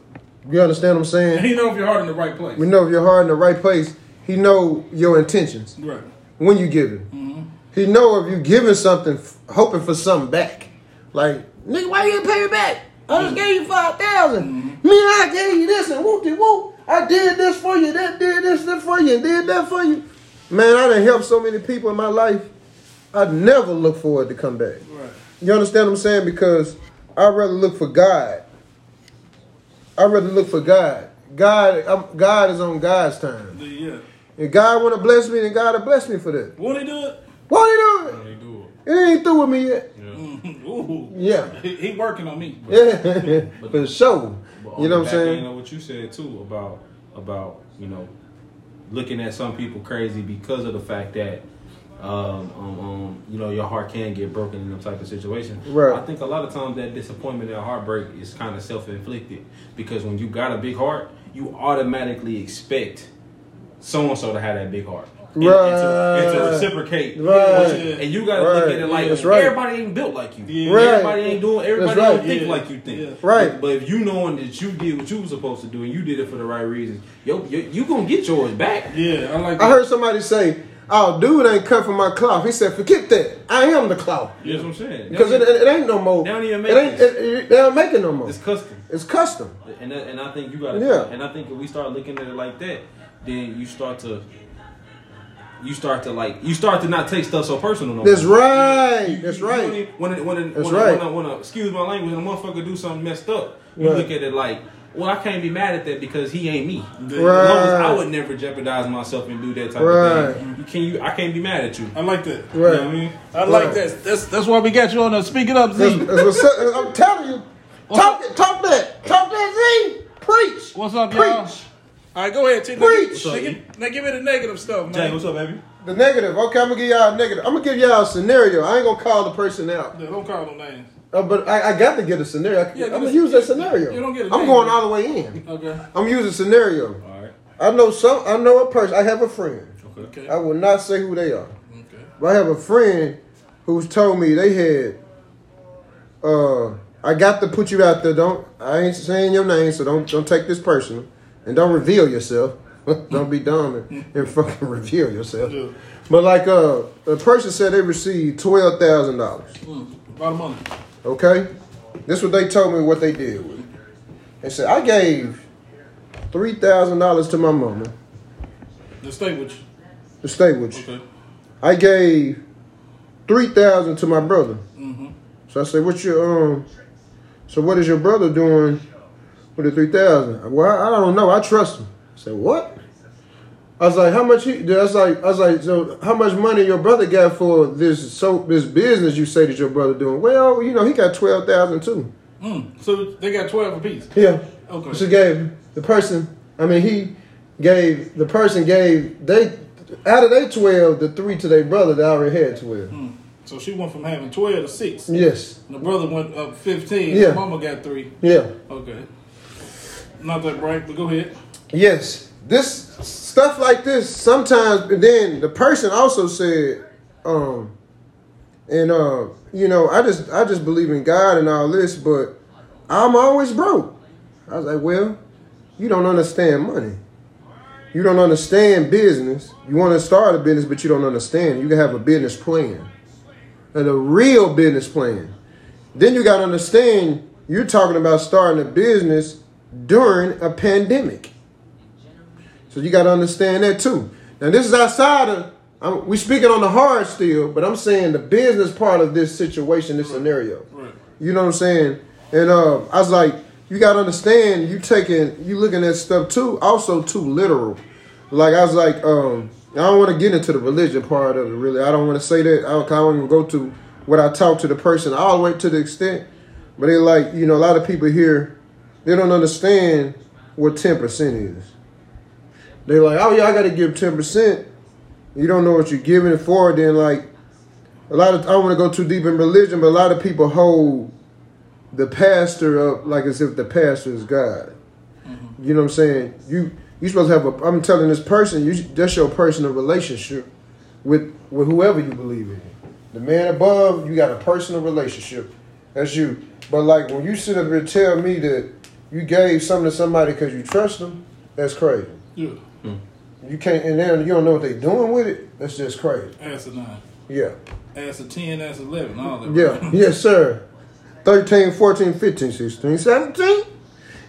You 0.50 0.62
understand 0.62 0.96
what 0.98 1.02
I'm 1.02 1.06
saying? 1.06 1.44
he 1.44 1.56
know 1.56 1.72
if 1.72 1.78
your 1.78 1.86
heart 1.86 2.02
in 2.02 2.08
the 2.08 2.14
right 2.14 2.36
place. 2.38 2.58
We 2.58 2.68
know 2.68 2.86
if 2.86 2.92
your 2.92 3.04
heart 3.04 3.24
in 3.24 3.28
the 3.28 3.36
right 3.36 3.60
place. 3.60 3.96
He 4.26 4.36
know 4.36 4.86
your 4.94 5.18
intentions 5.18 5.76
Right. 5.80 6.02
when 6.38 6.58
you 6.58 6.68
give 6.68 6.92
it. 6.94 7.12
Mm-hmm. 7.12 7.42
He 7.74 7.88
know 7.88 8.24
if 8.24 8.32
you 8.32 8.40
giving 8.44 8.76
something, 8.76 9.18
f- 9.18 9.38
hoping 9.50 9.82
for 9.82 9.96
something 9.96 10.30
back. 10.30 10.68
Like, 11.14 11.38
nigga, 11.66 11.90
why 11.90 12.06
you 12.06 12.12
didn't 12.12 12.32
pay 12.32 12.42
me 12.44 12.48
back? 12.48 12.78
I 13.10 13.22
just 13.24 13.26
mm-hmm. 13.26 13.36
gave 13.36 13.62
you 13.62 13.68
five 13.68 13.98
thousand. 13.98 14.44
Mm-hmm. 14.44 14.88
Me, 14.88 14.98
and 14.98 15.10
I 15.10 15.30
gave 15.34 15.58
you 15.58 15.66
this 15.66 15.90
and 15.90 16.06
whoop 16.06 16.24
de 16.24 16.36
whoop. 16.36 16.76
I 16.88 17.08
did 17.08 17.38
this 17.38 17.60
for 17.60 17.76
you, 17.78 17.92
that 17.94 18.20
did 18.20 18.44
this, 18.44 18.66
that 18.66 18.82
for 18.82 19.00
you, 19.02 19.16
and 19.16 19.24
did 19.24 19.48
that 19.48 19.68
for 19.68 19.84
you. 19.84 20.04
Man, 20.52 20.76
I 20.76 20.88
done 20.88 21.04
helped 21.04 21.26
so 21.26 21.40
many 21.40 21.60
people 21.60 21.90
in 21.90 21.96
my 21.96 22.08
life. 22.08 22.42
I'd 23.14 23.34
never 23.34 23.72
look 23.74 23.98
for 23.98 24.24
it 24.24 24.28
to 24.28 24.36
come 24.36 24.58
back. 24.58 24.78
Right. 24.92 25.10
You 25.42 25.54
understand 25.54 25.88
what 25.88 25.94
I'm 25.94 25.98
saying? 25.98 26.26
Because 26.26 26.76
I'd 27.18 27.30
rather 27.30 27.54
look 27.54 27.78
for 27.78 27.88
God. 27.88 28.44
I'd 30.00 30.06
rather 30.06 30.30
look 30.30 30.48
for 30.48 30.62
God. 30.62 31.10
God, 31.36 31.84
I'm, 31.86 32.18
God 32.18 32.52
is 32.52 32.62
on 32.62 32.80
God's 32.80 33.20
time. 33.20 33.58
Yeah. 33.60 34.00
If 34.38 34.50
God 34.50 34.82
want 34.82 34.96
to 34.96 35.02
bless 35.02 35.28
me, 35.28 35.42
then 35.42 35.52
God 35.54 35.74
will 35.76 35.82
bless 35.82 36.08
me 36.08 36.18
for 36.18 36.32
that. 36.32 36.58
Won't 36.58 36.80
he 36.80 36.86
do 36.86 37.06
it? 37.06 37.20
What 37.50 37.70
he 37.70 38.10
doing? 38.10 38.26
They 38.26 38.36
do 38.42 38.66
It 38.86 38.92
it 38.94 39.10
ain't 39.10 39.24
through 39.24 39.42
with 39.42 39.50
me 39.50 39.68
yet. 39.68 40.00
Mm-hmm. 40.00 40.66
Ooh. 40.66 41.14
Yeah. 41.18 41.60
He, 41.62 41.76
he 41.76 41.98
working 41.98 42.28
on 42.30 42.40
me. 42.40 42.62
Yeah. 42.70 43.46
for 43.70 43.86
sure. 43.86 44.38
But 44.64 44.70
on 44.76 44.84
You 44.84 44.88
know 44.90 45.00
what 45.00 45.08
I'm 45.08 45.12
saying? 45.12 45.38
end 45.40 45.48
of 45.48 45.56
what 45.56 45.70
you 45.72 45.82
said 45.82 46.14
too 46.14 46.40
about 46.42 46.82
about 47.16 47.62
you 47.78 47.88
know 47.88 48.08
looking 48.92 49.20
at 49.22 49.34
some 49.34 49.58
people 49.58 49.82
crazy 49.82 50.22
because 50.22 50.64
of 50.64 50.74
the 50.74 50.80
fact 50.80 51.14
that 51.16 51.42
um, 52.02 52.10
um, 52.58 52.80
um, 52.80 53.24
you 53.30 53.38
know 53.38 53.50
your 53.50 53.68
heart 53.68 53.92
can 53.92 54.14
get 54.14 54.32
broken 54.32 54.62
in 54.62 54.70
them 54.70 54.80
type 54.80 55.02
of 55.02 55.08
situations. 55.08 55.68
Right. 55.68 55.98
I 55.98 56.06
think 56.06 56.22
a 56.22 56.26
lot 56.26 56.46
of 56.46 56.54
times 56.54 56.76
that 56.78 56.94
disappointment 56.94 57.52
and 57.52 57.60
heartbreak 57.62 58.08
is 58.20 58.34
kind 58.34 58.56
of 58.56 58.62
self 58.62 58.88
inflicted 58.88 59.46
because 59.76 60.04
when 60.04 60.18
you 60.18 60.28
got 60.28 60.52
a 60.54 60.58
big 60.58 60.76
heart, 60.78 61.12
you 61.34 61.56
automatically 61.56 62.42
expect 62.42 63.10
so 63.82 64.10
and 64.10 64.18
so 64.18 64.34
to 64.34 64.40
have 64.40 64.56
that 64.56 64.72
big 64.72 64.86
heart. 64.86 65.08
and, 65.36 65.44
and 65.44 65.52
to, 65.54 66.28
and 66.30 66.38
to 66.38 66.44
reciprocate. 66.52 67.18
Right. 67.20 68.00
And 68.02 68.12
you 68.14 68.26
gotta 68.26 68.44
look 68.44 68.70
at 68.70 68.80
it 68.80 68.88
like 68.88 69.10
That's 69.10 69.24
right. 69.24 69.44
everybody 69.44 69.82
ain't 69.84 69.94
built 69.94 70.14
like 70.14 70.38
you. 70.40 70.46
Yeah. 70.48 70.74
Right. 70.74 70.88
Everybody 70.88 71.22
ain't 71.24 71.42
doing. 71.42 71.66
Everybody 71.66 72.00
That's 72.00 72.18
don't 72.18 72.26
think 72.28 72.42
Yeah. 72.44 72.48
like 72.48 72.70
you 72.70 72.80
think. 72.80 73.00
Yeah. 73.02 73.10
Right. 73.22 73.52
But, 73.52 73.62
but 73.62 73.72
if 73.76 73.90
you 73.90 74.00
knowing 74.00 74.38
that 74.38 74.60
you 74.62 74.72
did 74.72 74.98
what 74.98 75.12
you 75.12 75.22
was 75.22 75.30
supposed 75.32 75.62
to 75.62 75.68
do 75.68 75.84
and 75.84 75.94
you 75.94 76.02
did 76.02 76.20
it 76.20 76.30
for 76.30 76.38
the 76.38 76.46
right 76.46 76.62
reasons, 76.62 77.04
yo, 77.26 77.46
you, 77.46 77.60
you 77.72 77.86
gonna 77.86 78.08
get 78.08 78.26
yours 78.28 78.52
back. 78.54 78.92
Yeah, 78.96 79.32
I 79.34 79.40
like. 79.40 79.62
I 79.62 79.70
heard 79.70 79.86
somebody 79.86 80.22
say, 80.22 80.64
"Oh, 80.92 81.20
dude 81.20 81.46
ain't 81.46 81.66
cut 81.66 81.86
for 81.86 81.94
my 81.94 82.12
cloth." 82.12 82.46
He 82.46 82.52
said, 82.52 82.74
"Forget 82.74 83.10
that. 83.10 83.38
I 83.50 83.66
am 83.66 83.88
the 83.90 83.96
cloth 83.96 84.32
That's 84.46 84.58
what 84.58 84.66
I'm 84.70 84.74
saying. 84.74 85.10
because 85.12 85.32
it, 85.32 85.42
it, 85.42 85.62
it 85.62 85.68
ain't 85.68 85.88
no 85.88 86.00
more. 86.00 86.24
They 86.24 86.30
don't 86.32 86.44
even 86.44 86.62
make 86.62 86.72
it 86.72 86.76
make 86.76 86.90
ain't. 86.92 86.98
this. 86.98 87.12
It, 87.16 87.24
it- 87.44 87.50
they 87.50 87.56
don't 87.58 87.76
make 87.76 87.94
it 87.94 88.02
no 88.02 88.12
more. 88.12 88.30
It's 88.30 88.38
custom. 88.38 88.76
It's 88.90 89.04
custom. 89.04 89.56
And 89.80 89.92
that, 89.92 90.08
and 90.08 90.20
I 90.20 90.32
think 90.32 90.52
you 90.54 90.60
gotta 90.60 90.80
Yeah. 90.80 91.06
and 91.14 91.24
I 91.24 91.32
think 91.34 91.50
if 91.50 91.58
we 91.58 91.68
start 91.68 91.92
looking 91.94 92.18
at 92.20 92.28
it 92.28 92.34
like 92.36 92.60
that, 92.60 92.80
then 93.26 93.60
you 93.60 93.66
start 93.66 94.00
to 94.00 94.22
you 95.64 95.74
start 95.74 96.04
to 96.04 96.12
like 96.12 96.38
you 96.44 96.54
start 96.54 96.82
to 96.82 96.88
not 96.88 97.08
take 97.10 97.26
stuff 97.26 97.46
so 97.46 97.58
personal 97.58 97.96
no 97.96 98.04
That's 98.04 98.24
more. 98.24 98.38
right. 98.40 99.08
You- 99.10 99.18
That's 99.18 99.38
you 99.40 99.44
know 99.46 99.50
what 99.52 99.60
I 99.60 99.64
right. 99.64 99.72
mean? 99.74 99.88
When 99.98 100.14
it, 100.14 100.26
when 100.26 100.38
it, 100.38 100.54
That's 100.56 100.66
when, 100.66 100.74
right. 100.76 100.98
when, 100.98 101.08
a, 101.08 101.12
when 101.12 101.26
a, 101.26 101.38
excuse 101.38 101.72
my 101.72 101.82
language, 101.82 102.16
when 102.16 102.26
a 102.26 102.30
motherfucker 102.30 102.64
do 102.64 102.76
something 102.78 103.04
messed 103.04 103.28
up, 103.30 103.60
you 103.78 103.88
Right. 103.90 103.98
look 103.98 104.12
at 104.12 104.24
it 104.24 104.34
like, 104.34 104.62
well, 104.96 105.10
I 105.10 105.16
can't 105.24 105.42
be 105.42 105.50
mad 105.50 105.76
at 105.76 105.86
that 105.86 106.00
because 106.02 106.32
he 106.32 106.50
ain't 106.50 106.68
me. 106.68 106.80
Right. 107.00 107.14
As 107.14 107.50
long 107.50 107.58
as 107.68 107.74
I 107.74 107.94
would 107.94 108.08
never 108.10 108.36
jeopardize 108.36 108.90
myself 108.90 109.28
and 109.30 109.42
do 109.42 109.54
that 109.56 109.72
type 109.72 109.82
Right. 109.84 110.18
of 110.30 110.36
thing. 110.38 110.56
You 110.58 110.64
can 110.64 110.82
you 110.84 111.02
I 111.02 111.12
can't 111.12 111.34
be 111.34 111.40
mad 111.42 111.64
at 111.66 111.78
you. 111.80 111.90
I 111.96 112.02
like 112.02 112.24
that. 112.26 112.44
You 112.54 112.60
know 112.60 112.66
Right. 112.70 112.80
what 112.80 112.88
I 112.88 112.92
mean? 112.92 113.12
I 113.34 113.44
like 113.46 113.66
Right. 113.66 113.74
that. 113.76 114.04
That's 114.04 114.26
that's 114.26 114.48
why 114.48 114.60
we 114.60 114.72
got 114.72 114.92
you 114.94 115.04
on 115.04 115.12
the 115.12 115.22
Speak 115.22 115.50
It 115.50 115.56
Up 115.58 115.74
That's, 115.74 115.94
Z. 115.94 116.00
that's 116.06 116.24
what's 116.24 116.44
up. 116.44 116.52
Uh, 116.60 116.80
I'm 116.88 116.94
telling 116.94 117.30
you. 117.32 117.42
Talk 117.96 118.22
it. 118.24 118.36
Talk 118.36 118.62
that. 118.64 119.06
Talk 119.06 119.30
that 119.32 119.54
Z. 119.56 120.02
Preach. 120.22 120.76
What's 120.76 120.94
up, 120.96 121.14
y'all? 121.14 121.44
Preach. 121.46 121.64
All 122.16 122.24
right, 122.24 122.34
go 122.34 122.48
ahead, 122.48 122.64
T. 122.66 122.76
Now, 122.76 122.86
Preach. 122.88 123.26
now, 123.26 123.36
give, 123.36 123.80
now 123.80 123.90
give 123.90 124.04
me 124.04 124.12
the 124.12 124.20
negative 124.22 124.60
stuff, 124.60 124.86
man. 124.86 124.94
Jay, 124.94 125.12
what's 125.12 125.26
up, 125.26 125.36
baby? 125.36 125.62
The 125.86 125.94
negative. 125.96 126.38
Okay, 126.38 126.60
I'm 126.60 126.68
gonna 126.70 126.80
give 126.80 126.90
y'all 126.90 127.14
a 127.14 127.18
negative. 127.18 127.46
I'm 127.46 127.54
gonna 127.54 127.64
give 127.64 127.78
y'all 127.78 128.02
a 128.02 128.06
scenario. 128.06 128.64
I 128.64 128.78
ain't 128.78 128.86
gonna 128.86 129.02
call 129.02 129.24
the 129.26 129.32
person 129.32 129.70
out, 129.70 129.96
Yeah, 130.00 130.08
don't 130.08 130.26
call 130.28 130.46
no 130.46 130.54
names. 130.56 130.88
Uh, 131.12 131.24
but 131.24 131.48
I, 131.48 131.74
I 131.74 131.80
got 131.80 131.96
to 131.96 132.04
get 132.04 132.22
a 132.22 132.26
scenario. 132.26 132.60
I, 132.60 132.72
am 132.72 132.92
gonna 132.92 133.12
use 133.12 133.32
that 133.32 133.44
scenario. 133.44 133.92
You 133.92 134.00
don't 134.00 134.14
get 134.14 134.28
a 134.28 134.34
I'm 134.34 134.46
going 134.46 134.68
man. 134.68 134.76
all 134.76 134.82
the 134.88 134.94
way 134.94 135.26
in. 135.26 135.44
Okay. 135.48 135.80
I'm 135.96 136.08
using 136.08 136.32
scenario. 136.32 137.02
All 137.02 137.22
right. 137.22 137.32
I 137.60 137.72
know 137.72 137.90
some. 137.90 138.24
I 138.28 138.38
know 138.38 138.64
a 138.64 138.72
person. 138.72 138.96
I 138.96 139.04
have 139.04 139.22
a 139.22 139.30
friend. 139.30 139.68
Okay. 139.98 140.30
I 140.30 140.38
will 140.38 140.54
not 140.54 140.82
say 140.82 141.02
who 141.02 141.16
they 141.16 141.32
are. 141.32 141.48
Okay. 141.72 142.04
But 142.22 142.28
I 142.28 142.34
have 142.36 142.48
a 142.48 142.56
friend 142.56 143.18
who's 143.66 143.88
told 143.88 144.20
me 144.20 144.34
they 144.34 144.54
had. 144.54 145.00
Uh, 146.24 146.76
I 147.04 147.14
got 147.16 147.42
to 147.42 147.48
put 147.48 147.72
you 147.72 147.84
out 147.84 148.04
there. 148.04 148.14
Don't 148.14 148.48
I 148.60 148.80
ain't 148.80 148.96
saying 148.96 149.34
your 149.34 149.46
name, 149.46 149.72
so 149.72 149.84
don't 149.84 150.08
don't 150.08 150.28
take 150.28 150.48
this 150.48 150.60
personal, 150.60 151.06
and 151.46 151.56
don't 151.56 151.72
reveal 151.72 152.08
yourself. 152.08 152.56
don't 153.10 153.30
be 153.30 153.40
dumb 153.40 153.76
and, 153.76 154.06
and 154.16 154.30
fucking 154.30 154.68
reveal 154.68 155.12
yourself. 155.12 155.52
Yeah. 155.52 155.70
But 156.10 156.24
like 156.24 156.48
uh, 156.48 156.84
a 157.08 157.18
person 157.18 157.52
said 157.52 157.74
they 157.74 157.82
received 157.82 158.40
twelve 158.40 158.80
thousand 158.80 159.18
dollars. 159.18 159.54
Mm, 159.58 159.96
a 160.18 160.22
lot 160.22 160.32
of 160.34 160.38
money. 160.38 160.56
Okay, 161.06 161.48
this 162.06 162.22
what 162.22 162.32
they 162.32 162.48
told 162.48 162.74
me 162.74 162.82
what 162.82 163.00
they 163.00 163.12
did 163.14 163.46
with. 163.48 163.60
it. 163.60 163.66
They 164.42 164.50
said 164.50 164.68
I 164.68 164.82
gave 164.86 165.42
three 166.32 166.56
thousand 166.56 167.00
dollars 167.00 167.28
to 167.30 167.38
my 167.38 167.52
mama 167.52 167.86
The 169.02 169.12
stay 169.12 169.38
with 169.38 169.52
you. 169.52 169.64
to 170.22 170.28
stay 170.28 170.54
with 170.54 170.78
you. 170.88 170.94
Okay. 170.96 171.04
I 171.62 171.76
gave 171.76 172.44
three 173.28 173.48
thousand 173.50 173.96
to 173.98 174.08
my 174.08 174.20
brother. 174.20 174.56
Mm-hmm. 174.78 175.08
So 175.50 175.62
I 175.62 175.64
said, 175.64 175.86
"What's 175.86 176.04
your 176.04 176.54
um? 176.56 176.66
So 177.48 177.62
what 177.62 177.78
is 177.78 177.88
your 177.88 177.98
brother 177.98 178.32
doing 178.32 178.80
with 179.56 179.66
the 179.66 179.72
three 179.72 179.92
thousand? 179.92 180.52
Well, 180.52 180.70
I, 180.70 180.88
I 180.88 181.00
don't 181.00 181.16
know. 181.16 181.30
I 181.30 181.40
trust 181.42 181.80
him." 181.80 181.88
I 182.16 182.20
said, 182.20 182.34
"What?" 182.34 182.78
I 183.80 183.88
was 183.88 183.96
like, 183.96 184.14
"How 184.14 184.24
much?" 184.24 184.44
He, 184.44 184.62
I 184.74 184.84
was 184.84 184.94
like, 184.94 185.24
"I 185.24 185.28
was 185.28 185.40
like, 185.40 185.64
so 185.64 185.98
how 186.02 186.14
much 186.14 186.34
money 186.34 186.64
your 186.64 186.78
brother 186.78 187.06
got 187.06 187.38
for 187.38 187.68
this 187.68 188.12
so 188.12 188.40
this 188.40 188.66
business 188.66 189.16
you 189.16 189.26
say 189.26 189.46
that 189.46 189.58
your 189.58 189.70
brother 189.70 189.94
doing?" 189.94 190.22
Well, 190.22 190.62
you 190.62 190.74
know, 190.74 190.86
he 190.86 190.94
got 190.94 191.14
twelve 191.16 191.46
thousand 191.46 191.84
too. 191.84 192.12
Mm. 192.42 192.82
So 192.82 193.12
they 193.12 193.32
got 193.32 193.50
twelve 193.50 193.78
apiece. 193.78 194.10
Yeah. 194.16 194.44
Okay. 194.70 194.98
She 194.98 195.08
gave 195.08 195.52
the 195.76 195.82
person. 195.82 196.28
I 196.58 196.66
mean, 196.66 196.82
he 196.82 197.16
gave 197.62 198.16
the 198.16 198.26
person 198.26 198.66
gave 198.66 199.26
they 199.26 199.58
out 200.06 200.24
of 200.24 200.30
they 200.30 200.50
twelve, 200.50 201.00
the 201.00 201.10
three 201.10 201.38
to 201.38 201.48
their 201.48 201.64
brother 201.64 201.94
that 201.96 202.06
already 202.06 202.38
had 202.38 202.58
twelve. 202.58 202.90
Mm. 202.90 203.14
So 203.46 203.60
she 203.60 203.74
went 203.74 203.92
from 203.92 204.04
having 204.04 204.30
twelve 204.30 204.56
to 204.56 204.68
six. 204.68 205.10
Yes. 205.10 205.62
And 205.68 205.76
the 205.76 205.80
brother 205.80 206.08
went 206.08 206.36
up 206.36 206.56
fifteen. 206.56 207.16
Yeah. 207.16 207.34
Mama 207.34 207.60
got 207.60 207.84
three. 207.84 208.12
Yeah. 208.22 208.52
Okay. 208.70 209.04
Not 210.22 210.44
that 210.44 210.60
bright, 210.60 210.86
but 210.86 210.98
go 210.98 211.08
ahead. 211.08 211.36
Yes, 211.72 212.30
this 212.46 212.89
stuff 213.02 213.60
like 213.60 213.84
this 213.84 214.14
sometimes. 214.14 214.92
And 214.92 215.02
then 215.02 215.42
the 215.42 215.50
person 215.50 215.92
also 215.92 216.28
said, 216.28 216.86
um, 217.26 217.78
and 218.68 218.92
uh, 218.92 219.28
you 219.54 219.68
know, 219.68 219.90
I 219.90 220.02
just 220.02 220.30
I 220.30 220.46
just 220.46 220.64
believe 220.64 220.92
in 220.92 221.04
God 221.04 221.38
and 221.38 221.50
all 221.50 221.70
this, 221.70 221.96
but 221.96 222.40
I'm 222.90 223.16
always 223.16 223.52
broke. 223.52 223.96
I 224.50 224.58
was 224.58 224.66
like, 224.66 224.82
well, 224.82 225.18
you 225.78 225.90
don't 225.90 226.06
understand 226.06 226.64
money. 226.64 226.96
You 227.94 228.04
don't 228.04 228.20
understand 228.20 228.92
business. 228.92 229.52
You 229.68 229.76
want 229.76 229.94
to 229.94 230.00
start 230.00 230.36
a 230.36 230.40
business, 230.40 230.66
but 230.66 230.84
you 230.84 230.90
don't 230.90 231.04
understand. 231.04 231.62
You 231.62 231.68
can 231.68 231.78
have 231.78 231.96
a 231.96 232.00
business 232.00 232.38
plan, 232.38 232.88
and 233.74 233.88
a 233.88 233.94
real 233.94 234.54
business 234.54 234.88
plan. 234.88 235.34
Then 235.96 236.14
you 236.14 236.24
got 236.24 236.38
to 236.38 236.44
understand. 236.44 237.28
You're 237.48 237.66
talking 237.66 237.96
about 237.96 238.22
starting 238.22 238.62
a 238.62 238.70
business 238.70 239.42
during 239.88 240.40
a 240.42 240.52
pandemic. 240.52 241.32
So 242.70 242.80
you 242.80 242.90
got 242.90 243.04
to 243.04 243.12
understand 243.12 243.64
that 243.64 243.80
too. 243.80 244.10
Now 244.40 244.50
this 244.50 244.66
is 244.66 244.74
outside 244.74 245.30
of 245.30 245.54
I'm, 245.82 246.08
we 246.08 246.18
speaking 246.18 246.50
on 246.50 246.62
the 246.62 246.70
hard 246.70 247.08
still, 247.08 247.52
but 247.52 247.64
I'm 247.64 247.76
saying 247.76 248.12
the 248.12 248.20
business 248.20 248.72
part 248.72 249.00
of 249.00 249.14
this 249.14 249.38
situation, 249.38 249.98
this 249.98 250.12
scenario. 250.12 250.66
Right. 250.72 250.94
You 251.20 251.34
know 251.34 251.42
what 251.42 251.48
I'm 251.48 251.54
saying? 251.54 252.00
And 252.32 252.50
uh, 252.50 252.86
I 252.88 253.00
was 253.00 253.10
like, 253.10 253.34
you 253.70 253.80
got 253.80 253.94
to 253.94 254.00
understand, 254.00 254.70
you 254.70 254.80
taking, 254.80 255.44
you 255.46 255.58
looking 255.58 255.84
at 255.84 255.96
stuff 255.96 256.30
too, 256.30 256.60
also 256.60 257.02
too 257.02 257.22
literal. 257.22 257.78
Like 258.32 258.54
I 258.54 258.66
was 258.66 258.74
like, 258.74 259.04
um, 259.04 259.50
I 259.74 259.78
don't 259.78 260.00
want 260.00 260.12
to 260.12 260.18
get 260.18 260.34
into 260.34 260.52
the 260.52 260.60
religion 260.60 261.02
part 261.02 261.38
of 261.38 261.48
it. 261.48 261.56
Really, 261.56 261.82
I 261.82 261.92
don't 261.92 262.08
want 262.08 262.20
to 262.20 262.26
say 262.26 262.42
that. 262.42 262.66
I 262.66 262.72
don't, 262.72 262.86
I 262.86 262.96
don't 262.96 263.18
even 263.18 263.28
go 263.28 263.46
to 263.46 263.74
what 264.06 264.20
I 264.20 264.34
talk 264.34 264.60
to 264.60 264.68
the 264.68 264.76
person 264.76 265.14
all 265.14 265.38
the 265.38 265.44
way 265.44 265.54
to 265.54 265.70
the 265.70 265.78
extent. 265.78 266.28
But 266.78 266.88
they 266.88 266.96
like, 266.96 267.34
you 267.34 267.46
know, 267.46 267.56
a 267.56 267.58
lot 267.58 267.78
of 267.78 267.86
people 267.86 268.08
here, 268.08 268.60
they 269.06 269.16
don't 269.16 269.32
understand 269.32 270.16
what 270.56 270.78
ten 270.78 270.98
percent 270.98 271.36
is. 271.36 271.64
They're 272.90 273.04
like, 273.04 273.20
oh 273.22 273.30
yeah, 273.30 273.46
I 273.46 273.54
got 273.54 273.62
to 273.62 273.70
give 273.70 273.96
ten 273.96 274.16
percent. 274.16 274.68
You 275.36 275.46
don't 275.46 275.64
know 275.64 275.74
what 275.74 275.92
you're 275.92 276.00
giving 276.00 276.32
it 276.34 276.40
for. 276.40 276.76
Then 276.76 276.96
like, 276.96 277.24
a 278.10 278.16
lot 278.16 278.34
of 278.34 278.42
I 278.42 278.54
don't 278.54 278.64
want 278.66 278.76
to 278.76 278.84
go 278.84 278.92
too 278.92 279.08
deep 279.08 279.26
in 279.26 279.38
religion, 279.38 279.80
but 279.80 279.90
a 279.90 279.90
lot 279.90 280.12
of 280.12 280.24
people 280.24 280.50
hold 280.50 281.12
the 281.94 282.08
pastor 282.08 282.96
up 282.96 283.06
like 283.06 283.26
as 283.26 283.42
if 283.42 283.56
the 283.56 283.64
pastor 283.64 284.12
is 284.12 284.24
God. 284.24 284.74
Mm-hmm. 285.24 285.64
You 285.64 285.76
know 285.76 285.82
what 285.82 285.92
I'm 285.92 285.96
saying? 285.96 286.34
You 286.48 286.76
you 287.00 287.10
supposed 287.10 287.30
to 287.30 287.38
have 287.38 287.46
a. 287.46 287.64
I'm 287.64 287.84
telling 287.84 288.10
this 288.10 288.24
person, 288.24 288.66
you 288.66 288.74
that's 288.74 289.16
your 289.16 289.30
personal 289.30 289.72
relationship 289.72 290.52
with 291.04 291.32
with 291.52 291.68
whoever 291.68 292.00
you 292.00 292.10
believe 292.10 292.50
in. 292.50 292.62
The 293.14 293.20
man 293.20 293.54
above, 293.54 294.10
you 294.10 294.16
got 294.16 294.32
a 294.32 294.38
personal 294.44 294.82
relationship. 294.82 295.54
That's 295.94 296.16
you. 296.16 296.44
But 296.72 296.82
like 296.82 297.12
when 297.12 297.24
you 297.24 297.36
sit 297.36 297.56
up 297.56 297.68
here 297.68 297.78
and 297.78 297.88
tell 297.88 298.20
me 298.20 298.40
that 298.40 298.72
you 299.12 299.22
gave 299.22 299.62
something 299.62 299.92
to 299.92 299.96
somebody 299.96 300.32
because 300.32 300.56
you 300.56 300.64
trust 300.64 300.98
them, 300.98 301.24
that's 301.56 301.76
crazy. 301.76 302.08
Yeah. 302.34 302.50
You 302.84 303.58
can't, 303.58 303.84
and 303.86 304.00
then 304.00 304.20
you 304.22 304.28
don't 304.34 304.44
know 304.46 304.54
what 304.54 304.62
they're 304.62 304.80
doing 304.80 305.12
with 305.12 305.28
it. 305.28 305.58
That's 305.60 305.78
just 305.78 306.00
crazy. 306.00 306.36
Ass 306.42 306.68
a 306.68 306.74
nine. 306.76 306.98
Yeah. 307.28 307.52
Ass 307.96 308.20
a 308.20 308.26
ten. 308.26 308.62
Ass 308.62 308.80
eleven. 308.80 309.20
All 309.20 309.40
that. 309.40 309.54
Yeah. 309.56 309.90
yes, 309.94 310.20
sir. 310.20 310.64
13, 311.26 311.72
14, 311.74 312.14
15, 312.14 312.52
16, 312.52 312.98
17. 312.98 313.64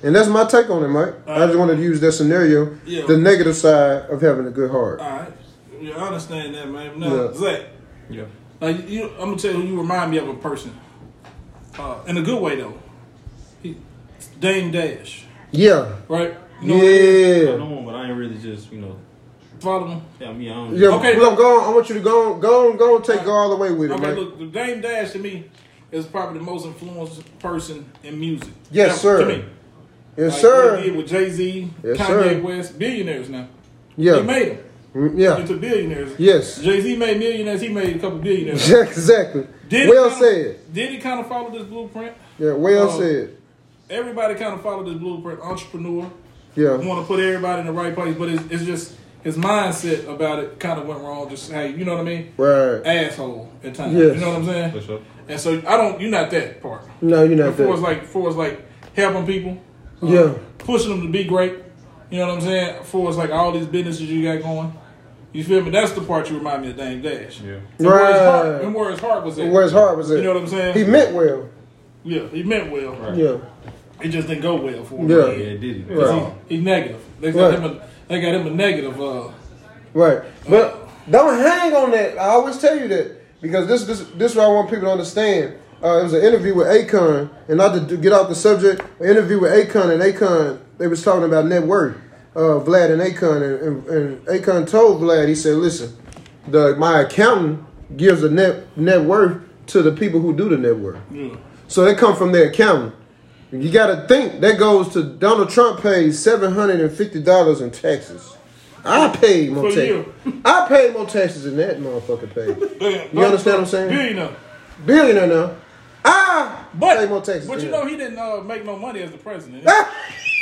And 0.02 0.14
that's 0.14 0.28
my 0.28 0.44
take 0.44 0.68
on 0.70 0.82
it, 0.82 0.88
Mike. 0.88 1.14
I 1.26 1.46
just 1.46 1.58
wanted 1.58 1.76
to 1.76 1.82
use 1.82 2.00
that 2.00 2.12
scenario, 2.12 2.76
Yeah. 2.84 3.06
the 3.06 3.16
negative 3.16 3.54
side 3.56 4.08
of 4.10 4.20
having 4.20 4.46
a 4.46 4.50
good 4.50 4.70
heart. 4.70 5.00
All 5.00 5.08
right. 5.10 5.32
Yeah, 5.80 5.96
I 5.96 6.06
understand 6.08 6.54
that, 6.54 6.68
man. 6.68 6.98
Now, 6.98 7.14
Yeah. 7.14 7.32
Zach, 7.34 7.60
Yeah. 8.10 8.22
like 8.60 8.88
you, 8.88 9.04
I'm 9.18 9.30
gonna 9.30 9.36
tell 9.36 9.52
you, 9.54 9.62
you 9.62 9.78
remind 9.78 10.10
me 10.10 10.18
of 10.18 10.28
a 10.28 10.34
person, 10.34 10.72
uh, 11.78 11.96
in 12.06 12.16
a 12.16 12.22
good 12.22 12.40
way 12.42 12.56
though. 12.56 12.74
He, 13.62 13.76
Dame 14.40 14.70
Dash, 14.72 15.24
Yeah. 15.52 15.86
right? 16.08 16.34
You 16.62 16.68
know 16.68 16.74
what 16.76 16.84
it 16.84 16.90
is? 16.90 17.48
I 17.48 17.50
Yeah. 17.52 17.56
know 17.58 17.66
him, 17.66 17.84
but 17.84 17.94
I 17.94 18.08
ain't 18.08 18.18
really 18.18 18.38
just 18.38 18.72
you 18.72 18.80
know. 18.80 18.96
Follow 19.60 19.88
him. 19.88 20.02
Yeah, 20.18 20.30
I 20.30 20.32
mean, 20.32 20.50
I 20.50 20.54
don't. 20.54 20.76
Yeah, 20.76 20.88
Okay. 20.88 21.18
look, 21.18 21.36
go 21.36 21.60
on. 21.60 21.68
I 21.70 21.74
want 21.74 21.88
you 21.90 21.94
to 21.96 22.00
go 22.00 22.32
on, 22.32 22.40
go 22.40 22.70
on, 22.70 22.76
go 22.78 22.96
and 22.96 23.04
take 23.04 23.24
go 23.24 23.32
all 23.32 23.50
the 23.50 23.56
way 23.56 23.70
with 23.72 23.90
it, 23.90 23.94
Okay, 23.94 24.02
man. 24.02 24.14
look, 24.14 24.38
the 24.38 24.46
Dame 24.46 24.80
Dash 24.80 25.10
to 25.12 25.18
me 25.18 25.44
is 25.92 26.06
probably 26.06 26.38
the 26.38 26.44
most 26.44 26.64
influential 26.64 27.22
person 27.40 27.84
in 28.02 28.18
music. 28.18 28.48
Yes, 28.70 28.88
Now, 28.90 28.94
sir. 28.96 29.18
To 29.20 29.26
me. 29.26 29.44
Yes, 30.16 30.32
Like, 30.32 30.40
sir. 30.40 30.70
What 30.70 30.78
he 30.82 30.88
did 30.88 30.96
with 30.96 31.08
Jay 31.08 31.28
Z, 31.30 31.70
Yes, 31.84 31.96
Kanye 31.98 32.06
sir. 32.06 32.40
West, 32.42 32.78
billionaires 32.78 33.28
now. 33.28 33.48
Yeah. 33.98 34.16
He 34.16 34.22
made 34.22 34.48
them 34.48 34.58
Mm, 34.94 35.12
Yeah. 35.18 35.38
into 35.38 35.54
billionaires. 35.56 36.10
Yes. 36.18 36.60
Jay 36.62 36.80
Z 36.80 36.96
made 36.96 37.18
millionaires. 37.18 37.60
He 37.60 37.68
made 37.68 37.96
a 37.96 37.98
couple 37.98 38.18
billionaires. 38.18 38.70
exactly. 38.72 39.46
Did 39.68 39.88
well 39.90 40.08
kinda, 40.10 40.24
said. 40.24 40.56
Did 40.72 40.90
he 40.90 40.98
kind 40.98 41.20
of 41.20 41.26
follow 41.28 41.50
this 41.50 41.62
blueprint? 41.64 42.12
Yeah, 42.38 42.52
well 42.54 42.88
Uh, 42.88 42.98
said. 42.98 43.30
Everybody 43.90 44.34
kind 44.36 44.54
of 44.54 44.62
followed 44.62 44.86
this 44.86 44.94
blueprint. 44.98 45.40
Entrepreneur. 45.40 46.10
Yeah. 46.56 46.74
want 46.76 47.02
to 47.02 47.06
put 47.06 47.20
everybody 47.20 47.60
in 47.60 47.66
the 47.66 47.72
right 47.72 47.94
place, 47.94 48.16
but 48.16 48.28
it's, 48.28 48.42
it's 48.50 48.64
just 48.64 48.96
his 49.22 49.36
mindset 49.36 50.08
about 50.08 50.38
it 50.40 50.58
kind 50.58 50.80
of 50.80 50.86
went 50.86 51.00
wrong. 51.00 51.28
Just 51.28 51.50
hey, 51.52 51.72
you 51.74 51.84
know 51.84 51.92
what 51.96 52.00
I 52.00 52.04
mean? 52.04 52.32
Right. 52.36 52.84
Asshole 52.86 53.50
at 53.62 53.74
times. 53.74 53.94
Yes. 53.94 54.14
You 54.14 54.20
know 54.20 54.28
what 54.30 54.36
I'm 54.38 54.44
saying? 54.46 54.72
For 54.72 54.80
sure. 54.80 55.00
And 55.28 55.38
so 55.40 55.58
I 55.66 55.76
don't. 55.76 56.00
You're 56.00 56.10
not 56.10 56.30
that 56.30 56.60
part. 56.62 56.82
No, 57.02 57.22
you're 57.24 57.36
not 57.36 57.54
For 57.54 57.72
as 57.74 57.80
that. 57.80 57.86
like 57.86 58.04
for 58.06 58.28
as 58.28 58.36
like 58.36 58.60
helping 58.96 59.26
people. 59.26 59.62
uh, 60.02 60.06
Yeah. 60.06 60.34
Pushing 60.58 60.90
them 60.90 61.02
to 61.02 61.08
be 61.08 61.24
great. 61.24 61.54
You 62.10 62.18
know 62.18 62.26
what 62.26 62.34
I'm 62.36 62.40
saying? 62.40 62.82
For 62.84 63.08
as 63.08 63.16
like 63.16 63.30
all 63.30 63.52
these 63.52 63.66
businesses 63.66 64.02
you 64.10 64.22
got 64.24 64.42
going. 64.42 64.72
You 65.32 65.44
feel 65.44 65.62
me? 65.62 65.70
That's 65.70 65.92
the 65.92 66.00
part 66.00 66.28
you 66.28 66.36
remind 66.38 66.62
me 66.62 66.70
of 66.70 66.76
Dame 66.76 67.00
Dash. 67.02 67.40
Yeah. 67.40 67.58
And 67.78 67.86
where 67.86 68.06
his 68.12 68.20
heart, 68.20 68.46
Right. 68.48 68.62
and 68.64 68.74
where 68.74 68.90
his 68.90 68.98
heart 68.98 69.24
was 69.24 69.38
at. 69.38 69.52
Where 69.52 69.62
his 69.62 69.70
heart 69.72 69.96
was 69.96 70.10
at. 70.10 70.16
You 70.16 70.24
know 70.24 70.32
what 70.34 70.42
I'm 70.42 70.48
saying? 70.48 70.74
He 70.76 70.82
meant 70.82 71.14
well. 71.14 71.48
yeah, 72.02 72.26
he 72.28 72.42
meant 72.42 72.72
well. 72.72 72.94
Right. 72.96 73.14
Yeah. 73.16 73.36
It 74.02 74.08
just 74.08 74.28
didn't 74.28 74.42
go 74.42 74.56
well 74.56 74.84
for 74.84 74.96
him. 74.96 75.10
Yeah. 75.10 75.16
Yeah, 75.26 75.32
it 75.54 75.60
did. 75.60 75.90
it. 75.90 75.94
Right. 75.94 76.32
He, 76.48 76.56
he's 76.56 76.64
negative. 76.64 77.02
They 77.20 77.32
got 77.32 77.50
Right. 77.50 77.58
him 77.58 77.64
a 77.64 77.80
they 78.08 78.20
got 78.20 78.34
him 78.34 78.46
a 78.46 78.50
negative 78.50 79.00
uh 79.00 79.28
Right. 79.94 80.20
But 80.48 80.88
don't 81.10 81.38
hang 81.38 81.74
on 81.74 81.90
that. 81.92 82.16
I 82.18 82.28
always 82.30 82.58
tell 82.58 82.78
you 82.78 82.88
that 82.88 83.40
because 83.42 83.66
this 83.66 83.84
this 83.84 84.00
this 84.16 84.32
is 84.32 84.36
what 84.36 84.44
I 84.46 84.48
want 84.48 84.70
people 84.70 84.86
to 84.86 84.92
understand. 84.92 85.54
Uh, 85.82 86.00
it 86.00 86.02
was 86.02 86.12
an 86.12 86.22
interview 86.22 86.54
with 86.54 86.66
Akon, 86.66 87.30
and 87.48 87.56
not 87.56 87.72
to 87.72 87.80
do- 87.80 87.96
get 87.96 88.12
off 88.12 88.28
the 88.28 88.34
subject, 88.34 88.82
an 89.00 89.08
interview 89.08 89.40
with 89.40 89.50
Akon, 89.50 89.90
and 89.90 90.02
Akon, 90.02 90.58
they 90.76 90.86
was 90.86 91.02
talking 91.02 91.24
about 91.24 91.46
net 91.46 91.62
worth, 91.62 91.96
uh, 92.36 92.60
Vlad 92.60 92.90
and 92.92 93.00
Akon, 93.00 93.40
and, 93.42 93.86
and, 93.86 93.86
and 93.88 94.26
Akon 94.26 94.68
told 94.68 95.00
Vlad, 95.00 95.26
he 95.26 95.34
said, 95.34 95.54
listen, 95.56 95.96
the 96.48 96.76
my 96.76 97.00
accountant 97.00 97.64
gives 97.96 98.22
a 98.22 98.28
net 98.30 98.76
net 98.76 99.00
worth 99.00 99.38
to 99.68 99.80
the 99.80 99.90
people 99.92 100.20
who 100.20 100.36
do 100.36 100.50
the 100.50 100.58
net 100.58 100.76
worth. 100.76 100.98
yeah. 101.10 101.34
So 101.66 101.82
they 101.84 101.94
come 101.94 102.14
from 102.14 102.32
their 102.32 102.50
accountant. 102.50 102.94
You 103.52 103.70
got 103.72 103.86
to 103.88 104.06
think 104.06 104.40
that 104.42 104.58
goes 104.58 104.90
to 104.90 105.02
Donald 105.02 105.50
Trump 105.50 105.80
pays 105.80 106.22
seven 106.22 106.52
hundred 106.52 106.80
and 106.80 106.92
fifty 106.92 107.20
dollars 107.22 107.60
in 107.60 107.70
taxes. 107.70 108.36
I 108.84 109.14
paid 109.16 109.50
more 109.52 109.70
taxes. 109.70 110.06
I 110.44 110.66
paid 110.68 110.92
more 110.94 111.06
taxes 111.06 111.42
than 111.44 111.56
that 111.56 111.78
motherfucker 111.78 112.32
paid. 112.34 112.78
Damn, 112.78 113.16
You 113.16 113.24
understand 113.24 113.56
what 113.58 113.60
I'm 113.60 113.66
saying? 113.66 113.88
Billionaire. 113.90 114.36
Billionaire 114.86 115.26
now. 115.26 115.54
I 116.04 116.64
But, 116.74 116.98
pay 116.98 117.06
more 117.06 117.20
taxes. 117.20 117.46
but 117.48 117.60
you 117.60 117.70
know 117.70 117.84
he 117.86 117.96
didn't 117.96 118.18
uh, 118.18 118.40
make 118.40 118.64
no 118.64 118.76
money 118.78 119.00
as 119.02 119.10
the 119.10 119.18
president. 119.18 119.68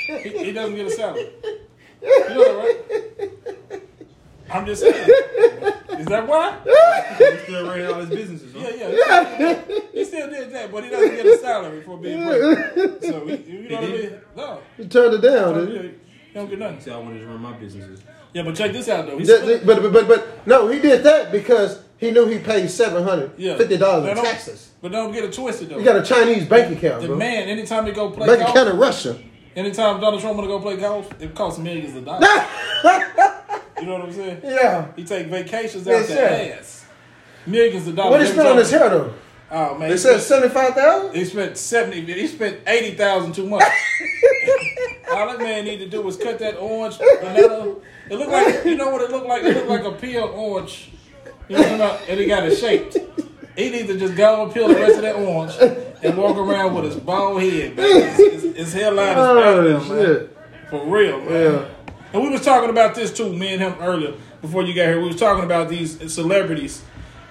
he, 0.07 0.45
he 0.45 0.53
doesn't 0.53 0.77
get 0.77 0.87
a 0.87 0.91
salary. 0.91 1.31
You 2.01 2.29
know 2.29 2.63
that, 2.63 2.77
right? 3.71 3.83
I'm 4.53 4.65
just 4.67 4.83
saying. 4.83 4.95
Is 5.99 6.07
that 6.07 6.29
why? 6.29 6.57
He's 7.19 7.43
still 7.43 7.67
running 7.67 7.87
all 7.89 7.95
his 7.95 8.09
businesses. 8.09 8.53
Huh? 8.57 8.69
Yeah, 8.73 9.37
yeah. 9.41 9.61
He 9.88 9.88
still 10.19 10.31
did 10.31 10.53
that, 10.53 10.73
but 10.73 10.85
he 10.85 10.91
doesn't 10.91 11.17
get 11.17 11.27
a 11.27 11.39
salary 11.39 11.83
for 11.83 11.97
being 11.99 12.23
president. 12.25 13.03
So, 13.05 13.27
he, 13.27 13.37
you 13.37 13.69
know 13.69 13.75
what 13.81 13.85
I 13.85 13.93
mean? 13.93 14.13
No. 14.37 14.61
You 14.79 14.85
turned 14.87 15.15
it 15.15 15.21
down, 15.23 15.55
Yeah, 15.55 15.61
didn't 15.73 16.01
he 16.29 16.35
don't 16.35 16.51
get 16.51 16.59
nothing. 16.59 16.81
See, 16.81 16.91
I 16.91 16.97
wanted 16.99 17.21
to 17.21 17.27
run 17.27 17.41
my 17.41 17.53
businesses. 17.55 18.03
Yeah, 18.35 18.43
but 18.43 18.55
check 18.55 18.73
this 18.73 18.89
out, 18.89 19.07
though. 19.07 19.19
He 19.19 19.25
That- 19.25 19.63
But, 19.65 19.83
but 19.83 19.93
but 19.93 20.09
but 20.09 20.47
no, 20.47 20.69
he 20.69 20.79
did 20.81 21.03
that 21.05 21.33
because 21.33 21.81
he 21.97 22.11
knew 22.11 22.27
he 22.27 22.39
paid 22.39 22.69
seven 22.71 23.03
hundred 23.03 23.33
yeah. 23.39 23.57
fifty 23.57 23.77
dollars 23.79 24.05
Now, 24.05 24.11
in 24.11 24.17
don't- 24.17 24.25
taxes. 24.27 24.71
But 24.81 24.93
don't 24.93 25.11
get 25.13 25.25
it 25.25 25.33
twisted, 25.33 25.71
though. 25.71 25.79
He 25.79 25.85
got 25.85 25.97
a 25.97 26.03
Chinese 26.03 26.45
bank 26.47 26.77
account, 26.77 27.01
the 27.03 27.09
bro. 27.09 27.17
man, 27.17 27.49
anytime 27.49 27.87
he 27.87 27.93
go 27.93 28.11
play 28.11 28.27
bank 28.29 28.41
golf, 28.41 28.51
account 28.53 28.69
in 28.69 28.77
Russia. 28.79 29.19
anytime 29.57 30.01
Donald 30.01 30.21
Trump 30.21 30.37
want 30.37 30.49
to 30.49 30.55
go 30.57 30.61
play 30.61 30.77
golf, 30.77 31.11
it 31.21 31.35
costs 31.35 31.59
millions 31.59 31.97
of 31.97 32.05
dollars. 32.05 32.23
you 33.81 33.87
know 33.87 33.95
what 33.95 34.03
I'm 34.03 34.13
saying? 34.13 34.41
Yeah. 34.45 34.93
He 34.95 35.03
take 35.05 35.27
vacations 35.27 35.89
out 35.89 35.93
Yes, 35.93 36.07
the 36.09 36.15
sir. 36.15 36.55
ass. 36.61 36.87
Millions 37.47 37.89
of 37.89 37.97
dollars. 37.97 38.11
What 38.13 38.21
he 38.21 38.27
spend 38.29 38.47
on 38.49 38.57
his 38.59 38.71
hair 38.71 38.89
though? 38.91 39.15
Oh 39.51 39.79
man, 39.79 39.89
They 39.89 39.95
he 39.95 39.99
said 39.99 40.21
seventy 40.21 40.53
five 40.53 40.75
thousand. 40.75 41.15
he 41.15 41.25
spent 41.25 41.57
seventy. 41.57 42.01
He 42.05 42.27
spent 42.27 42.61
eighty 42.67 42.95
thousand 42.97 43.33
too 43.35 43.47
much. 43.49 43.63
All 45.11 45.27
that 45.29 45.39
man 45.39 45.65
need 45.65 45.79
to 45.79 45.87
do 45.89 46.03
was 46.03 46.17
cut 46.17 46.39
that 46.41 46.57
orange 46.59 46.99
banana. 46.99 47.75
It 48.11 48.17
looked 48.17 48.31
like 48.31 48.65
you 48.65 48.77
know 48.77 48.91
what 48.91 49.01
it 49.03 49.11
looked 49.11 49.27
like. 49.27 49.43
It 49.45 49.55
looked 49.57 49.69
like 49.69 49.85
a 49.85 49.93
peeled 49.93 50.31
orange. 50.33 50.91
You 51.49 51.57
know 51.57 51.63
what 51.63 51.73
I'm 51.73 51.79
talking 51.79 51.97
about? 51.97 52.09
And 52.11 52.21
he 52.21 52.27
got 52.27 52.45
it 52.47 52.57
shaped. 52.57 52.99
He 53.57 53.71
needs 53.71 53.89
to 53.89 53.99
just 53.99 54.17
go 54.17 54.45
and 54.45 54.53
peel 54.53 54.69
the 54.69 54.75
rest 54.75 54.97
of 54.97 55.03
that 55.03 55.17
orange 55.17 55.55
and 56.03 56.17
walk 56.17 56.37
around 56.37 56.75
with 56.75 56.85
his 56.85 56.97
bald 56.97 57.41
head. 57.43 57.75
Man. 57.75 57.87
His, 57.87 58.43
his, 58.43 58.57
his 58.57 58.73
hairline 58.75 59.13
is 59.13 59.17
Oh 59.19 59.41
parallel, 59.43 59.81
man. 59.89 60.29
For 60.71 60.85
real, 60.87 61.21
man. 61.23 61.31
Yeah. 61.55 61.69
And 62.13 62.23
we 62.23 62.29
was 62.31 62.43
talking 62.45 62.71
about 62.71 62.95
this 62.95 63.13
too, 63.13 63.33
me 63.33 63.55
and 63.55 63.63
him 63.63 63.75
earlier 63.81 64.13
before 64.43 64.63
you 64.63 64.75
got 64.75 64.85
here. 64.89 65.01
We 65.01 65.09
was 65.09 65.17
talking 65.17 65.45
about 65.45 65.69
these 65.71 66.13
celebrities 66.13 66.83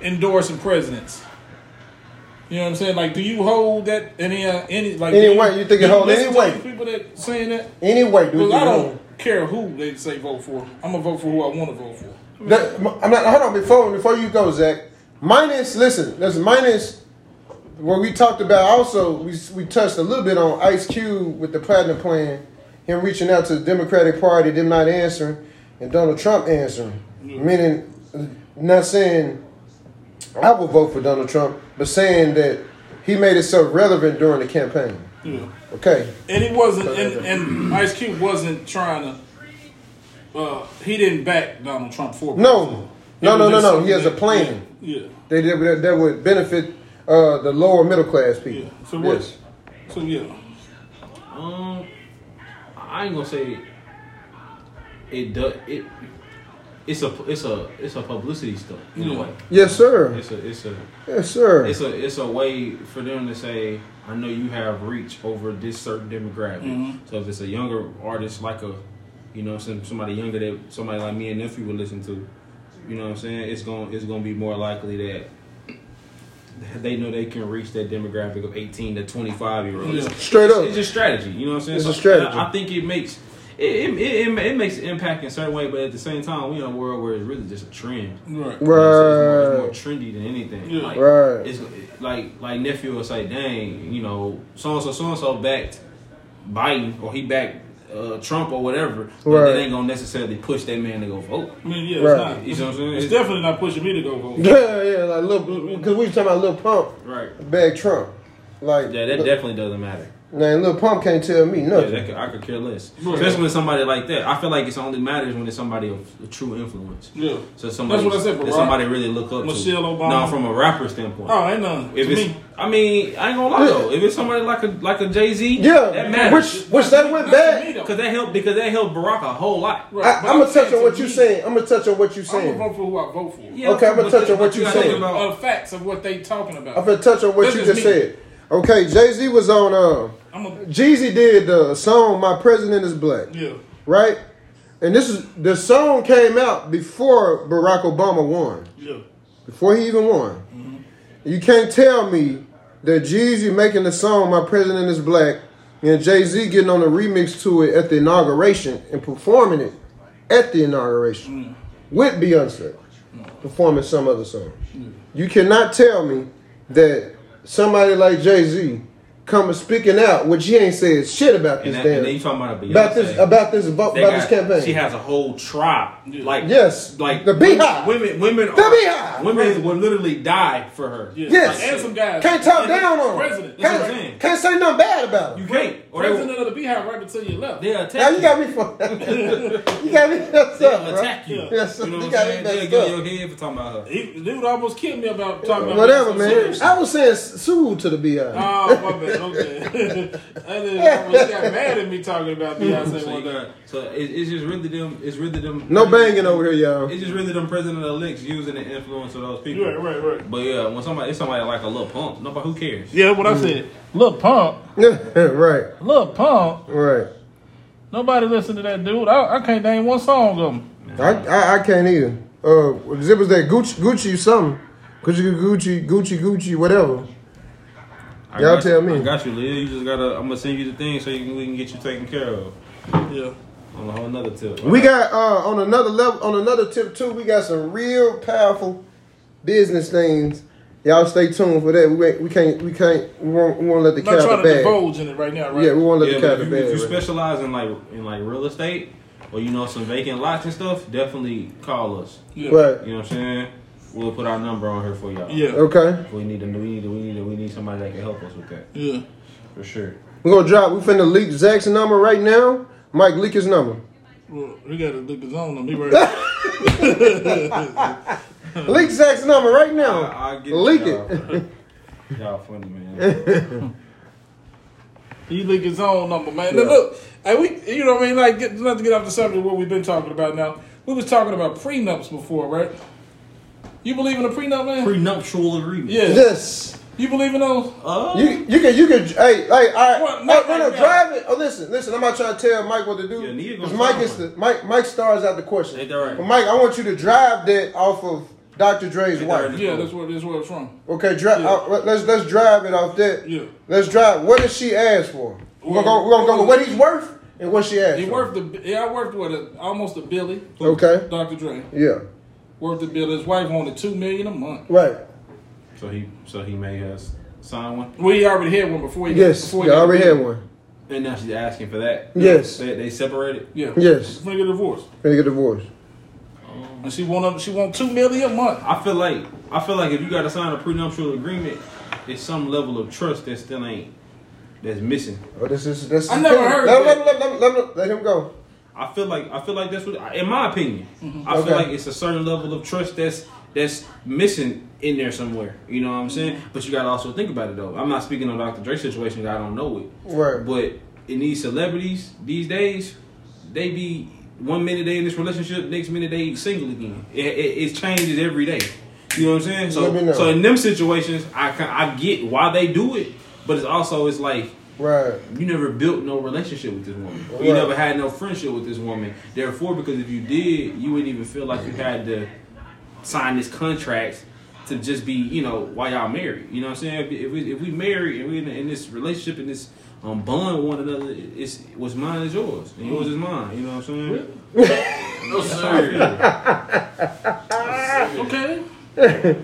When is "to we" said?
256.41-256.51, 256.83-256.99, 257.15-257.35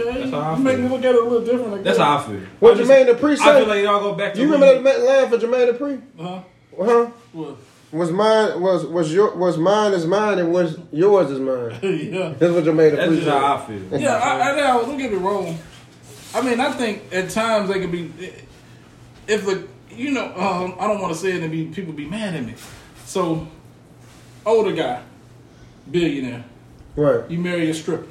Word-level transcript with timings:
Okay. 0.00 0.18
That's 0.18 0.30
how 0.30 0.40
I 0.40 0.56
you 0.56 0.62
make 0.64 0.76
feel. 0.76 0.84
me 0.84 0.88
look 0.90 1.04
at 1.04 1.14
it 1.14 1.20
a 1.20 1.24
little 1.28 1.44
different. 1.44 1.72
Like 1.72 1.82
That's 1.84 1.98
that. 1.98 2.04
how 2.04 2.18
I 2.18 2.22
feel. 2.26 2.40
What 2.60 2.74
I 2.74 2.76
just- 2.78 2.90
Jermaine 2.90 3.06
Dupri 3.08 3.38
I 3.38 3.58
feel 3.58 3.68
like 3.68 3.82
y'all 3.84 4.00
go 4.00 4.14
back 4.14 4.34
to 4.34 4.40
you 4.40 4.52
remember 4.52 4.82
that 4.82 5.00
line 5.00 5.28
for 5.30 5.38
Jermaine 5.46 5.72
Dupri 5.72 6.02
Uh 6.18 6.22
Huh? 6.22 6.82
Uh 6.82 6.84
huh 7.06 7.10
What? 7.32 7.56
Was 7.92 8.10
mine 8.10 8.60
was 8.60 8.84
was 8.86 9.14
your 9.14 9.36
was 9.36 9.56
mine 9.56 9.92
is 9.92 10.04
mine 10.06 10.38
and 10.40 10.52
was 10.52 10.76
yours 10.92 11.30
is 11.30 11.38
mine. 11.38 11.78
yeah. 12.12 12.34
That's 12.38 12.52
what 12.52 12.64
Jermaine 12.64 12.96
That's 12.96 13.08
Dupri 13.12 13.14
just 13.16 13.24
said. 13.24 13.40
how 13.40 13.54
I 13.56 13.66
feel. 13.66 14.00
Yeah, 14.00 14.14
I, 14.16 14.50
I 14.52 14.56
now 14.56 14.80
don't 14.82 14.98
get 14.98 15.12
me 15.12 15.18
wrong. 15.18 15.58
I 16.34 16.40
mean, 16.42 16.58
I 16.58 16.72
think 16.72 17.02
at 17.12 17.30
times 17.30 17.68
they 17.72 17.78
can 17.78 17.92
be, 17.92 18.10
if 19.28 19.46
the 19.46 19.68
you 19.90 20.10
know, 20.10 20.24
um, 20.36 20.74
I 20.80 20.88
don't 20.88 21.00
want 21.00 21.12
to 21.14 21.18
say 21.20 21.30
it 21.36 21.42
and 21.44 21.52
be 21.52 21.66
people 21.66 21.92
be 21.92 22.06
mad 22.06 22.34
at 22.34 22.44
me. 22.44 22.54
So, 23.06 23.46
older 24.44 24.72
guy, 24.72 25.02
billionaire, 25.88 26.44
Right. 26.96 27.30
you 27.30 27.38
marry 27.38 27.70
a 27.70 27.74
stripper. 27.74 28.08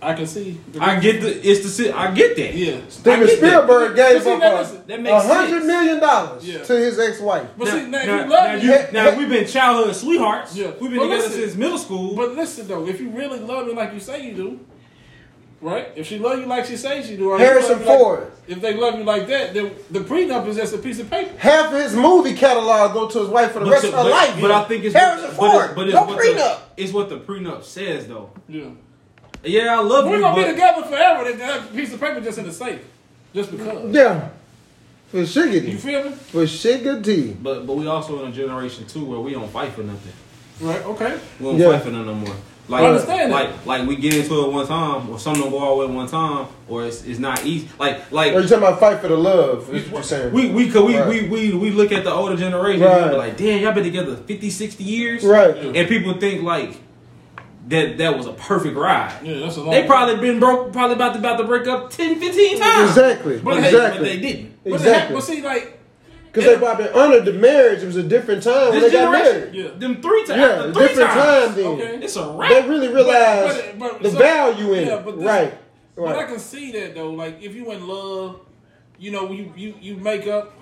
I 0.00 0.14
can 0.14 0.26
see. 0.28 0.60
I 0.80 1.00
get 1.00 1.20
the 1.20 1.48
it's 1.50 1.62
the 1.64 1.68
si- 1.68 1.90
I 1.90 2.12
get 2.14 2.36
that. 2.36 2.54
yeah. 2.54 2.76
I 2.76 2.80
Steven 2.88 3.20
get 3.26 3.40
that. 3.40 3.48
Spielberg 3.50 3.96
gave 3.96 4.14
But 4.14 4.22
see, 4.22 4.30
up 4.32 4.42
a- 4.42 4.56
listen, 4.60 4.82
That 4.86 4.98
a 4.98 5.02
makes 5.02 5.26
hundred 5.26 5.48
sense. 5.50 5.66
million 5.66 5.98
dollars 6.00 6.48
Yeah. 6.48 6.62
to 6.62 6.72
his 6.76 6.98
ex-wife. 7.00 7.48
But 7.58 7.68
see, 7.68 7.86
now, 7.86 8.04
now, 8.04 8.18
if 8.54 8.62
you 8.62 8.68
now, 8.68 8.76
you- 8.76 8.78
me, 8.82 8.86
now 8.92 9.18
we've 9.18 9.28
been 9.28 9.46
childhood 9.48 9.96
sweethearts. 9.96 10.54
Yeah. 10.54 10.66
We've 10.80 10.90
been 10.90 11.00
But 11.00 11.04
together 11.06 11.22
listen- 11.24 11.40
since 11.42 11.54
middle 11.56 11.78
school. 11.78 12.14
But 12.14 12.36
listen 12.36 12.68
though, 12.68 12.86
if 12.86 13.00
you 13.00 13.10
really 13.10 13.40
love 13.40 13.66
me 13.66 13.72
like 13.74 13.92
you 13.92 13.98
say 13.98 14.24
you 14.24 14.34
do, 14.34 14.60
right? 15.60 15.88
If 15.96 16.06
she 16.06 16.18
love 16.20 16.38
you 16.38 16.46
like 16.46 16.64
she 16.66 16.76
says 16.76 17.04
she 17.06 17.16
do, 17.16 17.30
or 17.30 17.38
Harrison 17.38 17.72
love 17.72 17.80
you 17.80 17.86
like- 17.88 17.98
Ford. 17.98 18.32
if 18.46 18.60
they 18.60 18.74
love 18.74 18.96
you 18.98 19.04
like 19.04 19.26
that, 19.26 19.52
then 19.52 19.72
the 19.90 19.98
prenup 20.00 20.46
is 20.46 20.54
just 20.56 20.74
a 20.74 20.78
piece 20.78 21.00
of 21.00 21.10
paper. 21.10 21.32
Half 21.38 21.72
of 21.72 21.80
his 21.82 21.96
movie 21.96 22.34
catalog 22.34 22.92
go 22.94 23.08
to 23.08 23.18
his 23.18 23.28
wife 23.28 23.50
for 23.50 23.58
the 23.58 23.64
But 23.64 23.70
rest 23.72 23.82
so- 23.82 23.88
of 23.88 23.94
her 23.96 24.02
but- 24.04 24.10
life. 24.12 24.36
But 24.40 24.50
I 24.52 24.62
think 24.62 24.84
it's 24.84 24.94
Harrison 24.94 25.30
what, 25.36 25.50
Ford. 25.52 25.70
But, 25.74 25.86
it's 25.86 25.94
no 25.96 26.04
what 26.04 26.18
prenup. 26.20 26.36
The, 26.36 26.58
it's 26.76 26.92
what 26.92 27.08
the 27.08 27.18
prenup 27.18 27.64
says 27.64 28.06
though. 28.06 28.30
Yeah. 28.48 28.62
Yeah, 29.44 29.78
I 29.78 29.82
love 29.82 30.06
it. 30.06 30.10
We're 30.10 30.16
you, 30.16 30.22
gonna 30.22 30.36
but 30.42 30.46
be 30.46 30.52
together 30.52 30.82
forever. 30.86 31.24
Then 31.24 31.38
that 31.38 31.72
piece 31.74 31.92
of 31.92 32.00
paper 32.00 32.20
just 32.20 32.38
in 32.38 32.44
the 32.46 32.52
safe, 32.52 32.80
just 33.34 33.50
because. 33.50 33.94
yeah. 33.94 34.28
For 35.10 35.18
You 35.18 35.22
shiggity. 35.24 35.78
feel 35.78 36.04
me? 36.04 36.10
For 36.10 36.42
shiggity. 36.42 37.34
but 37.42 37.66
but 37.66 37.76
we 37.76 37.86
also 37.86 38.22
in 38.24 38.30
a 38.30 38.34
generation 38.34 38.86
too 38.86 39.04
where 39.06 39.20
we 39.20 39.32
don't 39.32 39.50
fight 39.50 39.72
for 39.72 39.82
nothing. 39.82 40.12
Right. 40.60 40.84
Okay. 40.84 41.18
We 41.40 41.46
don't 41.46 41.58
Yeah. 41.58 41.72
fight 41.72 41.82
for 41.82 41.90
none 41.90 42.04
no 42.06 42.14
more. 42.14 42.34
Like, 42.70 42.82
I 42.82 42.86
understand 42.88 43.32
that. 43.32 43.34
like, 43.34 43.64
like 43.66 43.88
we 43.88 43.96
get 43.96 44.12
into 44.12 44.44
it 44.44 44.52
one 44.52 44.66
time, 44.66 45.08
or 45.08 45.18
some 45.18 45.32
don't 45.34 45.48
go 45.48 45.56
all 45.58 45.78
the 45.80 45.86
way 45.86 45.94
one 45.94 46.06
time, 46.06 46.48
or 46.68 46.84
it's, 46.84 47.02
it's 47.04 47.18
not 47.18 47.42
easy. 47.46 47.66
Like, 47.78 48.12
like 48.12 48.34
Are 48.34 48.40
you 48.40 48.46
talking 48.46 48.58
about 48.58 48.78
fight 48.78 49.00
for 49.00 49.08
the 49.08 49.16
love? 49.16 49.72
Is 49.74 49.84
what 49.86 49.92
you're 49.94 50.02
saying? 50.02 50.32
we 50.34 50.50
we 50.50 50.68
could 50.68 50.84
we, 50.84 50.98
Right. 50.98 51.08
we 51.08 51.28
we 51.30 51.52
we 51.54 51.70
look 51.70 51.92
at 51.92 52.04
the 52.04 52.12
older 52.12 52.36
generation 52.36 52.82
Right. 52.84 53.00
and 53.00 53.10
be 53.12 53.16
like, 53.16 53.36
damn, 53.38 53.62
y'all 53.62 53.72
been 53.72 53.84
together 53.84 54.16
50, 54.16 54.50
60 54.50 54.84
years, 54.84 55.24
Right. 55.24 55.56
And 55.56 55.88
people 55.88 56.12
think 56.20 56.42
like 56.42 56.76
that 57.68 57.98
that 57.98 58.16
was 58.16 58.26
a 58.26 58.32
perfect 58.32 58.76
ride. 58.76 59.20
Yeah, 59.22 59.40
that's 59.40 59.56
a 59.56 59.60
long. 59.62 59.70
They 59.70 59.86
probably 59.86 60.16
been 60.16 60.40
broke, 60.40 60.72
probably 60.72 60.96
about 60.96 61.12
to 61.14 61.18
about 61.18 61.36
to 61.38 61.44
break 61.44 61.66
up 61.66 61.90
10, 61.90 62.18
15 62.20 62.58
times. 62.58 62.90
Exactly. 62.90 63.38
But, 63.40 63.60
they, 63.60 63.66
exactly. 63.68 63.98
but 63.98 64.04
they 64.04 64.20
didn't. 64.20 64.64
But, 64.64 64.72
Exactly. 64.74 65.14
It, 65.14 65.18
but 65.18 65.24
see, 65.24 65.42
like, 65.42 65.78
Because 66.26 66.44
they 66.44 66.56
probably 66.58 66.88
honored 66.90 67.24
the 67.24 67.32
marriage. 67.32 67.82
It 67.82 67.86
was 67.86 67.96
a 67.96 68.02
different 68.02 68.42
time 68.42 68.70
when 68.70 68.80
they 68.82 68.90
got 68.90 69.12
married. 69.12 69.54
Yeah. 69.54 69.68
them 69.76 70.00
three 70.02 70.24
times, 70.26 70.40
Yeah, 70.40 70.72
three 70.72 70.88
different 70.88 71.10
times. 71.10 71.46
time 71.46 71.54
then. 71.56 71.66
Okay. 71.66 72.04
It's 72.04 72.16
a 72.16 72.30
wrap. 72.32 72.50
They 72.50 72.68
really 72.68 72.88
realized 72.88 73.78
but- 73.78 73.92
but- 73.92 74.02
the 74.02 74.10
so- 74.10 74.18
value 74.18 74.72
in 74.74 74.86
yeah, 74.88 74.96
it. 74.98 75.04
but 75.04 75.16
this- 75.16 75.24
right. 75.26 75.54
but 75.96 76.16
I 76.16 76.24
can 76.24 76.38
see 76.38 76.72
that 76.72 76.94
though. 76.94 77.10
Like, 77.10 77.42
if 77.42 77.54
you 77.54 77.70
in 77.72 77.86
love, 77.86 78.40
you 78.98 79.10
know, 79.10 79.30
you 79.30 79.52
you 79.56 79.74
you 79.80 79.96
make 79.96 80.26
up, 80.26 80.54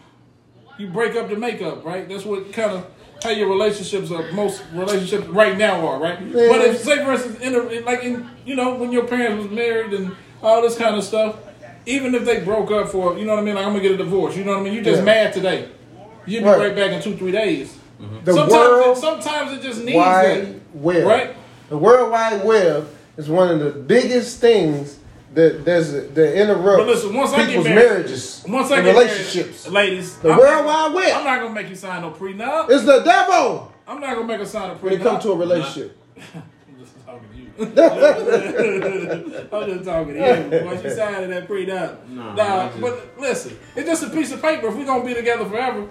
you 0.79 0.89
break 0.89 1.15
up 1.17 1.29
to 1.31 1.37
make 1.37 1.63
up, 1.63 1.85
right? 1.85 2.09
That's 2.09 2.25
what 2.25 2.53
kind 2.53 2.73
of 2.73 2.87
how 3.23 3.31
your 3.31 3.49
relationships 3.49 4.11
are. 4.11 4.31
Most 4.33 4.63
relationships 4.73 5.27
right 5.29 5.57
now 5.57 5.87
are, 5.87 5.99
right? 5.99 6.21
Yeah. 6.21 6.49
But 6.49 6.61
if 6.63 6.79
say 6.79 7.05
for 7.05 7.13
instance, 7.13 7.41
in 7.41 7.55
a, 7.55 7.81
like 7.81 8.03
in 8.05 8.29
you 8.45 8.55
know 8.55 8.75
when 8.75 8.93
your 8.93 9.07
parents 9.07 9.43
was 9.45 9.53
married 9.53 9.93
and 9.95 10.15
all 10.43 10.63
this 10.63 10.77
kind 10.77 10.97
of 10.97 11.03
stuff, 11.05 11.37
even 11.87 12.15
if 12.15 12.25
they 12.25 12.41
broke 12.41 12.71
up 12.71 12.89
for 12.89 13.19
you 13.19 13.25
know 13.25 13.33
what 13.35 13.41
I 13.41 13.45
mean, 13.45 13.55
like 13.55 13.65
I'm 13.67 13.73
gonna 13.73 13.83
get 13.83 13.93
a 13.93 13.97
divorce. 13.97 14.37
You 14.37 14.45
know 14.45 14.53
what 14.53 14.61
I 14.61 14.65
mean? 14.65 14.75
You 14.75 14.83
just 14.83 14.99
Yeah. 14.99 15.05
mad 15.05 15.33
today. 15.33 15.69
You'll 16.27 16.43
be 16.43 16.49
Right. 16.49 16.59
right. 16.59 16.77
back 16.77 16.91
in 16.93 17.03
two 17.03 17.17
three 17.17 17.33
days. 17.33 17.77
Mm-hmm. 18.01 18.25
The 18.25 18.33
sometimes, 18.35 18.53
world 18.53 18.97
it, 18.97 19.01
sometimes 19.01 19.53
it 19.53 19.63
just 19.63 19.83
needs 19.83 19.97
wide 19.97 20.43
that, 20.43 20.61
web. 20.75 21.07
right? 21.07 21.37
The 21.71 21.79
World 21.79 22.11
Wide 22.11 22.45
Web 22.45 22.89
is 23.17 23.29
one 23.31 23.49
of 23.49 23.59
the 23.61 23.71
biggest 23.71 24.39
things 24.41 24.99
that 25.35 25.65
there's 25.65 25.93
that 25.93 26.35
interrupt 26.41 26.79
But 26.79 26.87
listen, 26.87 27.15
once 27.15 27.33
I 27.33 27.37
get 27.39 27.47
people's 27.49 27.65
married- 27.67 27.89
marriages 27.89 28.45
Once 28.49 28.71
I 28.71 28.77
and 28.77 28.85
get 28.87 28.93
relationships. 28.97 29.71
married, 29.71 29.89
ladies, 29.91 30.17
The 30.19 30.31
I'm 30.33 30.39
World 30.39 30.65
not- 30.67 30.93
Wide 30.93 30.95
Web. 30.95 31.17
I'm 31.17 31.25
not 31.25 31.41
gonna 31.41 31.55
make 31.55 31.69
you 31.69 31.75
sign 31.77 32.03
no 32.03 32.11
prenup. 32.11 32.71
It's 32.71 32.85
the 32.85 33.01
devil 33.01 33.73
I'm 33.89 34.01
not 34.01 34.15
gonna 34.15 34.27
make 34.27 34.39
her 34.39 34.47
sign 34.47 34.71
a 34.71 34.75
prenup. 34.75 34.81
when 34.83 34.93
it 34.95 35.01
prenup. 35.01 35.03
comes 35.05 35.23
to 35.25 35.33
a 35.33 35.37
relationship. 35.37 35.97
I'm 36.17 36.43
just 36.81 37.07
talking 37.07 37.29
to 37.31 37.37
you. 37.37 37.47
I'm 39.53 39.69
just 39.71 39.85
talking 39.85 40.15
to 40.15 40.21
you. 40.61 40.65
Once 40.67 40.83
you 40.85 40.91
sign 40.91 41.31
that 41.31 41.49
prenup, 41.49 42.09
Nah, 42.09 42.35
nah. 42.35 42.69
Just- 42.69 42.81
But 42.81 43.09
listen, 43.19 43.59
it's 43.75 43.89
just 43.89 44.03
a 44.05 44.11
piece 44.11 44.33
of 44.33 44.41
paper. 44.43 44.69
If 44.69 44.75
we're 44.77 44.85
gonna 44.87 45.05
be 45.05 45.15
together 45.15 45.45
forever, 45.45 45.87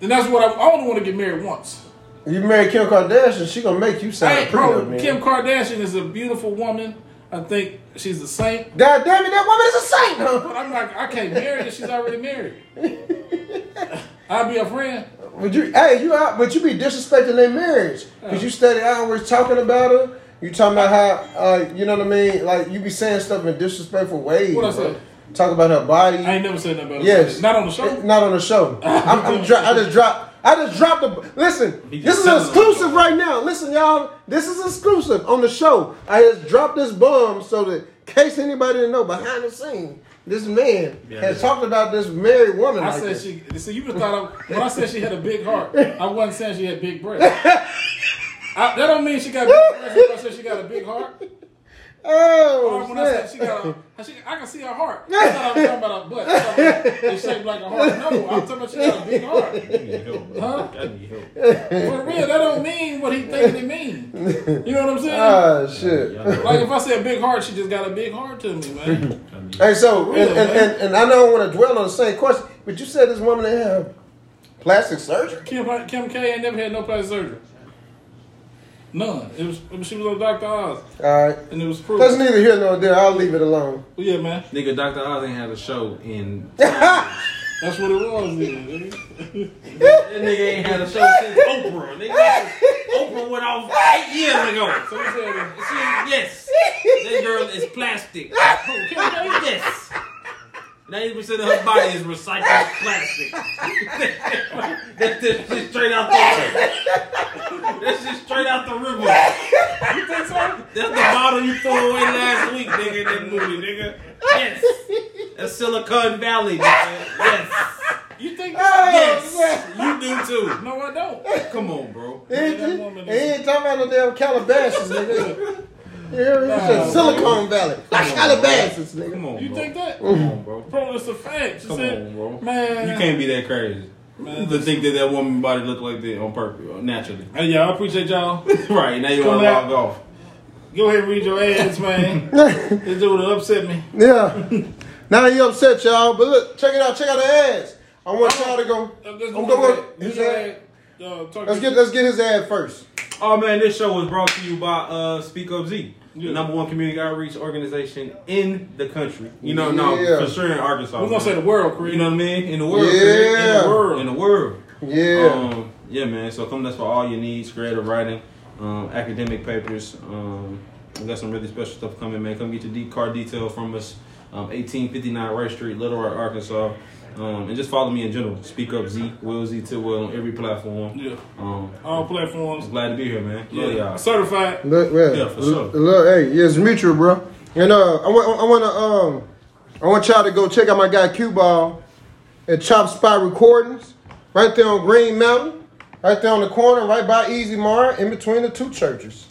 then 0.00 0.08
that's 0.10 0.28
what 0.28 0.42
I, 0.44 0.52
I 0.52 0.72
only 0.72 0.86
want 0.86 0.98
to 0.98 1.04
get 1.04 1.16
married 1.16 1.44
once. 1.44 1.82
You 2.26 2.40
marry 2.40 2.70
Kim 2.70 2.86
Kardashian, 2.88 3.46
she 3.52 3.62
gonna 3.62 3.78
make 3.78 4.02
you 4.02 4.10
sign 4.12 4.34
Hey, 4.36 4.42
a 4.44 4.46
prenup, 4.46 4.50
bro, 4.50 4.84
man. 4.86 4.98
Kim 5.00 5.20
Kardashian 5.20 5.78
is 5.78 5.94
a 5.94 6.02
beautiful 6.02 6.50
woman. 6.50 6.94
I 7.36 7.42
think 7.44 7.80
she's 7.96 8.22
a 8.22 8.28
saint. 8.28 8.76
God 8.78 9.04
damn 9.04 9.24
it, 9.24 9.30
that 9.30 9.46
woman 9.46 9.66
is 9.66 9.74
a 9.74 9.86
saint? 9.86 10.44
But 10.44 10.56
I'm 10.56 10.72
like, 10.72 10.96
I 10.96 11.06
can't 11.06 11.32
marry 11.34 11.64
her. 11.64 11.70
She's 11.70 11.88
already 11.88 12.16
married. 12.16 12.54
I'll 14.30 14.48
be 14.48 14.56
a 14.56 14.66
friend. 14.66 15.04
But 15.38 15.52
you, 15.52 15.70
hey, 15.72 16.02
you 16.02 16.14
out, 16.14 16.38
but 16.38 16.54
you 16.54 16.62
be 16.62 16.78
disrespecting 16.78 17.36
their 17.36 17.50
marriage 17.50 18.06
because 18.20 18.42
you 18.42 18.48
study 18.50 18.80
hours 18.80 19.28
talking 19.28 19.58
about 19.58 19.90
her. 19.90 20.20
You 20.40 20.50
talking 20.50 20.74
about 20.74 20.88
how, 20.88 21.38
uh, 21.38 21.72
you 21.74 21.84
know 21.84 21.96
what 21.96 22.06
I 22.06 22.08
mean? 22.08 22.44
Like 22.44 22.70
you 22.70 22.80
be 22.80 22.90
saying 22.90 23.20
stuff 23.20 23.44
in 23.44 23.58
disrespectful 23.58 24.20
ways. 24.22 24.56
What 24.56 24.64
I 24.64 24.72
say? 24.72 24.96
Talk 25.34 25.52
about 25.52 25.70
her 25.70 25.84
body. 25.84 26.18
I 26.18 26.34
ain't 26.36 26.44
never 26.44 26.58
said 26.58 26.76
nothing 26.76 26.92
about 26.92 27.02
her. 27.02 27.06
Yes, 27.06 27.40
Not 27.40 27.56
on 27.56 27.66
the 27.66 27.72
show. 27.72 28.00
Not 28.02 28.22
on 28.22 28.32
the 28.32 28.40
show. 28.40 28.80
I'm, 28.82 29.20
I'm 29.20 29.44
dro- 29.44 29.58
I 29.58 29.74
just 29.74 29.90
dropped. 29.92 30.25
I 30.46 30.54
just 30.54 30.78
dropped 30.78 31.00
the. 31.02 31.30
Listen, 31.34 31.82
this 31.90 32.16
is 32.18 32.24
said 32.24 32.34
it 32.34 32.38
on 32.38 32.42
the 32.44 32.50
exclusive 32.50 32.92
right 32.94 33.16
now. 33.16 33.40
Listen, 33.42 33.72
y'all. 33.72 34.12
This 34.28 34.46
is 34.46 34.64
exclusive 34.64 35.28
on 35.28 35.40
the 35.40 35.48
show. 35.48 35.96
I 36.08 36.22
just 36.22 36.46
dropped 36.48 36.76
this 36.76 36.92
bomb 36.92 37.42
so 37.42 37.64
that, 37.64 37.78
in 37.78 37.86
case 38.06 38.38
anybody 38.38 38.74
didn't 38.78 38.92
know, 38.92 39.02
behind 39.04 39.42
the 39.42 39.50
scene, 39.50 40.00
this 40.26 40.46
man 40.46 40.98
Yeah, 41.10 41.20
has 41.20 41.36
yeah. 41.42 41.48
talked 41.48 41.64
about 41.64 41.90
this 41.92 42.06
married 42.08 42.56
woman. 42.58 42.84
I 42.84 42.90
like 42.90 43.00
said 43.00 43.08
this. 43.16 43.22
she. 43.24 43.42
See, 43.58 43.72
you 43.72 43.84
just 43.84 43.98
thought 43.98 44.32
I, 44.32 44.52
when 44.52 44.62
I 44.62 44.68
said 44.68 44.88
she 44.88 45.00
had 45.00 45.12
a 45.12 45.20
big 45.20 45.44
heart, 45.44 45.74
I 45.76 46.06
wasn't 46.06 46.34
saying 46.36 46.56
she 46.58 46.66
had 46.66 46.80
big 46.80 47.02
breasts. 47.02 47.26
I, 48.56 48.74
that 48.76 48.86
don't 48.86 49.04
mean 49.04 49.20
she 49.20 49.30
got 49.32 49.46
big 49.48 49.94
breasts. 49.96 50.12
I 50.12 50.16
said 50.28 50.34
she 50.34 50.42
got 50.42 50.60
a 50.64 50.68
big 50.68 50.84
heart, 50.86 51.22
Oh, 52.08 52.70
or 52.70 52.88
when 52.88 52.98
I 52.98 53.04
said 53.04 53.30
she 53.30 53.38
got 53.38 53.66
a, 53.66 53.74
she, 54.04 54.12
I 54.24 54.36
can 54.36 54.46
see 54.46 54.60
her 54.60 54.72
heart. 54.72 55.06
I 55.10 55.32
thought 55.32 55.44
I 55.44 55.52
was 55.52 55.66
talking 55.66 55.84
about 55.84 56.02
her 56.04 56.08
butt. 56.08 57.04
It's 57.04 57.22
shaped 57.24 57.44
like 57.44 57.60
a 57.60 57.68
heart. 57.68 57.98
No, 57.98 58.28
I'm 58.28 58.40
talking 58.42 58.56
about 58.56 58.70
she 58.70 58.76
got 58.76 59.02
a 59.02 59.10
big 59.10 59.24
heart. 59.24 59.44
I 59.54 59.58
need 59.58 60.06
help, 60.06 60.32
bro. 60.32 60.40
Huh? 60.40 60.68
I 60.78 60.86
need 60.86 61.08
help. 61.08 61.32
For 61.34 62.04
real, 62.04 62.26
that 62.26 62.38
don't 62.38 62.62
mean 62.62 63.00
what 63.00 63.12
he 63.12 63.22
thinking 63.22 63.56
it 63.56 63.66
mean. 63.66 64.64
You 64.66 64.72
know 64.72 64.86
what 64.86 64.96
I'm 64.96 64.98
saying? 65.00 65.20
Ah, 65.20 65.66
shit. 65.66 66.44
like 66.44 66.60
if 66.60 66.70
I 66.70 66.78
say 66.78 67.00
a 67.00 67.02
big 67.02 67.20
heart, 67.20 67.42
she 67.42 67.54
just 67.54 67.70
got 67.70 67.90
a 67.90 67.90
big 67.90 68.12
heart 68.12 68.38
to 68.40 68.54
me, 68.54 68.72
man. 68.74 69.50
Hey, 69.58 69.74
so 69.74 70.12
and, 70.12 70.14
Real, 70.14 70.28
and, 70.28 70.50
and, 70.50 70.82
and 70.82 70.96
I 70.96 71.06
don't 71.08 71.32
want 71.32 71.50
to 71.50 71.56
dwell 71.56 71.76
on 71.76 71.84
the 71.84 71.90
same 71.90 72.16
question, 72.18 72.46
but 72.64 72.78
you 72.78 72.86
said 72.86 73.08
this 73.08 73.20
woman 73.20 73.44
that 73.44 73.66
had 73.66 73.94
plastic 74.60 74.98
surgery. 74.98 75.42
Kim, 75.44 75.86
Kim 75.86 76.08
K 76.08 76.34
ain't 76.34 76.42
never 76.42 76.56
had 76.56 76.72
no 76.72 76.82
plastic 76.82 77.08
surgery. 77.08 77.38
None. 78.92 79.30
It 79.36 79.44
was, 79.46 79.60
it 79.70 79.78
was 79.78 79.86
she 79.86 79.96
was 79.96 80.06
on 80.06 80.18
Dr. 80.18 80.46
Oz, 80.46 80.78
All 81.02 81.26
right, 81.28 81.38
and 81.50 81.60
it 81.60 81.66
was 81.66 81.80
proved. 81.80 82.02
that's 82.02 82.16
neither 82.16 82.38
here 82.38 82.56
nor 82.56 82.76
there. 82.76 82.94
I'll 82.96 83.12
leave 83.14 83.34
it 83.34 83.42
alone. 83.42 83.84
Well, 83.96 84.06
yeah, 84.06 84.16
man. 84.18 84.42
Nigga, 84.52 84.74
Dr. 84.76 85.00
Oz 85.00 85.24
ain't 85.24 85.36
had 85.36 85.50
a 85.50 85.56
show 85.56 85.98
in. 86.02 86.50
That's 87.62 87.78
what 87.78 87.90
it 87.90 87.94
was. 87.94 88.36
Then. 88.38 88.90
That 89.78 90.10
nigga 90.22 90.38
ain't 90.56 90.66
had 90.66 90.80
a 90.82 90.86
show 90.90 91.08
since 91.20 91.38
Oprah. 91.48 91.96
Nigga, 91.98 92.50
Oprah 92.96 93.30
went 93.30 93.44
off 93.44 93.70
eight 93.94 94.14
years 94.14 94.52
ago. 94.52 94.84
So 94.90 94.98
he 94.98 95.04
said, 95.06 95.52
She, 95.56 96.10
yes, 96.10 96.50
that 97.04 97.20
girl 97.24 97.48
is 97.48 97.64
plastic. 97.72 98.32
Yes. 99.42 99.90
Ninety 100.88 101.14
percent 101.14 101.40
of 101.40 101.46
her 101.48 101.64
body 101.64 101.88
is 101.96 102.02
recycled 102.02 102.68
plastic. 102.82 103.32
That's 104.98 105.20
just 105.22 105.70
straight 105.70 105.92
out 105.92 106.10
the 106.10 107.25
That's 107.80 108.04
just 108.04 108.24
straight 108.24 108.46
out 108.46 108.66
the 108.66 108.74
river. 108.74 109.02
"You 109.96 110.06
think 110.06 110.26
so?" 110.26 110.34
That's 110.74 110.88
the 110.90 110.94
bottle 110.94 111.40
you 111.40 111.54
threw 111.58 111.90
away 111.90 112.02
last 112.02 112.52
week, 112.52 112.66
nigga, 112.68 112.96
in 112.96 113.04
that 113.04 113.30
movie, 113.30 113.66
nigga. 113.66 113.98
Yes. 114.22 114.64
That's 115.36 115.52
Silicon 115.52 116.20
Valley, 116.20 116.58
nigga. 116.58 117.18
Yes. 117.18 117.82
You 118.18 118.36
think 118.36 118.56
oh, 118.56 118.60
that? 118.60 119.20
Yes. 119.22 119.78
You 119.78 120.00
do 120.00 120.26
too. 120.26 120.62
No, 120.64 120.80
I 120.80 120.92
don't. 120.92 121.52
Come 121.52 121.70
on, 121.70 121.92
bro. 121.92 122.22
He 122.28 122.34
ain't, 122.34 122.58
that 122.58 122.70
he, 122.70 122.76
woman 122.78 123.08
ain't 123.08 123.44
talking 123.44 123.60
about 123.60 123.78
no 123.78 123.90
damn 123.90 124.14
Calabasas, 124.16 124.88
nigga. 124.90 125.66
You 126.12 126.16
hear 126.16 126.40
me? 126.46 126.52
He 126.54 126.60
said 126.60 126.86
Nah, 126.86 126.90
Silicon 126.92 127.48
Valley, 127.50 127.76
like 127.90 128.14
Calabasas, 128.14 128.94
nigga. 128.94 129.12
Come 129.12 129.26
on, 129.26 129.42
You 129.42 129.48
bro. 129.48 129.58
think 129.58 129.74
that? 129.74 129.98
Come 129.98 130.30
on, 130.30 130.42
bro. 130.44 130.60
Bro, 130.62 130.94
it's 130.94 131.08
a 131.08 131.14
fact. 131.14 131.66
Come 131.66 131.76
said, 131.76 132.06
on, 132.06 132.14
bro. 132.14 132.40
Man, 132.40 132.88
You 132.88 132.94
can't 132.96 133.18
be 133.18 133.26
that 133.26 133.46
crazy. 133.46 133.90
To 134.24 134.58
think 134.60 134.82
that 134.82 134.92
that 134.92 135.10
woman 135.10 135.40
body 135.40 135.62
looked 135.62 135.82
like 135.82 136.00
that 136.00 136.20
on 136.20 136.32
purpose, 136.32 136.82
naturally. 136.82 137.26
Hey, 137.34 137.46
y'all, 137.46 137.70
I 137.70 137.74
appreciate 137.74 138.08
y'all. 138.08 138.44
right 138.70 139.00
now 139.00 139.10
you 139.10 139.24
want 139.26 139.40
to 139.40 139.44
back. 139.44 139.64
log 139.68 139.72
off. 139.72 139.98
Go 140.74 140.88
ahead 140.88 141.00
and 141.00 141.08
read 141.08 141.24
your 141.24 141.42
ads, 141.42 141.78
man. 141.80 142.30
this 142.32 143.00
dude 143.00 143.20
upset 143.20 143.66
me. 143.66 143.82
Yeah. 143.94 144.62
now 145.10 145.26
you 145.26 145.48
upset 145.48 145.82
y'all, 145.84 146.14
but 146.14 146.28
look, 146.28 146.58
check 146.58 146.74
it 146.74 146.80
out. 146.80 146.96
Check 146.96 147.08
out 147.08 147.16
the 147.18 147.24
ads. 147.26 147.76
I 148.04 148.12
want 148.12 148.38
y'all 148.38 148.56
to 148.56 148.64
go. 148.64 148.84
Uh, 149.04 149.12
Let's, 149.12 149.34
I'm 149.34 149.46
going. 149.46 149.84
his 149.98 150.14
His 150.14 150.18
ad. 150.18 150.50
ad. 150.50 150.60
Uh, 151.02 151.22
Let's 151.24 151.34
to- 151.34 151.60
get 151.60 151.72
let's 151.74 151.90
get 151.90 152.04
his 152.06 152.18
ad 152.20 152.48
first. 152.48 152.86
Oh 153.20 153.36
man, 153.38 153.58
this 153.58 153.76
show 153.76 153.92
was 153.94 154.08
brought 154.08 154.28
to 154.28 154.42
you 154.48 154.56
by 154.58 154.78
uh, 154.80 155.20
Speak 155.22 155.50
Up 155.50 155.66
Z, 155.66 155.94
Yeah. 156.16 156.28
the 156.28 156.34
number 156.34 156.54
one 156.54 156.68
community 156.68 156.98
outreach 157.00 157.36
organization 157.36 158.12
in 158.26 158.70
the 158.76 158.88
country. 158.88 159.30
You 159.42 159.54
know, 159.54 159.70
no, 159.70 159.96
Yeah. 159.98 160.24
for 160.24 160.30
sure 160.30 160.46
in 160.50 160.58
Arkansas. 160.58 161.00
We're 161.02 161.08
gonna 161.08 161.20
say 161.20 161.30
the 161.32 161.36
man. 161.38 161.46
world, 161.46 161.76
Creed. 161.76 161.92
You 161.92 161.98
know 161.98 162.06
what 162.06 162.14
I 162.14 162.16
mean? 162.16 162.44
In 162.44 162.58
the 162.60 162.66
world, 162.66 162.86
Yeah. 162.86 163.00
Craig. 163.00 163.38
in 163.56 163.62
the 163.62 163.68
world, 163.68 164.00
in 164.00 164.06
the 164.06 164.12
world. 164.12 164.62
Yeah. 164.82 165.30
Um, 165.52 165.70
yeah, 165.90 166.04
man. 166.06 166.30
So 166.32 166.46
come 166.46 166.62
that's 166.62 166.76
for 166.76 166.84
all 166.84 167.06
your 167.08 167.20
needs, 167.20 167.50
creative 167.52 167.86
writing, 167.86 168.20
um, 168.60 168.88
academic 168.92 169.44
papers. 169.44 169.96
Um, 170.10 170.58
we 171.00 171.06
got 171.06 171.18
some 171.18 171.30
really 171.30 171.48
special 171.48 171.74
stuff 171.74 171.98
coming, 172.00 172.22
man. 172.22 172.38
Come 172.38 172.50
get 172.50 172.62
your 172.64 172.72
deep 172.72 172.90
car 172.90 173.12
detail 173.12 173.48
from 173.48 173.74
us. 173.74 173.96
Um, 174.32 174.50
1859 174.50 175.30
Rice 175.34 175.52
Street, 175.52 175.78
Little 175.78 176.00
Rock, 176.00 176.16
Arkansas. 176.16 176.72
Um, 177.18 177.48
and 177.48 177.56
just 177.56 177.70
follow 177.70 177.90
me 177.90 178.04
in 178.04 178.12
general. 178.12 178.42
Speak 178.42 178.72
up 178.74 178.86
Z, 178.88 179.12
Will 179.22 179.46
Z 179.46 179.62
Tidwell 179.62 180.06
on 180.06 180.16
every 180.16 180.32
platform. 180.32 180.98
Yeah. 180.98 181.16
Um, 181.38 181.72
All 181.84 182.04
platforms. 182.06 182.66
I'm 182.66 182.70
glad 182.70 182.88
to 182.90 182.96
be 182.96 183.04
here, 183.04 183.22
man. 183.22 183.46
Love 183.52 183.72
y'all. 183.72 183.98
Certified. 183.98 184.64
Look, 184.64 184.92
yeah, 184.92 185.24
Yeah, 185.24 185.28
for 185.30 185.42
sure. 185.42 185.64
Look, 185.68 186.06
hey, 186.06 186.32
yeah, 186.34 186.44
it's 186.44 186.56
mutual, 186.56 186.94
bro. 186.94 187.26
And 187.54 187.72
uh, 187.72 187.96
I 187.96 188.08
want, 188.08 188.40
I 188.40 188.44
want 188.44 188.64
to, 188.64 188.70
um, 188.70 189.28
I 189.82 189.86
want 189.86 190.06
y'all 190.08 190.24
to 190.24 190.30
go 190.30 190.46
check 190.48 190.68
out 190.68 190.76
my 190.76 190.88
guy 190.88 191.08
Q 191.08 191.30
Ball 191.30 191.82
at 192.48 192.60
Chop 192.60 192.90
Spot 192.90 193.22
Recordings, 193.22 193.94
right 194.34 194.54
there 194.54 194.66
on 194.68 194.84
Green 194.84 195.18
Mountain, 195.18 195.64
right 196.02 196.20
there 196.20 196.32
on 196.32 196.40
the 196.42 196.48
corner, 196.50 196.86
right 196.86 197.06
by 197.06 197.30
Easy 197.30 197.56
Mar, 197.56 197.96
in 197.98 198.10
between 198.10 198.42
the 198.42 198.50
two 198.50 198.70
churches. 198.70 199.26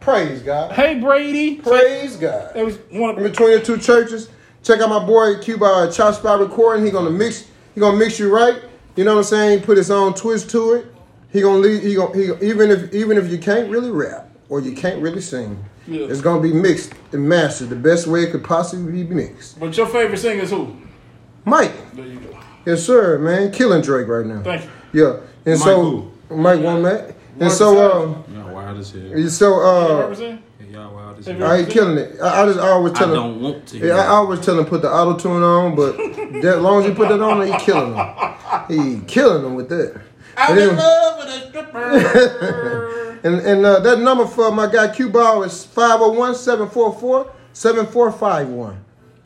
Praise 0.00 0.42
God. 0.42 0.72
Hey, 0.72 0.98
Brady. 0.98 1.56
Praise 1.56 2.16
God. 2.16 2.56
It 2.56 2.64
was 2.64 2.76
one 2.90 3.16
In 3.18 3.24
of 3.24 3.30
between 3.30 3.50
the 3.52 3.60
two 3.64 3.76
churches, 3.76 4.30
check 4.62 4.80
out 4.80 4.88
my 4.88 5.04
boy 5.04 5.38
Q 5.40 5.58
Ball 5.58 5.90
Chop 5.90 6.14
Spot 6.14 6.40
Recording. 6.40 6.84
He 6.84 6.90
gonna 6.90 7.10
mix, 7.10 7.46
he 7.74 7.80
gonna 7.80 7.96
mix 7.96 8.18
you 8.18 8.34
right. 8.34 8.62
You 8.96 9.04
know 9.04 9.12
what 9.14 9.18
I'm 9.20 9.24
saying? 9.24 9.62
Put 9.62 9.76
his 9.78 9.90
own 9.90 10.14
twist 10.14 10.50
to 10.50 10.72
it. 10.74 10.86
he 11.30 11.40
gonna 11.40 11.58
leave. 11.58 11.82
He 11.82 11.94
gonna 11.94 12.14
he, 12.14 12.46
even 12.50 12.70
if 12.70 12.92
even 12.92 13.16
if 13.16 13.30
you 13.30 13.38
can't 13.38 13.70
really 13.70 13.90
rap 13.90 14.28
or 14.48 14.60
you 14.60 14.72
can't 14.72 15.00
really 15.00 15.20
sing, 15.22 15.62
Yeah. 15.86 16.06
it's 16.06 16.20
gonna 16.20 16.42
be 16.42 16.52
mixed 16.52 16.92
and 17.12 17.26
mastered 17.28 17.70
the 17.70 17.76
best 17.76 18.06
way 18.06 18.22
it 18.24 18.32
could 18.32 18.44
possibly 18.44 19.04
be 19.04 19.14
mixed. 19.14 19.58
But 19.58 19.76
your 19.76 19.86
favorite 19.86 20.18
singer 20.18 20.42
is 20.42 20.50
who? 20.50 20.76
Mike, 21.44 21.72
There 21.94 22.06
you 22.06 22.20
go. 22.20 22.36
yes 22.66 22.84
sir, 22.84 23.18
man, 23.18 23.50
killing 23.50 23.80
Drake 23.82 24.06
right 24.08 24.26
now. 24.26 24.42
Thank 24.42 24.62
you. 24.92 25.04
Yeah, 25.04 25.16
and 25.46 25.58
Mike 25.58 25.64
so 25.66 26.10
Mike 26.30 26.60
Womack, 26.60 27.14
and 27.40 27.50
so 27.50 27.74
Besides. 27.74 27.94
um, 27.94 28.36
Y'all 28.36 28.54
wild 28.54 28.78
as 28.78 28.90
hell. 28.92 29.02
and 29.02 29.30
so 29.32 29.48
You 29.48 29.60
uh, 29.62 30.36
represent? 31.26 31.38
Y'all 31.38 31.38
wild 31.38 31.38
as 31.38 31.38
Have 31.38 31.38
hell. 31.38 31.48
you- 31.48 31.52
I 31.54 31.58
ain't 31.58 31.70
killing 31.70 31.98
it. 31.98 32.20
I, 32.20 32.42
I 32.42 32.46
just 32.46 32.58
I 32.58 32.68
always 32.68 32.92
I 32.94 32.98
tell 32.98 33.08
him. 33.08 33.14
don't 33.14 33.40
want 33.40 33.66
to. 33.68 33.78
Yeah, 33.78 33.94
I 33.96 34.06
always 34.06 34.40
tell 34.40 34.58
him 34.58 34.64
put 34.66 34.82
the 34.82 34.90
auto 34.92 35.16
tune 35.18 35.42
on, 35.42 35.74
but 35.76 35.96
that 36.42 36.60
long 36.60 36.82
as 36.82 36.88
you 36.88 36.94
put 36.94 37.08
that 37.08 37.20
on, 37.20 37.46
he 37.46 37.52
killing 37.64 37.94
him. 37.94 38.06
He 38.68 39.00
killing 39.06 39.44
him 39.44 39.54
with 39.54 39.68
that. 39.70 40.00
I'm 40.36 40.56
in 40.58 40.76
love 40.76 41.18
with 41.18 41.28
a 41.28 41.48
stripper. 41.48 42.98
And 43.24 43.38
and 43.38 43.64
uh, 43.64 43.78
that 43.78 44.00
number 44.00 44.26
for 44.26 44.50
my 44.50 44.66
guy 44.66 44.88
Q 44.92 45.08
Ball 45.08 45.44
is 45.44 45.64
501-744-7451. 47.54 48.76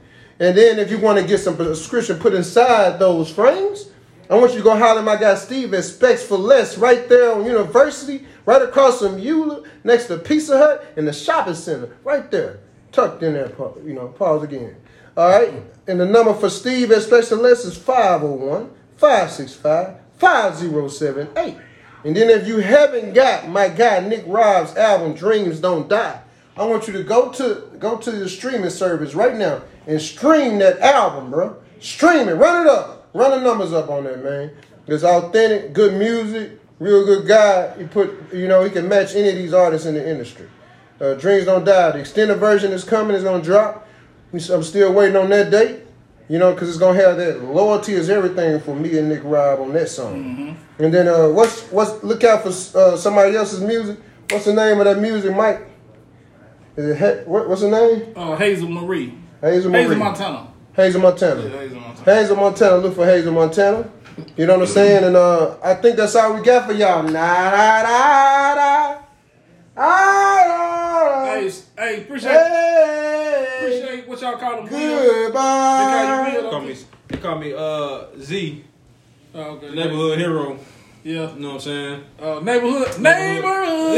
And 0.41 0.59
then 0.59 0.79
if 0.79 0.91
you 0.91 0.99
want 0.99 1.19
to 1.19 1.27
get 1.27 1.39
some 1.39 1.57
prescription 1.57 2.19
put 2.19 2.35
inside 2.35 2.99
those 2.99 3.31
frames, 3.31 3.89
I 4.29 4.37
want 4.37 4.53
you 4.53 4.59
to 4.59 4.65
go 4.65 4.77
holler 4.77 4.99
at 5.01 5.05
my 5.05 5.17
guy 5.17 5.35
Steve 5.37 5.73
at 5.75 5.85
Specs 5.85 6.23
for 6.23 6.37
Less 6.37 6.79
right 6.79 7.09
there 7.09 7.35
on 7.35 7.45
University, 7.45 8.27
right 8.47 8.63
across 8.63 9.01
from 9.01 9.21
Eula, 9.21 9.67
next 9.85 10.07
to 10.07 10.19
Pizza 10.19 10.59
Hut 10.59 10.93
in 10.97 11.05
the 11.05 11.13
shopping 11.13 11.55
center, 11.55 11.97
right 12.05 12.29
there. 12.31 12.61
Tucked 12.91 13.23
in 13.23 13.35
there, 13.35 13.53
you 13.85 13.93
know, 13.93 14.09
pause 14.09 14.43
again. 14.43 14.77
All 15.17 15.29
right. 15.29 15.53
And 15.87 16.01
the 16.01 16.07
number 16.07 16.35
for 16.35 16.51
Steve 16.51 16.91
at 16.91 17.03
Specs 17.03 17.29
for 17.29 17.37
Less 17.37 17.65
is 17.65 17.77
501 17.77 18.71
565 18.97 20.01
5078. 20.19 21.57
And 22.05 22.17
then 22.17 22.31
if 22.31 22.47
you 22.47 22.59
haven't 22.59 23.15
got 23.15 23.49
my 23.49 23.69
guy 23.69 24.01
Nick 24.01 24.25
Rob's 24.27 24.77
album 24.77 25.15
Dreams 25.15 25.61
Don't 25.61 25.89
Die, 25.89 26.21
I 26.57 26.65
want 26.65 26.87
you 26.87 26.93
to 26.95 27.03
go 27.03 27.31
to 27.33 27.69
go 27.79 27.97
to 27.99 28.11
the 28.11 28.29
streaming 28.29 28.71
service 28.71 29.15
right 29.15 29.35
now 29.35 29.63
and 29.87 30.01
stream 30.01 30.59
that 30.59 30.79
album, 30.81 31.31
bro. 31.31 31.57
Stream 31.81 32.29
it, 32.29 32.35
run 32.35 32.67
it 32.67 32.71
up, 32.71 33.09
run 33.13 33.33
the 33.33 33.41
numbers 33.41 33.73
up 33.73 33.91
on 33.91 34.05
that, 34.05 34.23
man. 34.23 34.53
It's 34.87 35.03
authentic, 35.03 35.73
good 35.73 35.95
music, 35.95 36.61
real 36.79 37.05
good 37.05 37.27
guy. 37.27 37.77
He 37.77 37.85
put, 37.85 38.33
you 38.33 38.47
know, 38.47 38.63
he 38.63 38.71
can 38.71 38.89
match 38.89 39.15
any 39.15 39.31
of 39.31 39.37
these 39.37 39.53
artists 39.53 39.87
in 39.87 39.95
the 39.95 40.09
industry. 40.09 40.49
Uh, 41.01 41.15
Dreams 41.15 41.47
Don't 41.47 41.65
Die. 41.65 41.91
The 41.91 41.99
extended 41.99 42.37
version 42.37 42.73
is 42.73 42.85
coming. 42.85 43.15
It's 43.15 43.25
gonna 43.25 43.43
drop. 43.43 43.89
I'm 44.33 44.63
still 44.63 44.93
waiting 44.93 45.17
on 45.17 45.31
that 45.31 45.51
date. 45.51 45.81
You 46.29 46.39
know, 46.39 46.55
because 46.55 46.71
it's 46.71 46.79
gonna 46.79 46.99
have 46.99 47.19
that 47.19 47.43
loyalty 47.43 47.93
is 47.93 48.09
everything 48.09 48.59
for 48.61 48.75
me 48.75 48.97
and 48.97 49.09
Nick 49.11 49.21
Rob 49.25 49.61
on 49.61 49.73
that 49.75 49.89
song. 49.89 50.57
And 50.79 50.95
then 50.95 51.07
uh, 51.09 51.29
what's 51.29 51.63
what's 51.71 52.03
look 52.03 52.25
out 52.25 52.43
for 52.43 52.79
uh, 52.79 52.97
somebody 52.97 53.37
else's 53.37 53.61
music. 53.61 53.99
What's 54.31 54.47
the 54.47 54.55
name 54.55 54.79
of 54.79 54.87
that 54.87 54.99
music, 54.99 55.37
Mike? 55.37 55.69
Is 56.77 56.87
it 56.87 56.97
he- 56.99 57.31
what, 57.31 57.49
what's 57.49 57.61
the 57.63 57.71
name? 57.71 58.13
Uh, 58.17 58.37
Hazel 58.37 58.69
Marie. 58.69 59.15
Hazel 59.41 59.71
Marie. 59.71 59.83
Hazel 59.83 59.97
Montana. 59.99 60.49
Hazel 60.75 61.01
Montana. 61.01 61.41
Yeah, 61.43 61.61
Hazel 61.61 61.81
Montana. 61.81 62.15
Hazel 62.19 62.37
Montana. 62.37 62.77
Look 62.79 62.95
for 62.97 63.07
Hazel 63.07 63.33
Montana. 63.33 63.89
You 64.37 64.47
know 64.47 64.55
what 64.59 64.69
I'm 64.69 64.75
saying? 64.75 65.05
And 65.05 65.17
uh, 65.17 65.57
I 65.63 65.75
think 65.75 65.97
that's 65.97 66.15
all 66.17 66.35
we 66.35 66.43
got 66.43 66.67
for 66.67 66.73
y'all. 66.73 67.03
Nah, 67.03 67.11
da, 67.13 67.83
da, 67.83 68.55
da. 68.55 69.01
Ah, 69.77 71.25
Hey, 71.27 71.41
da, 71.43 71.47
s- 71.47 71.67
hey, 71.77 72.03
appreciate, 72.03 72.31
Hey, 72.33 73.47
appreciate 73.59 74.09
what 74.09 74.21
y'all 74.21 74.37
call 74.39 74.57
them. 74.57 74.67
goodbye. 74.69 75.79
They 75.85 75.91
They 76.43 76.51
call 76.51 76.61
me, 76.61 76.77
they 77.09 77.17
call 77.19 77.39
me 77.39 77.53
uh, 77.57 78.05
Z, 78.21 78.65
Oh, 79.35 79.41
okay. 79.41 79.75
neighborhood 79.75 80.19
hero. 80.19 80.59
Yeah. 81.05 81.33
You 81.35 81.41
know 81.41 81.49
what 81.49 81.55
I'm 81.55 81.61
saying? 81.61 82.05
Uh, 82.19 82.41
neighborhood. 82.41 82.99
Neighborhood. 82.99 83.95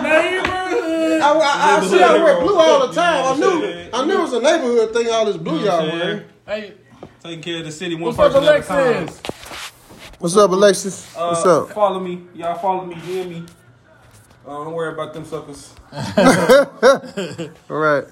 neighborhood. 0.00 1.20
I, 1.20 1.32
I, 1.32 1.76
I 1.76 1.86
see 1.86 2.00
y'all 2.00 2.22
wear 2.24 2.40
blue 2.40 2.56
all 2.58 2.80
the 2.80 2.88
You 2.88 2.92
know 2.96 3.02
time. 3.02 3.24
I 3.26 3.36
knew, 3.36 3.60
saying? 3.60 3.90
I 3.94 4.04
knew 4.06 4.18
it 4.18 4.22
was 4.22 4.32
a 4.32 4.40
neighborhood 4.40 4.92
thing. 4.94 5.10
All 5.10 5.24
this 5.26 5.36
blue 5.36 5.58
you 5.60 5.66
know 5.66 5.78
y'all 5.80 5.92
wearing. 5.92 6.22
Hey, 6.46 6.74
Taking 7.22 7.42
care 7.42 7.58
of 7.58 7.64
the 7.64 7.72
city 7.72 7.94
one 7.94 8.14
what's 8.14 8.18
up, 8.18 8.32
person 8.32 8.48
at 8.48 8.60
a 8.60 8.62
time. 8.62 8.96
Alexis? 9.02 9.20
What's 10.18 10.36
up, 10.36 10.50
Alexis? 10.50 11.16
Uh, 11.16 11.28
What's 11.28 11.44
up? 11.46 11.70
Follow 11.72 12.00
me. 12.00 12.22
Y'all 12.34 12.58
follow 12.58 12.86
me, 12.86 12.94
DM 12.96 13.28
me. 13.28 13.44
Uh, 14.46 14.64
don't 14.64 14.72
worry 14.72 14.94
about 14.94 15.12
them 15.12 15.24
suckers. 15.24 15.74
All 15.92 17.76
right. 17.76 18.04